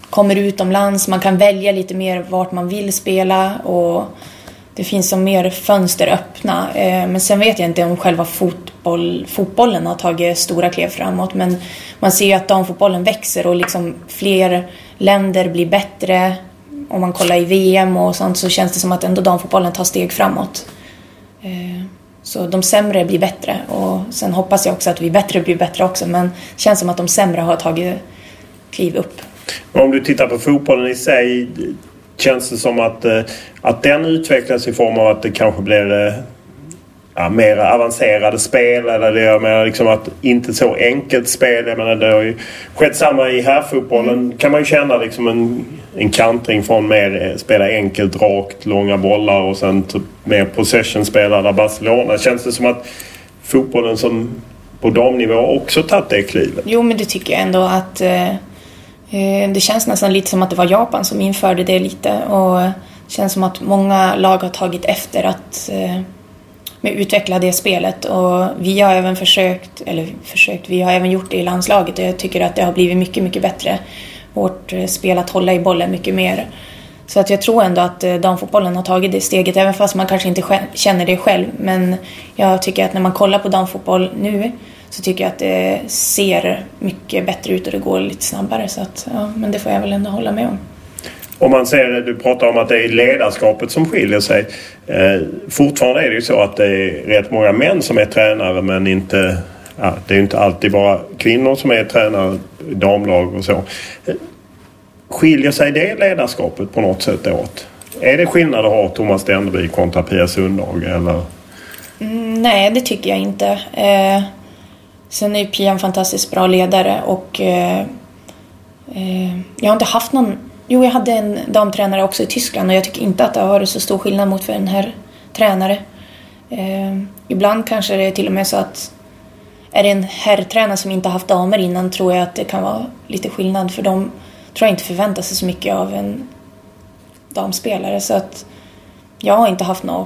kommer 0.10 0.36
utomlands. 0.36 1.08
Man 1.08 1.20
kan 1.20 1.38
välja 1.38 1.72
lite 1.72 1.96
mer 1.96 2.26
vart 2.30 2.52
man 2.52 2.68
vill 2.68 2.94
spela 2.94 3.58
och 3.58 4.04
det 4.78 4.84
finns 4.84 5.10
som 5.10 5.24
mer 5.24 5.50
fönster 5.50 6.08
öppna. 6.08 6.74
Eh, 6.74 7.08
men 7.08 7.20
sen 7.20 7.40
vet 7.40 7.60
jag 7.60 7.70
inte 7.70 7.84
om 7.84 7.98
själva 7.98 8.26
fotboll, 8.26 9.26
fotbollen 9.30 9.88
har 9.88 9.96
tagit 9.96 10.38
stora 10.38 10.70
kliv 10.70 10.88
framåt. 10.88 11.34
Men 11.34 11.58
man 12.00 12.12
ser 12.12 12.26
ju 12.26 12.34
att 12.34 12.48
damfotbollen 12.48 13.04
växer 13.04 13.48
och 13.48 13.56
liksom 13.56 13.96
fler 14.08 14.68
länder 14.98 15.50
blir 15.50 15.66
bättre. 15.66 16.36
Om 16.90 17.02
man 17.02 17.14
kollar 17.14 17.36
i 17.36 17.46
VM 17.46 17.98
och 17.98 18.16
sånt 18.16 18.38
så 18.38 18.50
känns 18.50 18.72
det 18.72 18.80
som 18.80 18.92
att 18.92 19.04
ändå 19.04 19.22
damfotbollen 19.22 19.74
tar 19.74 19.84
steg 19.84 20.12
framåt. 20.12 20.66
Eh, 21.42 21.84
så 22.24 22.48
de 22.48 22.64
sämre 22.64 23.06
blir 23.06 23.20
bättre 23.20 23.60
och 23.70 24.00
sen 24.10 24.34
hoppas 24.34 24.66
jag 24.66 24.76
också 24.76 24.90
att 24.90 25.02
vi 25.02 25.12
bättre 25.12 25.42
blir 25.42 25.58
bättre 25.58 25.84
också 25.84 26.08
men 26.08 26.26
det 26.28 26.62
känns 26.62 26.80
som 26.80 26.90
att 26.90 26.98
de 26.98 27.08
sämre 27.08 27.42
har 27.42 27.56
tagit 27.56 27.96
kliv 28.72 28.96
upp. 28.96 29.22
Om 29.72 29.92
du 29.92 30.00
tittar 30.00 30.28
på 30.28 30.38
fotbollen 30.38 30.88
i 30.88 30.96
sig 30.96 31.48
känns 32.18 32.50
det 32.50 32.58
som 32.58 32.80
att, 32.80 33.06
eh, 33.06 33.22
att 33.62 33.84
den 33.84 34.06
utvecklas 34.06 34.68
i 34.68 34.74
form 34.74 34.98
av 34.98 35.08
att 35.08 35.22
det 35.22 35.32
kanske 35.32 35.62
blir 35.62 36.14
ja, 37.18 37.30
mer 37.30 37.58
avancerade 37.58 38.40
spel. 38.40 38.90
Eller 38.90 39.12
det, 39.12 39.22
jag 39.22 39.42
menar 39.42 39.66
liksom 39.66 39.88
att 39.88 40.10
inte 40.22 40.54
så 40.54 40.76
enkelt 40.76 41.30
spel. 41.30 41.68
Jag 41.68 41.78
menar, 41.78 41.96
det 41.96 42.14
har 42.14 42.22
ju 42.22 42.38
skett 42.76 42.96
samma 42.96 43.30
i 43.30 43.42
herrfotbollen. 43.42 44.14
Mm. 44.14 44.38
kan 44.38 44.52
man 44.52 44.62
ju 44.62 44.66
känna 44.66 44.98
liksom 44.98 45.28
en, 45.28 45.66
en 45.98 46.10
kantring 46.10 46.64
från 46.64 46.88
mer 46.88 47.22
eh, 47.22 47.38
spela 47.38 47.66
enkelt, 47.70 48.22
rakt, 48.22 48.66
långa 48.66 48.98
bollar 48.98 49.42
och 49.42 49.58
sen 49.58 49.84
typ 49.84 50.02
mer 50.24 50.46
possession-spel 50.46 51.32
där 51.32 51.54
Barcelona. 51.54 52.18
Känns 52.18 52.44
det 52.44 52.52
som 52.52 52.66
att 52.66 52.88
fotbollen 53.44 53.98
som 53.98 54.30
på 54.82 54.90
damnivå 54.90 55.36
också 55.36 55.84
tagit 55.84 56.10
det 56.10 56.24
klivet? 56.24 56.64
Jo, 56.66 56.82
men 56.82 56.98
det 56.98 57.06
tycker 57.06 57.34
jag 57.34 57.42
ändå 57.42 57.62
att 57.62 58.02
eh, 58.02 58.30
eh, 58.30 58.36
Eh, 59.10 59.50
det 59.50 59.60
känns 59.60 59.88
nästan 59.88 60.14
lite 60.14 60.30
som 60.30 60.44
att 60.44 60.50
det 60.50 60.56
var 60.56 60.72
Japan 60.72 61.06
som 61.06 61.22
införde 61.22 61.64
det 61.64 61.80
lite 61.80 62.24
och 62.24 62.60
det 62.60 62.74
känns 63.08 63.34
som 63.34 63.44
att 63.44 63.62
många 63.62 64.16
lag 64.16 64.38
har 64.38 64.50
tagit 64.50 64.86
efter 64.86 65.24
att 65.24 65.70
eh, 65.74 66.02
med 66.82 66.94
utveckla 66.94 67.40
det 67.40 67.54
spelet 67.54 68.06
och 68.06 68.48
vi 68.60 68.80
har 68.80 68.94
även 68.94 69.16
försökt, 69.16 69.82
eller 69.86 70.08
försökt, 70.24 70.70
vi 70.70 70.82
har 70.82 70.92
även 70.92 71.12
gjort 71.12 71.32
det 71.32 71.38
i 71.38 71.44
landslaget 71.44 72.00
och 72.00 72.06
jag 72.06 72.18
tycker 72.18 72.42
att 72.42 72.56
det 72.56 72.62
har 72.62 72.74
blivit 72.74 72.98
mycket, 72.98 73.24
mycket 73.24 73.42
bättre. 73.42 73.80
Vårt 74.34 74.74
eh, 74.74 74.86
spel 74.86 75.18
att 75.18 75.30
hålla 75.30 75.54
i 75.54 75.60
bollen 75.60 75.92
mycket 75.92 76.16
mer. 76.16 76.48
Så 77.06 77.20
att 77.20 77.30
jag 77.30 77.42
tror 77.42 77.64
ändå 77.64 77.82
att 77.82 78.00
damfotbollen 78.22 78.76
har 78.76 78.84
tagit 78.84 79.12
det 79.12 79.22
steget, 79.22 79.58
även 79.58 79.74
fast 79.74 79.96
man 79.96 80.08
kanske 80.08 80.28
inte 80.28 80.60
känner 80.74 81.06
det 81.06 81.18
själv. 81.18 81.46
Men 81.60 81.96
jag 82.36 82.62
tycker 82.62 82.86
att 82.86 82.94
när 82.94 83.02
man 83.02 83.12
kollar 83.12 83.40
på 83.40 83.50
damfotboll 83.50 84.10
nu 84.20 84.52
så 84.90 85.02
tycker 85.02 85.24
jag 85.24 85.32
att 85.32 85.40
det 85.40 85.80
ser 85.88 86.66
mycket 86.80 87.26
bättre 87.26 87.54
ut 87.54 87.66
och 87.66 87.72
det 87.72 87.80
går 87.80 88.00
lite 88.00 88.24
snabbare. 88.24 88.68
Så 88.68 88.82
att, 88.82 89.08
ja, 89.14 89.32
men 89.36 89.52
det 89.52 89.60
får 89.60 89.72
jag 89.72 89.82
väl 89.82 89.94
ändå 89.94 90.10
hålla 90.10 90.32
med 90.32 90.48
om. 90.48 90.58
Om 91.40 91.52
man 91.52 91.68
ser, 91.68 92.02
du 92.02 92.16
pratar 92.16 92.48
om 92.48 92.58
att 92.58 92.70
det 92.70 92.84
är 92.84 92.90
ledarskapet 92.90 93.72
som 93.72 93.86
skiljer 93.90 94.20
sig. 94.20 94.46
Eh, 94.88 95.22
fortfarande 95.50 96.02
är 96.02 96.10
det 96.10 96.16
ju 96.16 96.22
så 96.22 96.42
att 96.42 96.56
det 96.56 96.66
är 96.66 97.04
rätt 97.08 97.32
många 97.32 97.52
män 97.52 97.82
som 97.82 97.98
är 97.98 98.06
tränare 98.06 98.62
men 98.62 98.88
inte... 98.88 99.38
Ja, 99.80 99.94
det 100.08 100.16
är 100.16 100.20
inte 100.20 100.40
alltid 100.40 100.72
bara 100.72 101.00
kvinnor 101.18 101.56
som 101.56 101.72
är 101.72 101.84
tränare, 101.84 102.40
damlag 102.60 103.36
och 103.36 103.46
så. 103.46 103.64
Skiljer 105.10 105.52
sig 105.52 105.72
det 105.72 105.96
ledarskapet 106.00 106.74
på 106.74 106.82
något 106.82 107.02
sätt 107.02 107.28
åt? 107.28 107.68
Är 108.02 108.18
det 108.18 108.26
skillnad 108.26 108.66
att 108.66 108.72
ha 108.72 108.90
Thomas 108.90 109.24
Denderby 109.24 109.68
kontra 109.68 110.04
Pia 110.04 110.28
Sundhage 110.28 110.84
eller? 110.84 111.22
Mm, 112.00 112.42
nej, 112.42 112.72
det 112.72 112.82
tycker 112.82 113.10
jag 113.10 113.20
inte. 113.20 113.48
Eh, 113.74 114.24
sen 115.10 115.36
är 115.36 115.46
Pia 115.46 115.72
en 115.72 115.80
fantastiskt 115.80 116.32
bra 116.32 116.48
ledare 116.48 117.02
och 117.06 117.42
eh, 117.42 117.80
eh, 118.96 119.40
jag 119.60 119.70
har 119.70 119.74
inte 119.74 119.86
haft 119.86 120.14
någon 120.14 120.38
Jo, 120.70 120.84
jag 120.84 120.92
hade 120.92 121.12
en 121.12 121.40
damtränare 121.48 122.04
också 122.04 122.24
i 122.24 122.26
Tyskland 122.26 122.70
och 122.70 122.76
jag 122.76 122.84
tycker 122.84 123.02
inte 123.02 123.26
att 123.26 123.34
det 123.34 123.40
har 123.40 123.48
varit 123.48 123.70
så 123.70 123.80
stor 123.80 123.98
skillnad 123.98 124.28
mot 124.28 124.44
för 124.44 124.54
en 124.54 124.68
här 124.68 124.96
tränare. 125.34 125.80
Eh, 126.50 126.98
ibland 127.28 127.68
kanske 127.68 127.96
det 127.96 128.04
är 128.04 128.12
till 128.12 128.28
och 128.28 128.34
med 128.34 128.48
så 128.48 128.58
att 128.58 128.94
är 129.72 129.84
det 129.84 129.90
en 129.90 130.04
herrtränare 130.04 130.78
som 130.78 130.92
inte 130.92 131.10
haft 131.10 131.28
damer 131.28 131.58
innan 131.58 131.92
tror 131.92 132.14
jag 132.14 132.24
att 132.24 132.36
det 132.36 132.44
kan 132.44 132.64
vara 132.64 132.86
lite 133.08 133.30
skillnad 133.30 133.72
för 133.72 133.82
de 133.82 134.12
tror 134.54 134.68
jag 134.68 134.70
inte 134.70 134.84
förväntar 134.84 135.22
sig 135.22 135.38
så 135.38 135.46
mycket 135.46 135.76
av 135.76 135.94
en 135.94 136.28
damspelare 137.30 138.02
så 138.02 138.14
att 138.14 138.46
jag 139.20 139.38
har 139.38 139.48
inte 139.48 139.64
haft 139.64 139.84
någon, 139.84 140.06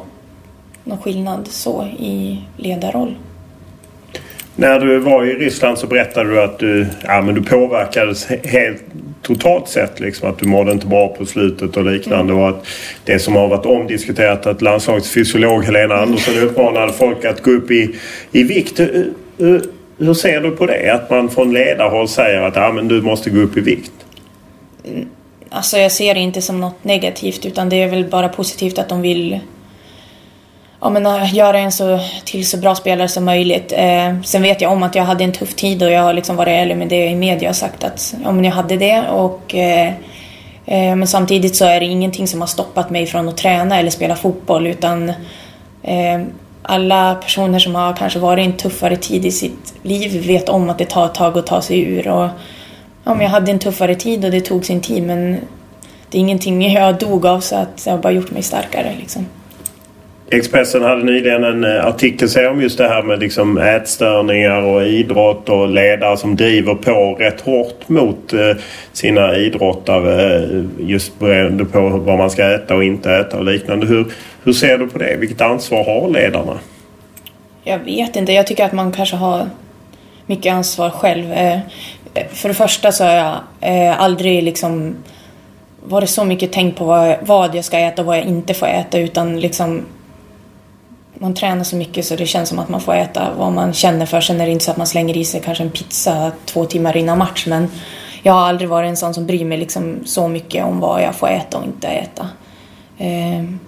någon 0.84 0.98
skillnad 0.98 1.48
så 1.48 1.84
i 1.84 2.44
ledarroll. 2.58 3.16
När 4.62 4.80
du 4.80 5.00
var 5.00 5.26
i 5.26 5.34
Ryssland 5.34 5.78
så 5.78 5.88
berättade 5.88 6.30
du 6.30 6.42
att 6.42 6.60
du, 6.60 6.88
ja, 7.04 7.22
men 7.22 7.36
du 7.36 7.44
påverkades 7.44 8.26
helt 8.44 8.84
totalt 9.22 9.68
sett. 9.68 10.00
Liksom, 10.00 10.30
att 10.30 10.40
du 10.40 10.48
mådde 10.48 10.72
inte 10.72 10.88
bra 10.88 11.08
på 11.08 11.26
slutet 11.26 11.78
och 11.78 11.86
liknande. 11.86 12.34
Mm. 12.34 12.44
Och 12.44 12.50
att 12.50 12.66
det 13.06 13.20
som 13.20 13.36
har 13.36 13.48
varit 13.48 13.66
omdiskuterat 13.66 14.46
att 14.46 14.62
landslagets 14.62 15.10
fysiolog 15.10 15.64
Helena 15.64 15.96
Andersson 15.96 16.38
uppmanade 16.38 16.94
folk 16.94 17.26
att 17.26 17.44
gå 17.44 17.52
upp 17.52 17.72
i, 17.72 17.96
i 18.32 18.44
vikt. 18.44 18.80
Hur, 18.80 19.64
hur, 19.98 20.14
ser 20.14 20.42
du 20.42 20.52
på 20.52 20.66
det? 20.66 20.94
Att 20.94 21.10
man 21.10 21.30
från 21.30 21.54
ledarhåll 21.54 22.08
säger 22.08 22.42
att 22.42 22.56
ja, 22.56 22.72
men 22.72 22.88
du 22.88 23.02
måste 23.02 23.30
gå 23.30 23.40
upp 23.40 23.58
i 23.58 23.62
vikt? 23.62 23.92
Mm, 24.86 25.08
alltså 25.50 25.78
jag 25.78 25.92
ser 25.92 26.14
det 26.14 26.20
inte 26.20 26.42
som 26.42 26.62
något 26.62 26.84
negativt 26.84 27.46
utan 27.46 27.70
det 27.70 27.84
är 27.84 27.90
väl 27.90 28.06
bara 28.06 28.30
positivt 28.30 28.80
att 28.80 28.90
de 28.90 29.02
vill 29.02 29.40
ja, 30.82 30.90
men, 30.90 31.06
eh, 31.06 31.36
göra 31.36 31.60
en 31.60 31.72
så, 31.72 32.00
till 32.26 32.48
så 32.48 32.58
bra 32.58 32.76
spelare 32.76 33.08
som 33.08 33.26
möjligt. 33.26 33.74
Eh, 33.76 34.22
sen 34.24 34.42
vet 34.42 34.62
jag 34.62 34.72
om 34.72 34.84
att 34.84 34.96
jag 34.96 35.04
hade 35.04 35.24
en 35.24 35.32
tuff 35.32 35.56
tid 35.56 35.84
och 35.84 35.92
jag 35.92 36.02
har 36.02 36.14
liksom 36.14 36.36
varit 36.36 36.52
ärlig 36.52 36.78
med 36.78 36.88
det 36.88 37.06
i 37.06 37.16
media 37.16 37.50
och 37.50 37.56
sagt 37.56 37.84
att 37.84 38.16
ja, 38.24 38.32
men 38.32 38.46
jag 38.46 38.52
hade 38.52 38.78
det. 38.78 39.10
Och, 39.10 39.56
eh, 39.56 39.88
eh, 40.66 40.96
men 40.96 41.08
samtidigt 41.08 41.56
så 41.56 41.66
är 41.66 41.80
det 41.80 41.86
ingenting 41.86 42.28
som 42.28 42.40
har 42.40 42.48
stoppat 42.48 42.90
mig 42.90 43.06
från 43.06 43.30
att 43.30 43.38
träna 43.38 43.80
eller 43.80 43.90
spela 43.90 44.16
fotboll 44.16 44.68
utan 44.68 45.10
eh, 45.84 46.22
alla 46.64 47.16
personer 47.16 47.60
som 47.60 47.76
har 47.76 47.94
kanske 47.94 48.20
varit 48.20 48.42
i 48.42 48.46
en 48.46 48.58
tuffare 48.58 48.96
tid 48.96 49.26
i 49.26 49.32
sitt 49.32 49.74
liv 49.84 50.28
vet 50.28 50.50
om 50.50 50.70
att 50.70 50.78
det 50.78 50.90
tar 50.90 51.06
ett 51.06 51.16
tag 51.16 51.38
att 51.38 51.48
ta 51.48 51.62
sig 51.62 51.80
ur. 51.80 52.08
Och, 52.08 52.30
ja, 53.04 53.14
men 53.14 53.22
jag 53.22 53.30
hade 53.30 53.52
en 53.52 53.60
tuffare 53.60 53.96
tid 53.96 54.26
och 54.26 54.32
det 54.32 54.42
tog 54.42 54.66
sin 54.66 54.82
tid 54.82 55.04
men 55.04 55.38
det 56.10 56.18
är 56.18 56.20
ingenting 56.20 56.72
jag 56.72 57.00
dog 57.00 57.26
av 57.26 57.40
så 57.40 57.56
att 57.56 57.86
det 57.86 57.92
har 57.92 57.98
bara 57.98 58.14
gjort 58.14 58.32
mig 58.32 58.44
starkare. 58.44 58.96
Liksom. 59.00 59.26
Expressen 60.34 60.84
hade 60.84 61.04
nyligen 61.04 61.44
en 61.44 61.64
eh, 61.64 61.86
artikel 61.86 62.48
om 62.48 62.62
just 62.62 62.78
det 62.78 62.88
här 62.88 63.04
med 63.04 63.20
liksom 63.20 63.58
ätstörningar 63.58 64.62
och 64.62 64.88
idrott 64.88 65.50
och 65.50 65.70
ledare 65.70 66.18
som 66.18 66.36
driver 66.36 66.76
på 66.76 67.16
rätt 67.20 67.42
hårt 67.42 67.90
mot 67.90 68.34
eh, 68.34 68.52
sina 68.94 69.36
idrottare 69.36 70.36
eh, 70.36 70.64
just 70.80 71.20
beroende 71.20 71.66
på 71.66 71.90
vad 71.90 72.18
man 72.18 72.30
ska 72.30 72.52
äta 72.52 72.76
och 72.76 72.84
inte 72.84 73.12
äta 73.12 73.38
och 73.38 73.46
liknande. 73.46 73.86
Hur, 73.88 74.06
hur 74.44 74.54
ser 74.54 74.78
du 74.78 74.88
på 74.88 74.98
det? 74.98 75.18
Vilket 75.20 75.42
ansvar 75.42 75.84
har 75.84 76.10
ledarna? 76.10 76.60
Jag 77.64 77.80
vet 77.80 78.16
inte. 78.16 78.34
Jag 78.34 78.48
tycker 78.48 78.66
att 78.66 78.74
man 78.74 78.92
kanske 78.92 79.16
har 79.16 79.50
mycket 80.26 80.54
ansvar 80.54 80.90
själv. 80.90 81.26
För 82.34 82.48
det 82.48 82.56
första 82.56 82.92
så 82.92 83.04
har 83.04 83.42
jag 83.62 83.96
aldrig 83.98 84.44
liksom 84.44 84.96
varit 85.84 86.10
så 86.10 86.26
mycket 86.26 86.52
tänkt 86.52 86.78
på 86.78 87.16
vad 87.22 87.56
jag 87.56 87.66
ska 87.66 87.80
äta 87.80 88.02
och 88.02 88.06
vad 88.06 88.18
jag 88.18 88.26
inte 88.26 88.54
får 88.54 88.68
äta 88.68 89.00
utan 89.00 89.40
liksom 89.40 89.86
man 91.22 91.34
tränar 91.34 91.64
så 91.64 91.76
mycket 91.76 92.06
så 92.06 92.16
det 92.16 92.26
känns 92.26 92.50
som 92.50 92.60
att 92.60 92.70
man 92.70 92.82
får 92.82 92.96
äta 92.96 93.34
vad 93.38 93.52
man 93.52 93.74
känner 93.74 94.06
för. 94.06 94.22
Sen 94.22 94.42
är 94.42 94.46
det 94.46 94.52
inte 94.52 94.66
så 94.66 94.72
att 94.72 94.78
man 94.78 94.88
slänger 94.88 95.18
i 95.18 95.26
sig 95.26 95.42
kanske 95.42 95.64
en 95.64 95.70
pizza 95.70 96.32
två 96.46 96.66
timmar 96.66 96.98
innan 96.98 97.18
match 97.18 97.46
men 97.48 97.68
jag 98.24 98.34
har 98.34 98.42
aldrig 98.42 98.70
varit 98.70 98.90
en 98.90 98.98
sån 98.98 99.14
som 99.14 99.26
bryr 99.26 99.46
mig 99.46 99.58
liksom 99.58 100.00
så 100.06 100.28
mycket 100.28 100.66
om 100.66 100.80
vad 100.80 101.04
jag 101.04 101.16
får 101.16 101.30
äta 101.30 101.58
och 101.58 101.64
inte 101.64 101.88
äta. 101.88 102.30
Ehm, 102.98 103.60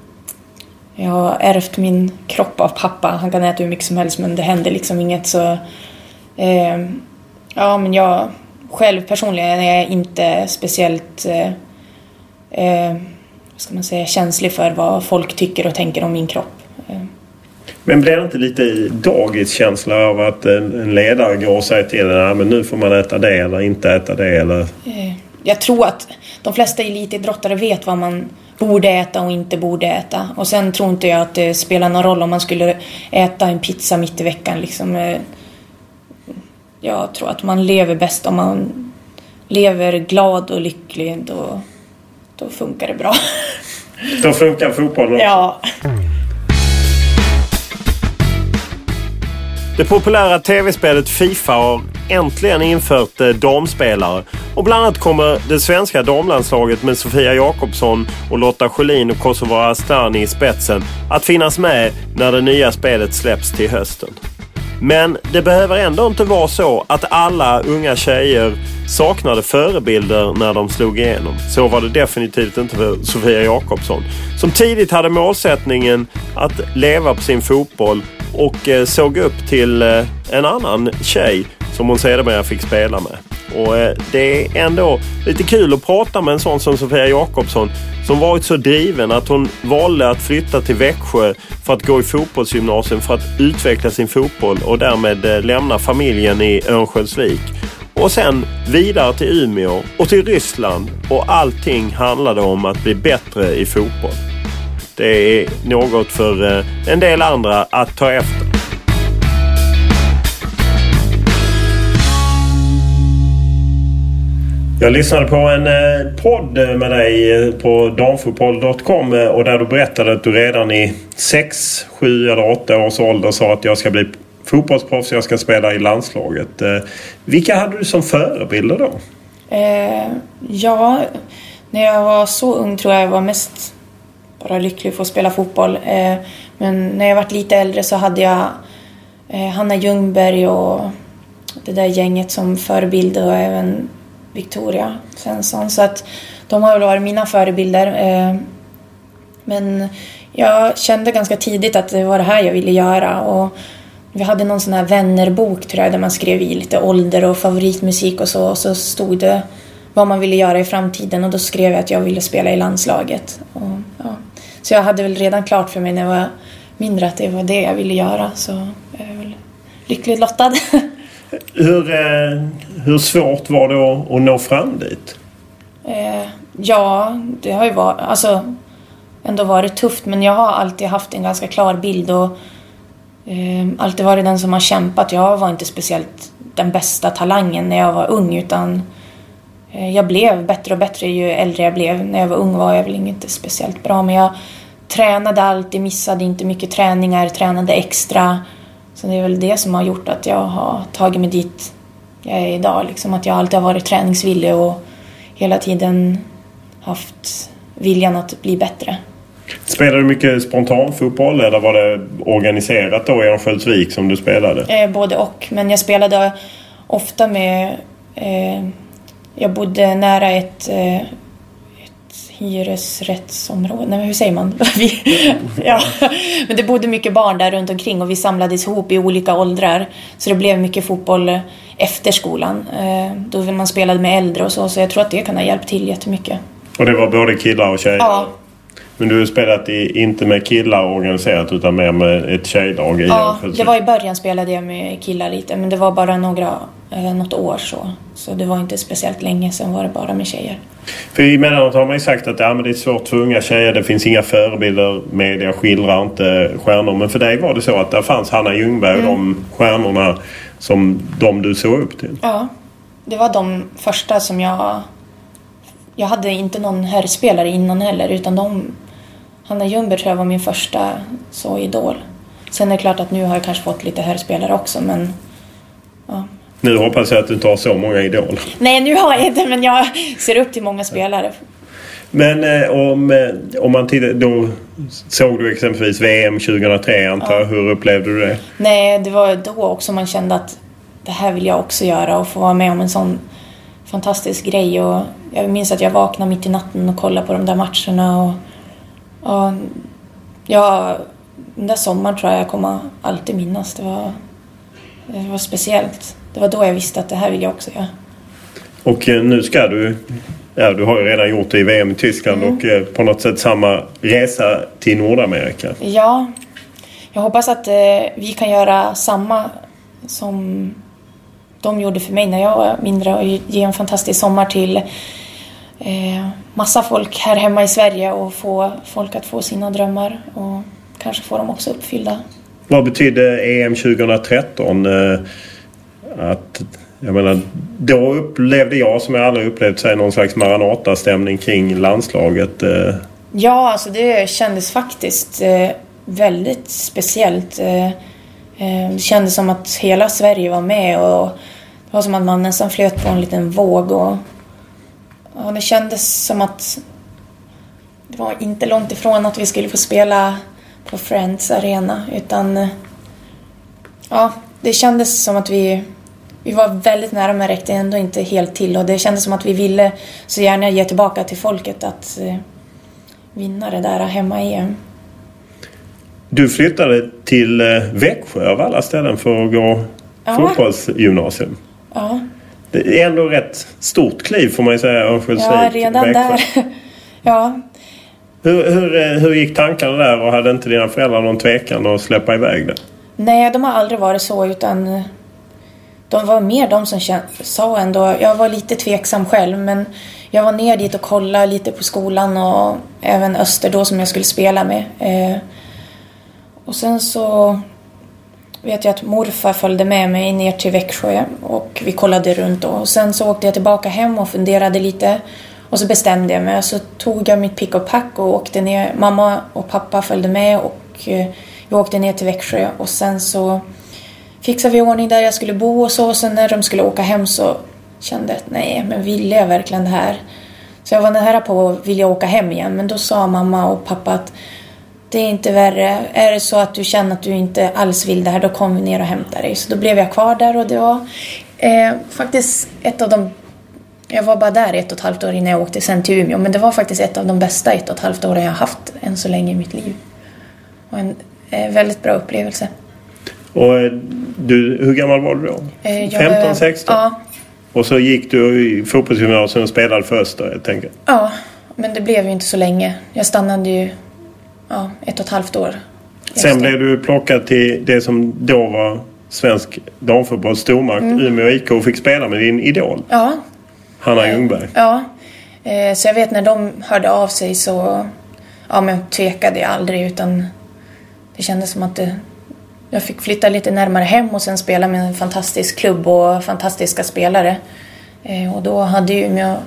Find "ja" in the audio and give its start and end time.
7.53-7.77, 45.23-45.61, 130.49-130.99, 163.97-164.15, 176.57-177.19, 225.65-225.81, 237.97-238.27, 243.07-243.37, 252.39-252.53, 262.21-262.47, 276.07-276.23, 300.45-300.97, 310.55-310.73, 315.79-316.31, 343.31-343.71, 364.09-364.33, 380.25-380.35, 381.93-382.19, 385.53-385.69, 387.21-387.59, 456.95-457.19, 461.05-461.31, 464.69-464.91, 473.09-473.33, 474.73-475.03, 478.69-478.81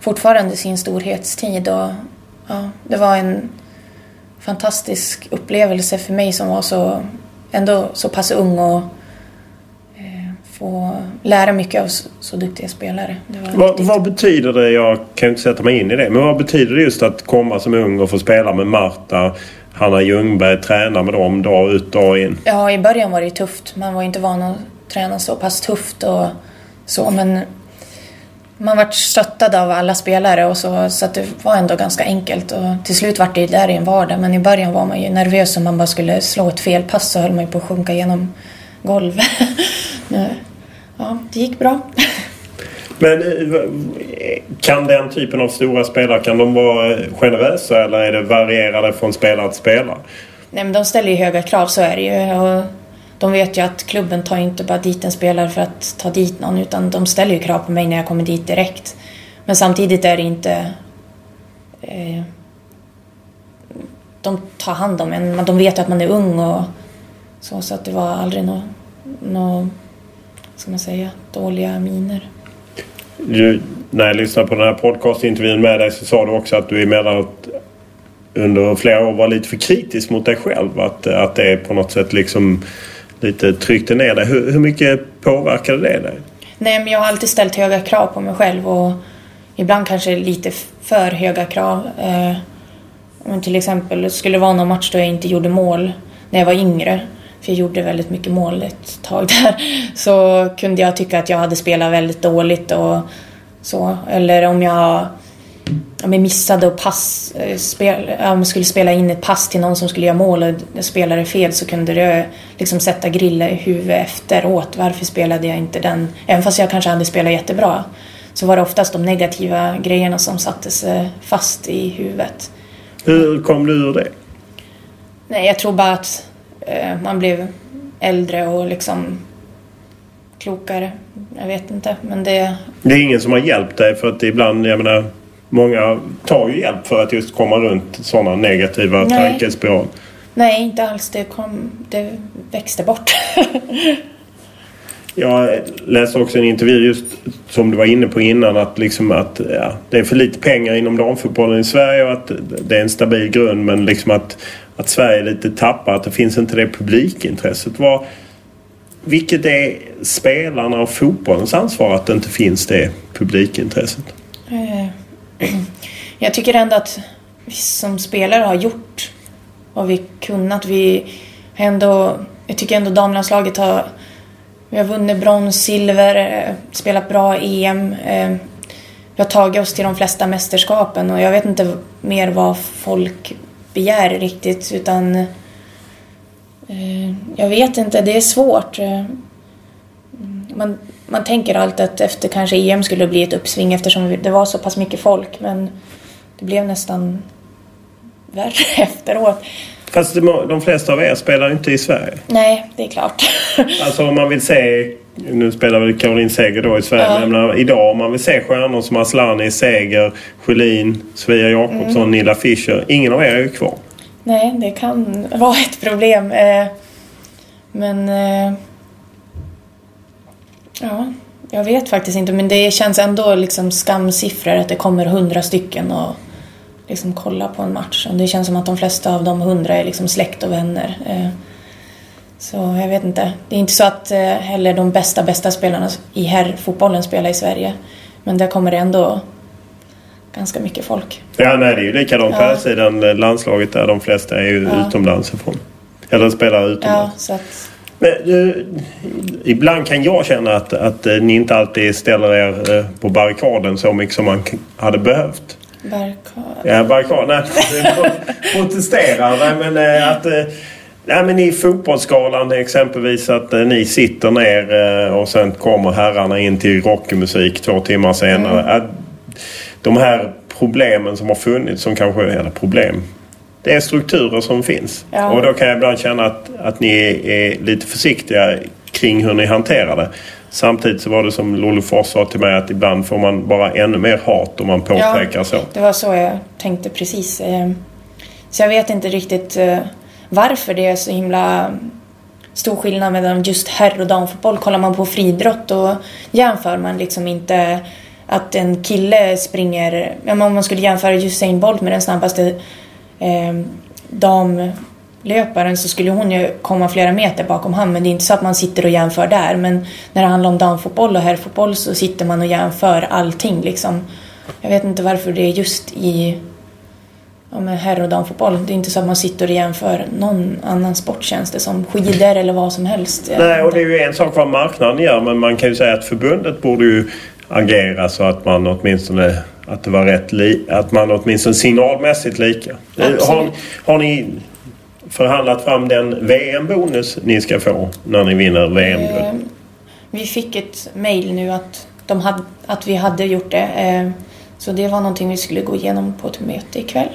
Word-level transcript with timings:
fortfarande 0.00 0.56
sin 0.56 0.78
storhetstid 0.78 1.68
och 1.68 1.88
ja, 2.48 2.70
det 2.84 2.96
var 2.96 3.16
en 3.16 3.48
fantastisk 4.40 5.28
upplevelse 5.30 5.98
för 5.98 6.12
mig 6.12 6.32
som 6.32 6.48
var 6.48 6.62
så, 6.62 7.02
ändå 7.52 7.90
så 7.92 8.08
pass 8.08 8.30
ung 8.30 8.58
och 8.58 8.78
eh, 9.96 10.32
få 10.58 10.96
lära 11.22 11.52
mycket 11.52 11.82
av 11.82 11.88
så, 12.20 12.36
duktiga 12.36 12.68
spelare. 12.68 13.16
Vad, 13.54 13.80
vad 13.80 14.02
betyder 14.02 14.52
det, 14.52 14.70
jag 14.70 14.96
kan 15.14 15.26
ju 15.26 15.30
inte 15.30 15.42
sätta 15.42 15.62
mig 15.62 15.80
in 15.80 15.90
i 15.90 15.96
det, 15.96 16.10
men 16.10 16.22
vad 16.22 16.36
betyder 16.36 16.74
det 16.74 16.82
just 16.82 17.02
att 17.02 17.26
komma 17.26 17.60
som 17.60 17.74
ung 17.74 18.00
och 18.00 18.10
få 18.10 18.18
spela 18.18 18.52
med 18.54 18.66
Marta, 18.66 19.34
Hanna 19.72 20.02
Ljungberg, 20.02 20.62
tränar 20.62 21.02
med 21.02 21.14
dem 21.14 21.42
dag 21.42 21.72
ut 21.72 21.92
dag 21.92 22.18
in? 22.18 22.38
Ja, 22.44 22.70
i 22.70 22.78
början 22.78 23.10
var 23.10 23.20
det 23.20 23.24
ju 23.24 23.30
tufft. 23.30 23.76
Man 23.76 23.94
var 23.94 24.02
ju 24.02 24.06
inte 24.06 24.20
van 24.20 24.42
att 24.42 24.56
träna 24.88 25.18
så 25.18 25.36
pass 25.36 25.60
tufft 25.60 26.02
och 26.02 26.26
så, 26.86 27.10
men 27.10 27.40
man 28.58 28.76
vart 28.76 28.94
stöttad 28.94 29.54
av 29.54 29.70
alla 29.70 29.94
spelare 29.94 30.46
och 30.46 30.56
så, 30.56 30.90
så 30.90 31.04
att 31.04 31.14
det 31.14 31.26
var 31.42 31.56
ändå 31.56 31.76
ganska 31.76 32.04
enkelt. 32.04 32.52
Och 32.52 32.84
till 32.84 32.96
slut 32.96 33.18
vart 33.18 33.34
det 33.34 33.46
där 33.46 33.68
i 33.68 33.76
en 33.76 33.84
vardag, 33.84 34.20
men 34.20 34.34
i 34.34 34.38
början 34.38 34.72
var 34.72 34.86
man 34.86 35.02
ju 35.02 35.10
nervös 35.10 35.56
om 35.56 35.64
man 35.64 35.78
bara 35.78 35.86
skulle 35.86 36.20
slå 36.20 36.48
ett 36.48 36.60
felpass 36.60 37.10
så 37.10 37.20
höll 37.20 37.32
man 37.32 37.44
ju 37.44 37.50
på 37.50 37.58
att 37.58 37.64
sjunka 37.64 37.92
genom 37.92 38.32
golvet. 38.82 39.26
Ja, 40.96 41.18
det 41.32 41.40
gick 41.40 41.58
bra. 41.58 41.80
Men 43.00 43.22
eh, 43.22 44.42
kan 44.60 44.86
den 44.86 45.10
typen 45.10 45.40
av 45.40 45.48
stora 45.48 45.84
spelare, 45.84 46.20
kan 46.20 46.38
de 46.38 46.54
vara 46.54 46.92
eh, 46.92 46.98
generösa 47.14 47.84
eller 47.84 47.98
är 47.98 48.12
det 48.12 48.22
varierade 48.22 48.92
från 48.92 49.12
spelare 49.12 49.48
till 49.48 49.58
spelare? 49.58 49.98
Nej, 50.50 50.64
men 50.64 50.72
de 50.72 50.84
ställer 50.84 51.10
ju 51.10 51.16
höga 51.16 51.42
krav, 51.42 51.66
så 51.66 51.80
är 51.82 51.96
det 51.96 52.02
ju. 52.02 52.40
Och 52.40 52.64
de 53.18 53.32
vet 53.32 53.58
ju 53.58 53.62
att 53.62 53.86
klubben 53.86 54.24
tar 54.24 54.36
inte 54.36 54.64
bara 54.64 54.78
dit 54.78 55.04
en 55.04 55.12
spelare 55.12 55.48
för 55.48 55.60
att 55.60 55.96
ta 55.98 56.10
dit 56.10 56.40
någon, 56.40 56.58
utan 56.58 56.90
de 56.90 57.06
ställer 57.06 57.34
ju 57.34 57.40
krav 57.40 57.58
på 57.58 57.72
mig 57.72 57.86
när 57.86 57.96
jag 57.96 58.06
kommer 58.06 58.24
dit 58.24 58.46
direkt. 58.46 58.96
Men 59.44 59.56
samtidigt 59.56 60.04
är 60.04 60.16
det 60.16 60.22
inte... 60.22 60.72
Eh, 61.82 62.22
de 64.22 64.40
tar 64.58 64.72
hand 64.74 65.00
om 65.00 65.12
en, 65.12 65.44
de 65.44 65.58
vet 65.58 65.78
ju 65.78 65.82
att 65.82 65.88
man 65.88 66.00
är 66.00 66.08
ung 66.08 66.38
och 66.38 66.62
så, 67.40 67.62
så 67.62 67.74
att 67.74 67.84
det 67.84 67.92
var 67.92 68.08
aldrig 68.08 68.44
några, 68.44 68.62
no, 69.20 69.28
no, 69.32 69.68
ska 70.56 70.70
man 70.70 70.78
säga? 70.78 71.10
Dåliga 71.32 71.78
miner. 71.78 72.28
Du, 73.26 73.60
när 73.90 74.06
jag 74.06 74.16
lyssnade 74.16 74.48
på 74.48 74.54
den 74.54 74.66
här 74.66 74.74
podcastintervjun 74.74 75.60
med 75.60 75.80
dig 75.80 75.90
så 75.90 76.04
sa 76.04 76.26
du 76.26 76.32
också 76.32 76.56
att 76.56 76.68
du 76.68 76.82
emellanåt 76.82 77.48
under 78.34 78.74
flera 78.74 79.06
år 79.06 79.12
var 79.12 79.28
lite 79.28 79.48
för 79.48 79.56
kritisk 79.56 80.10
mot 80.10 80.24
dig 80.24 80.36
själv. 80.36 80.80
Att, 80.80 81.06
att 81.06 81.34
det 81.34 81.56
på 81.56 81.74
något 81.74 81.92
sätt 81.92 82.12
liksom 82.12 82.64
lite 83.20 83.52
tryckte 83.52 83.94
ner 83.94 84.14
dig. 84.14 84.26
Hur, 84.26 84.52
hur 84.52 84.60
mycket 84.60 85.00
påverkade 85.20 85.78
det 85.78 86.00
dig? 86.00 86.20
Nej, 86.58 86.78
men 86.78 86.88
jag 86.92 87.00
har 87.00 87.06
alltid 87.06 87.28
ställt 87.28 87.56
höga 87.56 87.80
krav 87.80 88.06
på 88.06 88.20
mig 88.20 88.34
själv 88.34 88.68
och 88.68 88.92
ibland 89.56 89.86
kanske 89.86 90.16
lite 90.16 90.50
för 90.82 91.10
höga 91.10 91.44
krav. 91.44 91.90
Eh, 91.98 92.36
om 93.24 93.42
till 93.42 93.56
exempel 93.56 94.10
skulle 94.10 94.34
det 94.34 94.40
vara 94.40 94.52
någon 94.52 94.68
match 94.68 94.90
då 94.92 94.98
jag 94.98 95.06
inte 95.06 95.28
gjorde 95.28 95.48
mål 95.48 95.92
när 96.30 96.38
jag 96.38 96.46
var 96.46 96.52
yngre, 96.52 97.00
för 97.40 97.52
jag 97.52 97.58
gjorde 97.58 97.82
väldigt 97.82 98.10
mycket 98.10 98.32
mål 98.32 98.62
ett 98.62 99.02
tag 99.02 99.26
där, 99.28 99.56
så 99.94 100.48
kunde 100.56 100.82
jag 100.82 100.96
tycka 100.96 101.18
att 101.18 101.28
jag 101.28 101.38
hade 101.38 101.56
spelat 101.56 101.92
väldigt 101.92 102.22
dåligt 102.22 102.72
och 102.72 102.98
så. 103.62 103.98
Eller 104.10 104.46
om 104.46 104.62
jag 104.62 105.06
om 106.02 106.12
jag 106.12 106.22
missade 106.22 106.66
och 106.66 106.76
pass, 106.76 107.32
eh, 107.36 107.56
spel, 107.56 108.10
om 108.20 108.44
skulle 108.44 108.64
spela 108.64 108.92
in 108.92 109.10
ett 109.10 109.20
pass 109.20 109.48
till 109.48 109.60
någon 109.60 109.76
som 109.76 109.88
skulle 109.88 110.06
göra 110.06 110.16
mål 110.16 110.42
och 110.42 110.54
jag 110.72 110.84
spelade 110.84 111.24
fel 111.24 111.52
så 111.52 111.66
kunde 111.66 111.94
det 111.94 112.26
liksom 112.58 112.80
sätta 112.80 113.08
grilla 113.08 113.50
i 113.50 113.54
huvudet 113.54 114.06
efteråt. 114.06 114.76
Varför 114.76 115.04
spelade 115.04 115.46
jag 115.46 115.56
inte 115.56 115.80
den? 115.80 116.08
Även 116.26 116.42
fast 116.42 116.58
jag 116.58 116.70
kanske 116.70 116.90
hade 116.90 117.04
spelat 117.04 117.32
jättebra 117.32 117.84
så 118.34 118.46
var 118.46 118.56
det 118.56 118.62
oftast 118.62 118.92
de 118.92 119.02
negativa 119.02 119.76
grejerna 119.76 120.18
som 120.18 120.38
satte 120.38 120.70
sig 120.70 121.10
fast 121.20 121.68
i 121.68 121.88
huvudet. 121.88 122.50
Hur 123.04 123.42
kom 123.42 123.66
du 123.66 123.72
ur 123.72 123.94
det? 123.94 124.08
Nej, 125.28 125.46
jag 125.46 125.58
tror 125.58 125.72
bara 125.72 125.92
att 125.92 126.26
eh, 126.26 126.29
man 127.02 127.18
blev 127.18 127.46
äldre 128.00 128.46
och 128.46 128.66
liksom 128.66 129.18
klokare. 130.38 130.92
Jag 131.38 131.46
vet 131.46 131.70
inte, 131.70 131.96
men 132.02 132.24
det... 132.24 132.54
Det 132.82 132.94
är 132.94 133.02
ingen 133.02 133.20
som 133.20 133.32
har 133.32 133.38
hjälpt 133.38 133.76
dig 133.76 133.94
för 133.94 134.08
att 134.08 134.22
ibland, 134.22 134.66
jag 134.66 134.78
menar, 134.78 135.04
många 135.48 136.00
tar 136.24 136.48
ju 136.48 136.60
hjälp 136.60 136.86
för 136.86 137.02
att 137.02 137.12
just 137.12 137.34
komma 137.34 137.56
runt 137.56 137.98
sådana 138.02 138.36
negativa 138.36 139.04
Nej. 139.04 139.30
tankespiral. 139.30 139.86
Nej, 140.34 140.62
inte 140.62 140.88
alls. 140.88 141.10
Det, 141.10 141.24
kom, 141.24 141.70
det 141.88 142.12
växte 142.50 142.82
bort. 142.82 143.10
Jag 145.14 145.58
läste 145.86 146.18
också 146.18 146.38
en 146.38 146.44
intervju 146.44 146.86
just 146.86 147.04
som 147.48 147.70
du 147.70 147.76
var 147.76 147.84
inne 147.84 148.06
på 148.06 148.20
innan 148.20 148.56
att, 148.56 148.78
liksom 148.78 149.12
att 149.12 149.40
ja, 149.50 149.72
det 149.90 149.98
är 149.98 150.04
för 150.04 150.16
lite 150.16 150.38
pengar 150.38 150.74
inom 150.74 150.96
damfotbollen 150.96 151.60
i 151.60 151.64
Sverige 151.64 152.04
och 152.04 152.12
att 152.12 152.30
det 152.68 152.76
är 152.76 152.80
en 152.80 152.90
stabil 152.90 153.30
grund 153.30 153.64
men 153.64 153.84
liksom 153.84 154.10
att, 154.10 154.38
att 154.80 154.88
Sverige 154.88 155.22
lite 155.22 155.50
tappar, 155.50 155.94
att 155.94 156.02
det 156.02 156.10
finns 156.10 156.38
inte 156.38 156.56
det 156.56 156.68
publikintresset. 156.68 157.78
Var, 157.78 158.06
vilket 159.04 159.46
är 159.46 159.78
spelarna 160.02 160.80
och 160.80 160.90
fotbollens 160.90 161.54
ansvar 161.54 161.94
att 161.94 162.06
det 162.06 162.12
inte 162.12 162.28
finns 162.28 162.66
det 162.66 162.90
publikintresset? 163.12 164.04
Eh, 164.50 164.86
jag 166.18 166.34
tycker 166.34 166.54
ändå 166.54 166.76
att 166.76 166.98
vi 167.44 167.52
som 167.52 167.98
spelare 167.98 168.42
har 168.42 168.54
gjort 168.54 169.12
vad 169.74 169.86
vi 169.86 170.02
kunnat. 170.20 170.66
Vi 170.66 171.06
har 171.56 171.66
ändå, 171.66 172.20
jag 172.46 172.58
tycker 172.58 172.76
ändå 172.76 172.90
damlandslaget 172.90 173.56
har 173.56 173.86
vi 174.68 174.78
har 174.78 174.84
vunnit 174.84 175.16
brons, 175.16 175.62
silver, 175.62 176.16
eh, 176.16 176.54
spelat 176.72 177.08
bra 177.08 177.36
EM. 177.36 177.92
Eh, 177.92 178.30
vi 179.16 179.22
har 179.22 179.30
tagit 179.30 179.62
oss 179.62 179.74
till 179.74 179.84
de 179.84 179.96
flesta 179.96 180.26
mästerskapen 180.26 181.10
och 181.10 181.20
jag 181.20 181.30
vet 181.30 181.44
inte 181.44 181.76
mer 182.00 182.30
vad 182.30 182.58
folk 182.58 183.36
begär 183.74 184.18
riktigt 184.18 184.72
utan 184.72 185.16
eh, 186.68 187.10
jag 187.36 187.48
vet 187.48 187.76
inte, 187.78 188.00
det 188.00 188.16
är 188.16 188.20
svårt. 188.20 188.78
Eh, 188.78 189.04
Man, 190.54 190.78
man 191.06 191.24
tänker 191.24 191.54
alltid 191.54 191.84
att 191.84 192.00
efter 192.00 192.28
kanske 192.28 192.56
EM 192.56 192.82
skulle 192.82 193.04
det 193.04 193.10
bli 193.10 193.22
ett 193.22 193.32
uppsving 193.32 193.72
eftersom 193.72 194.16
det 194.22 194.30
var 194.30 194.44
så 194.44 194.58
pass 194.58 194.76
mycket 194.76 195.00
folk 195.00 195.40
men 195.40 195.70
det 196.38 196.44
blev 196.44 196.66
nästan 196.66 197.22
värre 198.32 198.52
efteråt. 198.82 199.38
Fast 199.92 200.14
de 200.48 200.60
flesta 200.60 200.92
av 200.92 201.02
er 201.02 201.14
spelar 201.14 201.50
inte 201.52 201.72
i 201.72 201.78
Sverige. 201.78 202.18
Nej, 202.26 202.70
det 202.76 202.84
är 202.84 202.88
klart. 202.88 203.22
Alltså 203.84 204.08
om 204.08 204.14
man 204.14 204.28
vill 204.28 204.40
se... 204.40 204.92
Nu 205.30 205.52
spelar 205.52 205.80
väl 205.80 205.98
Caroline 205.98 206.30
Seger 206.30 206.62
då 206.62 206.78
i 206.78 206.82
Sverige. 206.82 207.04
Ja. 207.04 207.18
Men 207.20 207.30
menar, 207.30 207.58
idag 207.58 207.90
om 207.90 207.98
man 207.98 208.10
vill 208.10 208.20
se 208.22 208.40
stjärnor 208.40 208.80
som 208.82 208.96
Aslani, 208.96 209.50
Seger, 209.50 210.12
Sjölin, 210.38 211.02
Sofia 211.14 211.50
Jakobsson, 211.50 211.96
Mm. 211.96 212.10
Nilla 212.10 212.34
Fischer. 212.34 212.84
Ingen 212.88 213.12
av 213.12 213.22
er 213.22 213.26
är 213.34 213.38
ju 213.38 213.48
kvar. 213.48 213.74
Nej, 214.24 214.54
det 214.58 214.70
kan 214.70 215.26
vara 215.34 215.56
ett 215.56 215.80
problem. 215.80 216.32
Eh, 216.32 216.66
Men... 217.72 218.08
eh, 218.08 218.52
Ja, 220.82 221.12
jag 221.50 221.64
vet 221.64 221.88
faktiskt 221.88 222.16
inte. 222.16 222.32
Men 222.32 222.48
det 222.48 222.70
känns 222.72 222.98
ändå 222.98 223.34
liksom 223.34 223.70
skamsiffror 223.70 224.54
att 224.56 224.68
det 224.68 224.74
kommer 224.76 225.06
hundra 225.06 225.42
stycken 225.42 225.92
och 225.92 226.14
liksom 226.88 227.12
kolla 227.12 227.48
på 227.48 227.62
en 227.62 227.72
match. 227.72 228.06
Och 228.10 228.16
det 228.16 228.26
känns 228.26 228.46
som 228.46 228.56
att 228.56 228.66
de 228.66 228.76
flesta 228.76 229.14
av 229.14 229.24
de 229.24 229.40
hundra 229.40 229.76
är 229.76 229.84
liksom 229.84 230.08
släkt 230.08 230.42
och 230.42 230.52
vänner. 230.52 230.96
Eh, 232.40 232.42
Så 232.42 232.56
jag 232.80 232.88
vet 232.88 233.04
inte. 233.04 233.32
Det 233.48 233.54
är 233.56 233.60
inte 233.60 233.72
så 233.72 233.84
att 233.84 234.10
eh, 234.10 234.18
heller 234.18 234.74
de 234.74 234.90
bästa, 234.90 235.22
bästa 235.22 235.50
spelarna 235.50 235.88
i 236.14 236.24
herrfotbollen 236.24 237.02
spelar 237.02 237.30
i 237.30 237.34
Sverige. 237.34 237.72
Men 238.24 238.38
där 238.38 238.46
kommer 238.46 238.70
det 238.70 238.76
ändå 238.76 239.20
ganska 240.34 240.60
mycket 240.60 240.84
folk. 240.84 241.22
Ja, 241.36 241.56
nej, 241.56 241.74
det 241.74 241.80
är 241.80 241.84
ju 241.84 241.92
likadant 241.92 242.34
på 242.36 242.42
Ja. 242.42 242.46
här 242.46 242.56
sidan 242.56 243.02
eh, 243.02 243.14
landslaget 243.14 243.72
där 243.72 243.86
de 243.86 244.00
flesta 244.00 244.38
är 244.38 244.42
ju 244.46 244.62
Ja. 244.72 244.86
utomlands 244.88 245.34
ifrån. 245.34 245.58
Eller 246.10 246.30
spelar 246.30 246.60
Ja, 246.60 246.66
utomlands. 246.68 247.24
så 247.24 247.32
att... 247.34 247.40
Men, 247.98 248.10
du, 248.24 248.66
ibland 249.44 249.86
kan 249.86 250.02
jag 250.02 250.26
känna 250.26 250.52
att, 250.56 250.72
att 250.72 251.06
eh, 251.06 251.14
ni 251.14 251.34
inte 251.34 251.56
alltid 251.56 251.96
ställer 251.96 252.34
er 252.34 252.78
eh, 252.78 252.84
på 253.00 253.08
barrikaden 253.08 253.78
så 253.78 253.92
mycket 253.92 254.14
som 254.14 254.24
man 254.24 254.42
hade 254.76 254.98
behövt. 254.98 255.56
Barrikad. 255.82 256.42
Ja, 256.64 256.84
barrikad. 256.84 257.28
Nej, 257.28 257.42
protestera. 258.54 259.30
Nej, 259.36 259.54
men 259.72 259.76
eh, 259.76 260.08
att... 260.08 260.26
Nej, 261.10 261.24
men 261.24 261.38
i 261.38 261.52
fotbollsskalan 261.52 262.52
exempelvis 262.52 263.28
att 263.28 263.52
eh, 263.52 263.60
ni 263.60 263.84
sitter 263.84 264.30
ner 264.30 264.74
eh, 265.06 265.14
och 265.14 265.28
sen 265.28 265.52
kommer 265.52 265.90
herrarna 265.90 266.38
in 266.38 266.58
till 266.58 266.82
rockmusik 266.82 267.60
två 267.60 267.80
timmar 267.80 268.12
senare. 268.12 268.72
Mm. 268.72 268.86
De 269.82 269.96
här 269.96 270.32
problemen 270.58 271.16
som 271.16 271.28
har 271.28 271.34
funnits, 271.34 271.82
som 271.82 271.96
kanske 271.96 272.22
eller 272.22 272.50
problem. 272.50 273.02
Det 273.62 273.72
är 273.74 273.80
strukturer 273.80 274.40
som 274.40 274.62
finns. 274.62 275.04
Ja. 275.10 275.30
Och 275.30 275.42
då 275.42 275.52
kan 275.52 275.68
jag 275.68 275.76
ibland 275.76 275.98
känna 275.98 276.24
att, 276.24 276.50
att 276.58 276.80
ni 276.80 277.20
är, 277.24 277.64
lite 277.64 277.86
försiktiga 277.86 278.58
kring 278.90 279.24
hur 279.24 279.34
ni 279.34 279.46
hanterar 279.46 279.96
det. 279.96 280.08
Samtidigt 280.50 281.02
så 281.02 281.10
var 281.10 281.22
det 281.22 281.32
som 281.32 281.56
Lollo 281.56 281.82
Fors 281.82 282.06
sa 282.06 282.24
till 282.24 282.40
mig 282.40 282.54
att 282.54 282.70
ibland 282.70 283.06
får 283.06 283.18
man 283.18 283.48
bara 283.48 283.70
ännu 283.70 283.98
mer 283.98 284.20
hat 284.24 284.60
om 284.60 284.66
man 284.66 284.80
påpekar 284.80 285.44
så. 285.44 285.56
Det 285.72 285.80
var 285.80 285.92
så 285.92 286.14
jag 286.14 286.38
tänkte 286.58 286.88
precis. 286.88 287.40
Eh, 287.40 287.70
Så 288.50 288.62
jag 288.62 288.68
vet 288.68 288.90
inte 288.90 289.08
riktigt 289.08 289.56
eh, 289.56 289.78
varför 290.30 290.74
det 290.74 290.86
är 290.86 290.96
så 290.96 291.10
himla 291.10 291.70
stor 292.52 292.76
skillnad 292.76 293.12
mellan 293.12 293.42
just 293.42 293.68
herr 293.68 294.00
och 294.00 294.06
damfotboll. 294.06 294.58
Kollar 294.58 294.78
man 294.78 294.94
på 294.94 295.06
friidrott 295.06 295.68
då 295.68 295.96
jämför 296.30 296.76
man 296.76 296.98
liksom 296.98 297.28
inte 297.28 297.80
att 298.26 298.54
en 298.54 298.82
kille 298.82 299.36
springer, 299.36 300.16
ja, 300.24 300.32
om 300.32 300.38
man 300.38 300.62
skulle 300.62 300.80
jämföra 300.80 301.14
Usain 301.14 301.60
Bolt 301.60 301.80
med 301.80 301.92
den 301.92 302.02
snabbaste 302.02 302.54
eh, 303.18 303.60
damlöparen 304.08 305.76
så 305.76 305.88
skulle 305.88 306.10
hon 306.10 306.30
ju 306.30 306.58
komma 306.62 306.88
flera 306.88 307.12
meter 307.12 307.44
bakom 307.44 307.74
honom 307.74 307.92
men 307.92 308.02
det 308.02 308.08
är 308.08 308.10
inte 308.10 308.24
så 308.24 308.34
att 308.34 308.42
man 308.42 308.54
sitter 308.54 308.84
och 308.84 308.90
jämför 308.90 309.26
där 309.26 309.56
men 309.56 309.86
när 310.12 310.22
det 310.22 310.28
handlar 310.28 310.50
om 310.50 310.58
damfotboll 310.58 311.16
och 311.16 311.22
herrfotboll 311.22 311.76
så 311.76 311.94
sitter 311.94 312.24
man 312.24 312.40
och 312.40 312.46
jämför 312.46 313.02
allting 313.10 313.60
liksom. 313.60 314.00
Jag 314.60 314.70
vet 314.70 314.84
inte 314.84 315.02
varför 315.02 315.32
det 315.32 315.42
är 315.42 315.52
just 315.52 315.92
i 315.92 316.38
ja, 317.50 317.60
men 317.60 317.76
herr 317.76 318.02
och 318.02 318.08
damfotboll. 318.08 318.66
Det 318.66 318.72
är 318.72 318.74
inte 318.74 318.90
så 318.90 319.00
att 319.00 319.06
man 319.06 319.16
sitter 319.16 319.46
och 319.48 319.54
jämför 319.54 320.04
någon 320.18 320.56
annan 320.62 320.94
sport 320.94 321.22
känns 321.24 321.50
det 321.50 321.60
som. 321.60 321.84
Skidor 321.84 322.36
eller 322.36 322.52
vad 322.52 322.72
som 322.72 322.86
helst. 322.86 323.30
Nej, 323.38 323.62
och 323.62 323.72
det 323.74 323.80
är 323.80 323.86
ju 323.86 323.98
en 323.98 324.14
sak 324.14 324.36
vad 324.36 324.48
marknaden 324.48 324.98
gör 325.02 325.20
men 325.20 325.38
man 325.38 325.56
kan 325.56 325.68
ju 325.68 325.74
säga 325.74 325.92
att 325.94 326.04
förbundet 326.04 326.62
borde 326.62 326.84
ju 326.84 327.10
agera 327.48 328.08
så 328.08 328.22
att 328.24 328.44
man 328.44 328.66
åtminstone 328.66 329.36
att 329.66 329.82
det 329.82 329.90
var 329.90 330.04
rätt 330.06 330.32
li- 330.32 330.66
att 330.70 330.92
man 330.92 331.10
åtminstone 331.10 331.54
signalmässigt 331.54 332.38
lika. 332.38 332.76
Absolut. 332.96 333.22
Har, 333.22 333.48
har 333.84 333.98
ni 333.98 334.26
förhandlat 335.08 335.64
fram 335.64 335.88
den 335.88 336.26
VM-bonus 336.26 337.18
ni 337.24 337.40
ska 337.40 337.60
få 337.60 337.88
när 338.04 338.24
ni 338.24 338.34
vinner 338.34 338.66
VM-guld? 338.68 339.20
Eh, 339.20 339.32
Vi 340.10 340.26
fick 340.26 340.56
ett 340.56 340.88
mail 340.94 341.32
nu 341.34 341.50
att, 341.50 341.86
de 342.06 342.20
hade, 342.20 342.42
att 342.66 342.86
vi 342.88 342.94
hade 342.94 343.24
gjort 343.24 343.50
det. 343.50 343.68
Eh, 343.76 344.10
Så 344.58 344.72
det 344.72 344.88
var 344.88 345.00
någonting 345.00 345.28
vi 345.28 345.36
skulle 345.36 345.60
gå 345.60 345.76
igenom 345.76 346.14
på 346.22 346.28
ett 346.28 346.40
möte 346.40 346.78
ikväll. 346.78 347.08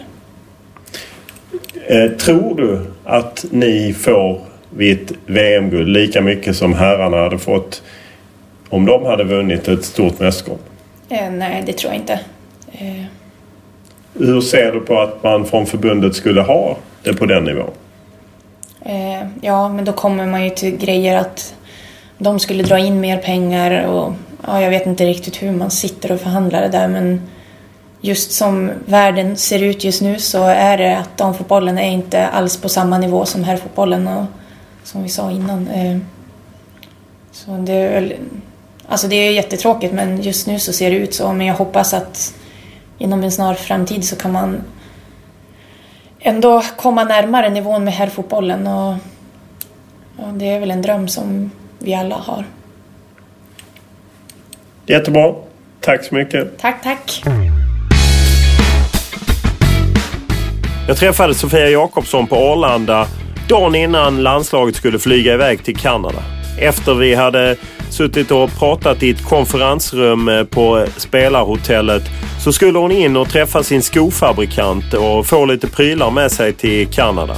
Eh, 1.88 2.12
tror 2.12 2.56
du 2.56 2.82
att 3.04 3.46
ni 3.52 3.94
får 3.94 4.42
vid 4.70 5.02
ett 5.02 5.12
VM-guld 5.26 5.88
lika 5.88 6.22
mycket 6.22 6.56
som 6.56 6.74
herrarna 6.74 7.18
hade 7.18 7.38
fått 7.38 7.84
om 8.70 8.86
de 8.86 9.06
hade 9.06 9.24
vunnit 9.24 9.68
ett 9.68 9.86
stort 9.86 10.20
mästerskap? 10.20 10.60
Eh, 11.10 11.32
Nej, 11.32 11.64
det 11.66 11.74
tror 11.74 11.94
jag 11.94 12.02
inte. 12.02 12.20
Eh, 12.72 13.04
Hur 14.14 14.42
ser 14.42 14.72
du 14.72 14.80
på 14.80 15.02
att 15.02 15.24
man 15.24 15.46
från 15.46 15.66
förbundet 15.66 16.16
skulle 16.16 16.42
ha 16.42 16.78
det 17.04 17.14
på 17.14 17.26
den 17.26 17.44
nivån? 17.44 17.72
Eh, 18.86 19.28
ja, 19.42 19.70
men 19.70 19.86
då 19.86 19.92
kommer 19.92 20.26
man 20.26 20.44
ju 20.44 20.50
till 20.50 20.78
grejer 20.78 21.18
att 21.18 21.56
de 22.18 22.40
skulle 22.40 22.64
dra 22.64 22.80
in 22.80 23.00
mer 23.00 23.18
pengar 23.18 23.88
och 23.88 24.14
ja, 24.48 24.62
jag 24.62 24.70
vet 24.70 24.86
inte 24.86 25.06
riktigt 25.06 25.44
hur 25.44 25.52
man 25.52 25.72
sitter 25.72 26.12
och 26.12 26.20
förhandlar 26.20 26.62
det 26.62 26.68
där 26.70 26.88
men 26.88 27.22
just 28.06 28.32
som 28.32 28.72
världen 28.86 29.38
ser 29.38 29.64
ut 29.64 29.84
just 29.84 30.02
nu 30.02 30.20
så 30.20 30.44
är 30.44 30.78
det 30.78 30.98
att 30.98 31.18
damfotbollen 31.18 31.78
är 31.78 31.92
inte 31.92 32.28
alls 32.28 32.58
på 32.58 32.70
samma 32.70 32.98
nivå 32.98 33.26
som 33.26 33.44
herrfotbollen 33.44 34.08
och 34.08 34.26
som 34.84 35.04
vi 35.04 35.10
sa 35.10 35.32
innan. 35.32 35.68
Eh, 35.68 35.98
så 37.32 37.52
det 37.52 37.74
är 37.74 38.18
Alltså 38.88 39.08
det 39.08 39.16
är 39.16 39.32
jättetråkigt 39.32 39.94
men 39.94 40.22
just 40.22 40.48
nu 40.48 40.60
så 40.60 40.74
ser 40.74 40.92
det 40.92 40.98
ut 40.98 41.14
så. 41.14 41.34
Men 41.34 41.48
jag 41.48 41.56
hoppas 41.56 41.94
att 41.94 42.36
inom 42.98 43.24
en 43.24 43.32
snar 43.32 43.54
framtid 43.54 44.06
så 44.06 44.16
kan 44.16 44.32
man 44.32 44.62
ändå 46.20 46.64
komma 46.78 47.04
närmare 47.04 47.50
nivån 47.50 47.84
med 47.84 47.94
herrfotbollen. 47.94 48.68
Och, 48.68 48.94
och 50.18 50.34
det 50.34 50.46
är 50.46 50.60
väl 50.60 50.72
en 50.72 50.82
dröm 50.82 51.08
som 51.08 51.52
vi 51.80 51.96
alla 51.96 52.16
har. 52.16 52.46
Jättebra. 54.86 55.36
Tack 55.80 56.04
så 56.04 56.16
mycket. 56.16 56.58
Tack, 56.58 56.84
tack. 56.84 57.24
Jag 60.88 60.98
träffade 60.98 61.34
Sofia 61.34 61.70
Jakobsson 61.70 62.28
på 62.28 62.36
Arlanda 62.36 63.08
dagen 63.50 63.76
innan 63.76 64.24
landslaget 64.24 64.76
skulle 64.76 65.00
flyga 65.00 65.34
iväg 65.34 65.64
till 65.64 65.76
Kanada. 65.76 66.24
Efter 66.60 66.94
vi 66.94 67.16
hade 67.16 67.56
suttit 67.90 68.32
och 68.32 68.50
pratat 68.60 69.04
i 69.04 69.10
ett 69.10 69.24
konferensrum 69.24 70.30
eh, 70.30 70.44
på 70.44 70.86
spelarhotellet 70.98 72.04
så 72.44 72.54
skulle 72.54 72.80
hon 72.80 72.92
in 72.92 73.18
och 73.18 73.30
träffa 73.30 73.64
sin 73.64 73.82
skofabrikant 73.82 74.94
och 74.94 75.26
få 75.26 75.46
lite 75.46 75.68
prylar 75.68 76.12
med 76.12 76.32
sig 76.32 76.54
till 76.54 76.88
Kanada. 76.88 77.36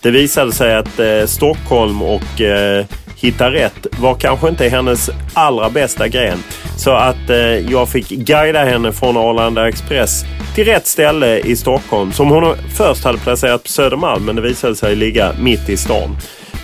Det 0.00 0.10
visade 0.10 0.52
sig 0.52 0.76
att 0.76 0.98
eh, 0.98 1.26
Stockholm 1.26 2.02
och 2.02 2.40
eh, 2.40 2.84
Hitta 3.16 3.50
rätt 3.50 3.86
var 4.00 4.14
kanske 4.14 4.48
inte 4.48 4.68
hennes 4.68 5.10
allra 5.34 5.70
bästa 5.70 6.08
gren. 6.08 6.38
Så 6.76 6.90
att 6.90 7.30
eh, 7.30 7.36
jag 7.72 7.88
fick 7.88 8.08
guida 8.08 8.64
henne 8.64 8.92
från 8.92 9.16
Arlanda 9.16 9.68
Express 9.68 10.24
till 10.54 10.64
rätt 10.64 10.86
ställe 10.86 11.38
i 11.38 11.56
Stockholm 11.56 12.12
som 12.12 12.30
hon 12.30 12.56
först 12.76 13.04
hade 13.04 13.18
placerat 13.18 13.62
på 13.62 13.68
Södermalm 13.68 14.24
men 14.24 14.36
det 14.36 14.42
visade 14.42 14.76
sig 14.76 14.96
ligga 14.96 15.32
mitt 15.40 15.68
i 15.68 15.76
stan. 15.76 16.16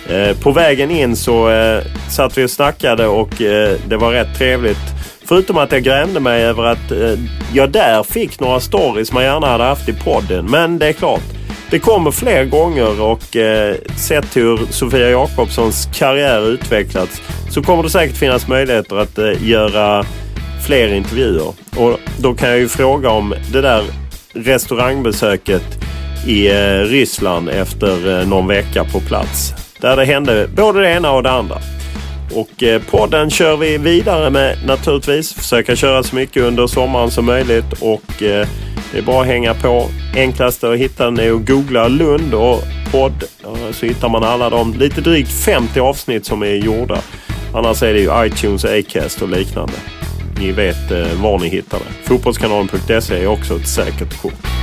Eh, 0.09 0.37
på 0.37 0.51
vägen 0.51 0.91
in 0.91 1.15
så 1.15 1.49
eh, 1.49 1.83
satt 2.09 2.37
vi 2.37 2.45
och 2.45 2.49
snackade 2.49 3.07
och 3.07 3.41
eh, 3.41 3.77
det 3.87 3.97
var 3.97 4.11
rätt 4.11 4.37
trevligt. 4.37 4.93
Förutom 5.25 5.57
att 5.57 5.71
jag 5.71 5.83
grämde 5.83 6.19
mig 6.19 6.43
över 6.43 6.63
att 6.63 6.91
eh, 6.91 7.19
jag 7.53 7.71
där 7.71 8.03
fick 8.03 8.39
några 8.39 8.59
stories 8.59 9.11
man 9.11 9.23
gärna 9.23 9.47
hade 9.47 9.63
haft 9.63 9.89
i 9.89 9.93
podden. 9.93 10.45
Men 10.45 10.79
det 10.79 10.87
är 10.87 10.93
klart, 10.93 11.32
det 11.73 11.79
kommer 11.79 12.11
fler 12.11 12.45
gånger 12.45 13.01
och 13.01 13.35
eh, 13.35 13.75
sett 13.95 14.37
hur 14.37 14.57
Sofia 14.69 15.09
Jakobssons 15.09 15.89
karriär 15.93 16.49
utvecklats 16.49 17.21
så 17.49 17.63
kommer 17.63 17.83
det 17.83 17.89
säkert 17.89 18.17
finnas 18.17 18.47
möjligheter 18.47 18.95
att 18.95 19.17
eh, 19.17 19.47
göra 19.47 20.05
fler 20.65 20.93
intervjuer. 20.93 21.53
Och 21.77 21.99
då 22.17 22.33
kan 22.33 22.49
jag 22.49 22.59
ju 22.59 22.67
fråga 22.67 23.09
om 23.09 23.33
det 23.51 23.61
där 23.61 23.83
restaurangbesöket 24.33 25.63
i 26.27 26.47
eh, 26.47 26.79
Ryssland 26.79 27.49
efter 27.49 28.19
eh, 28.19 28.27
någon 28.27 28.47
vecka 28.47 28.83
på 28.83 28.99
plats. 28.99 29.53
Där 29.81 29.95
det 29.95 30.05
hände 30.05 30.47
både 30.55 30.81
det 30.81 30.89
ena 30.89 31.11
och 31.11 31.23
det 31.23 31.31
andra. 31.31 31.57
Och 32.33 32.63
eh, 32.63 32.81
podden 32.81 33.29
kör 33.29 33.57
vi 33.57 33.77
vidare 33.77 34.29
med 34.29 34.57
naturligtvis. 34.65 35.33
Försöka 35.33 35.75
köra 35.75 36.03
så 36.03 36.15
mycket 36.15 36.43
under 36.43 36.67
sommaren 36.67 37.11
som 37.11 37.25
möjligt 37.25 37.73
och 37.79 38.23
eh, 38.23 38.47
det 38.93 38.99
är 38.99 39.01
bara 39.01 39.21
att 39.21 39.27
hänga 39.27 39.53
på. 39.53 39.89
Enklaste 40.15 40.71
att 40.71 40.77
hitta 40.77 41.05
den 41.05 41.19
är 41.19 41.31
att 41.31 41.47
googla 41.47 41.87
Lund 41.87 42.33
och 42.33 42.63
podd 42.91 43.23
så 43.71 43.85
hittar 43.85 44.09
man 44.09 44.23
alla 44.23 44.49
de 44.49 44.73
lite 44.73 45.01
drygt 45.01 45.31
50 45.31 45.79
avsnitt 45.79 46.25
som 46.25 46.41
är 46.41 46.55
gjorda. 46.55 46.97
Annars 47.53 47.83
är 47.83 47.93
det 47.93 47.99
ju 47.99 48.25
iTunes, 48.25 48.65
Acast 48.65 49.21
och 49.21 49.29
liknande. 49.29 49.73
Ni 50.39 50.51
vet 50.51 50.91
eh, 50.91 51.21
var 51.21 51.39
ni 51.39 51.47
hittar 51.47 51.79
det. 51.79 52.07
Fotbollskanalen.se 52.07 53.23
är 53.23 53.27
också 53.27 53.55
ett 53.55 53.67
säkert 53.67 54.21
kort. 54.21 54.62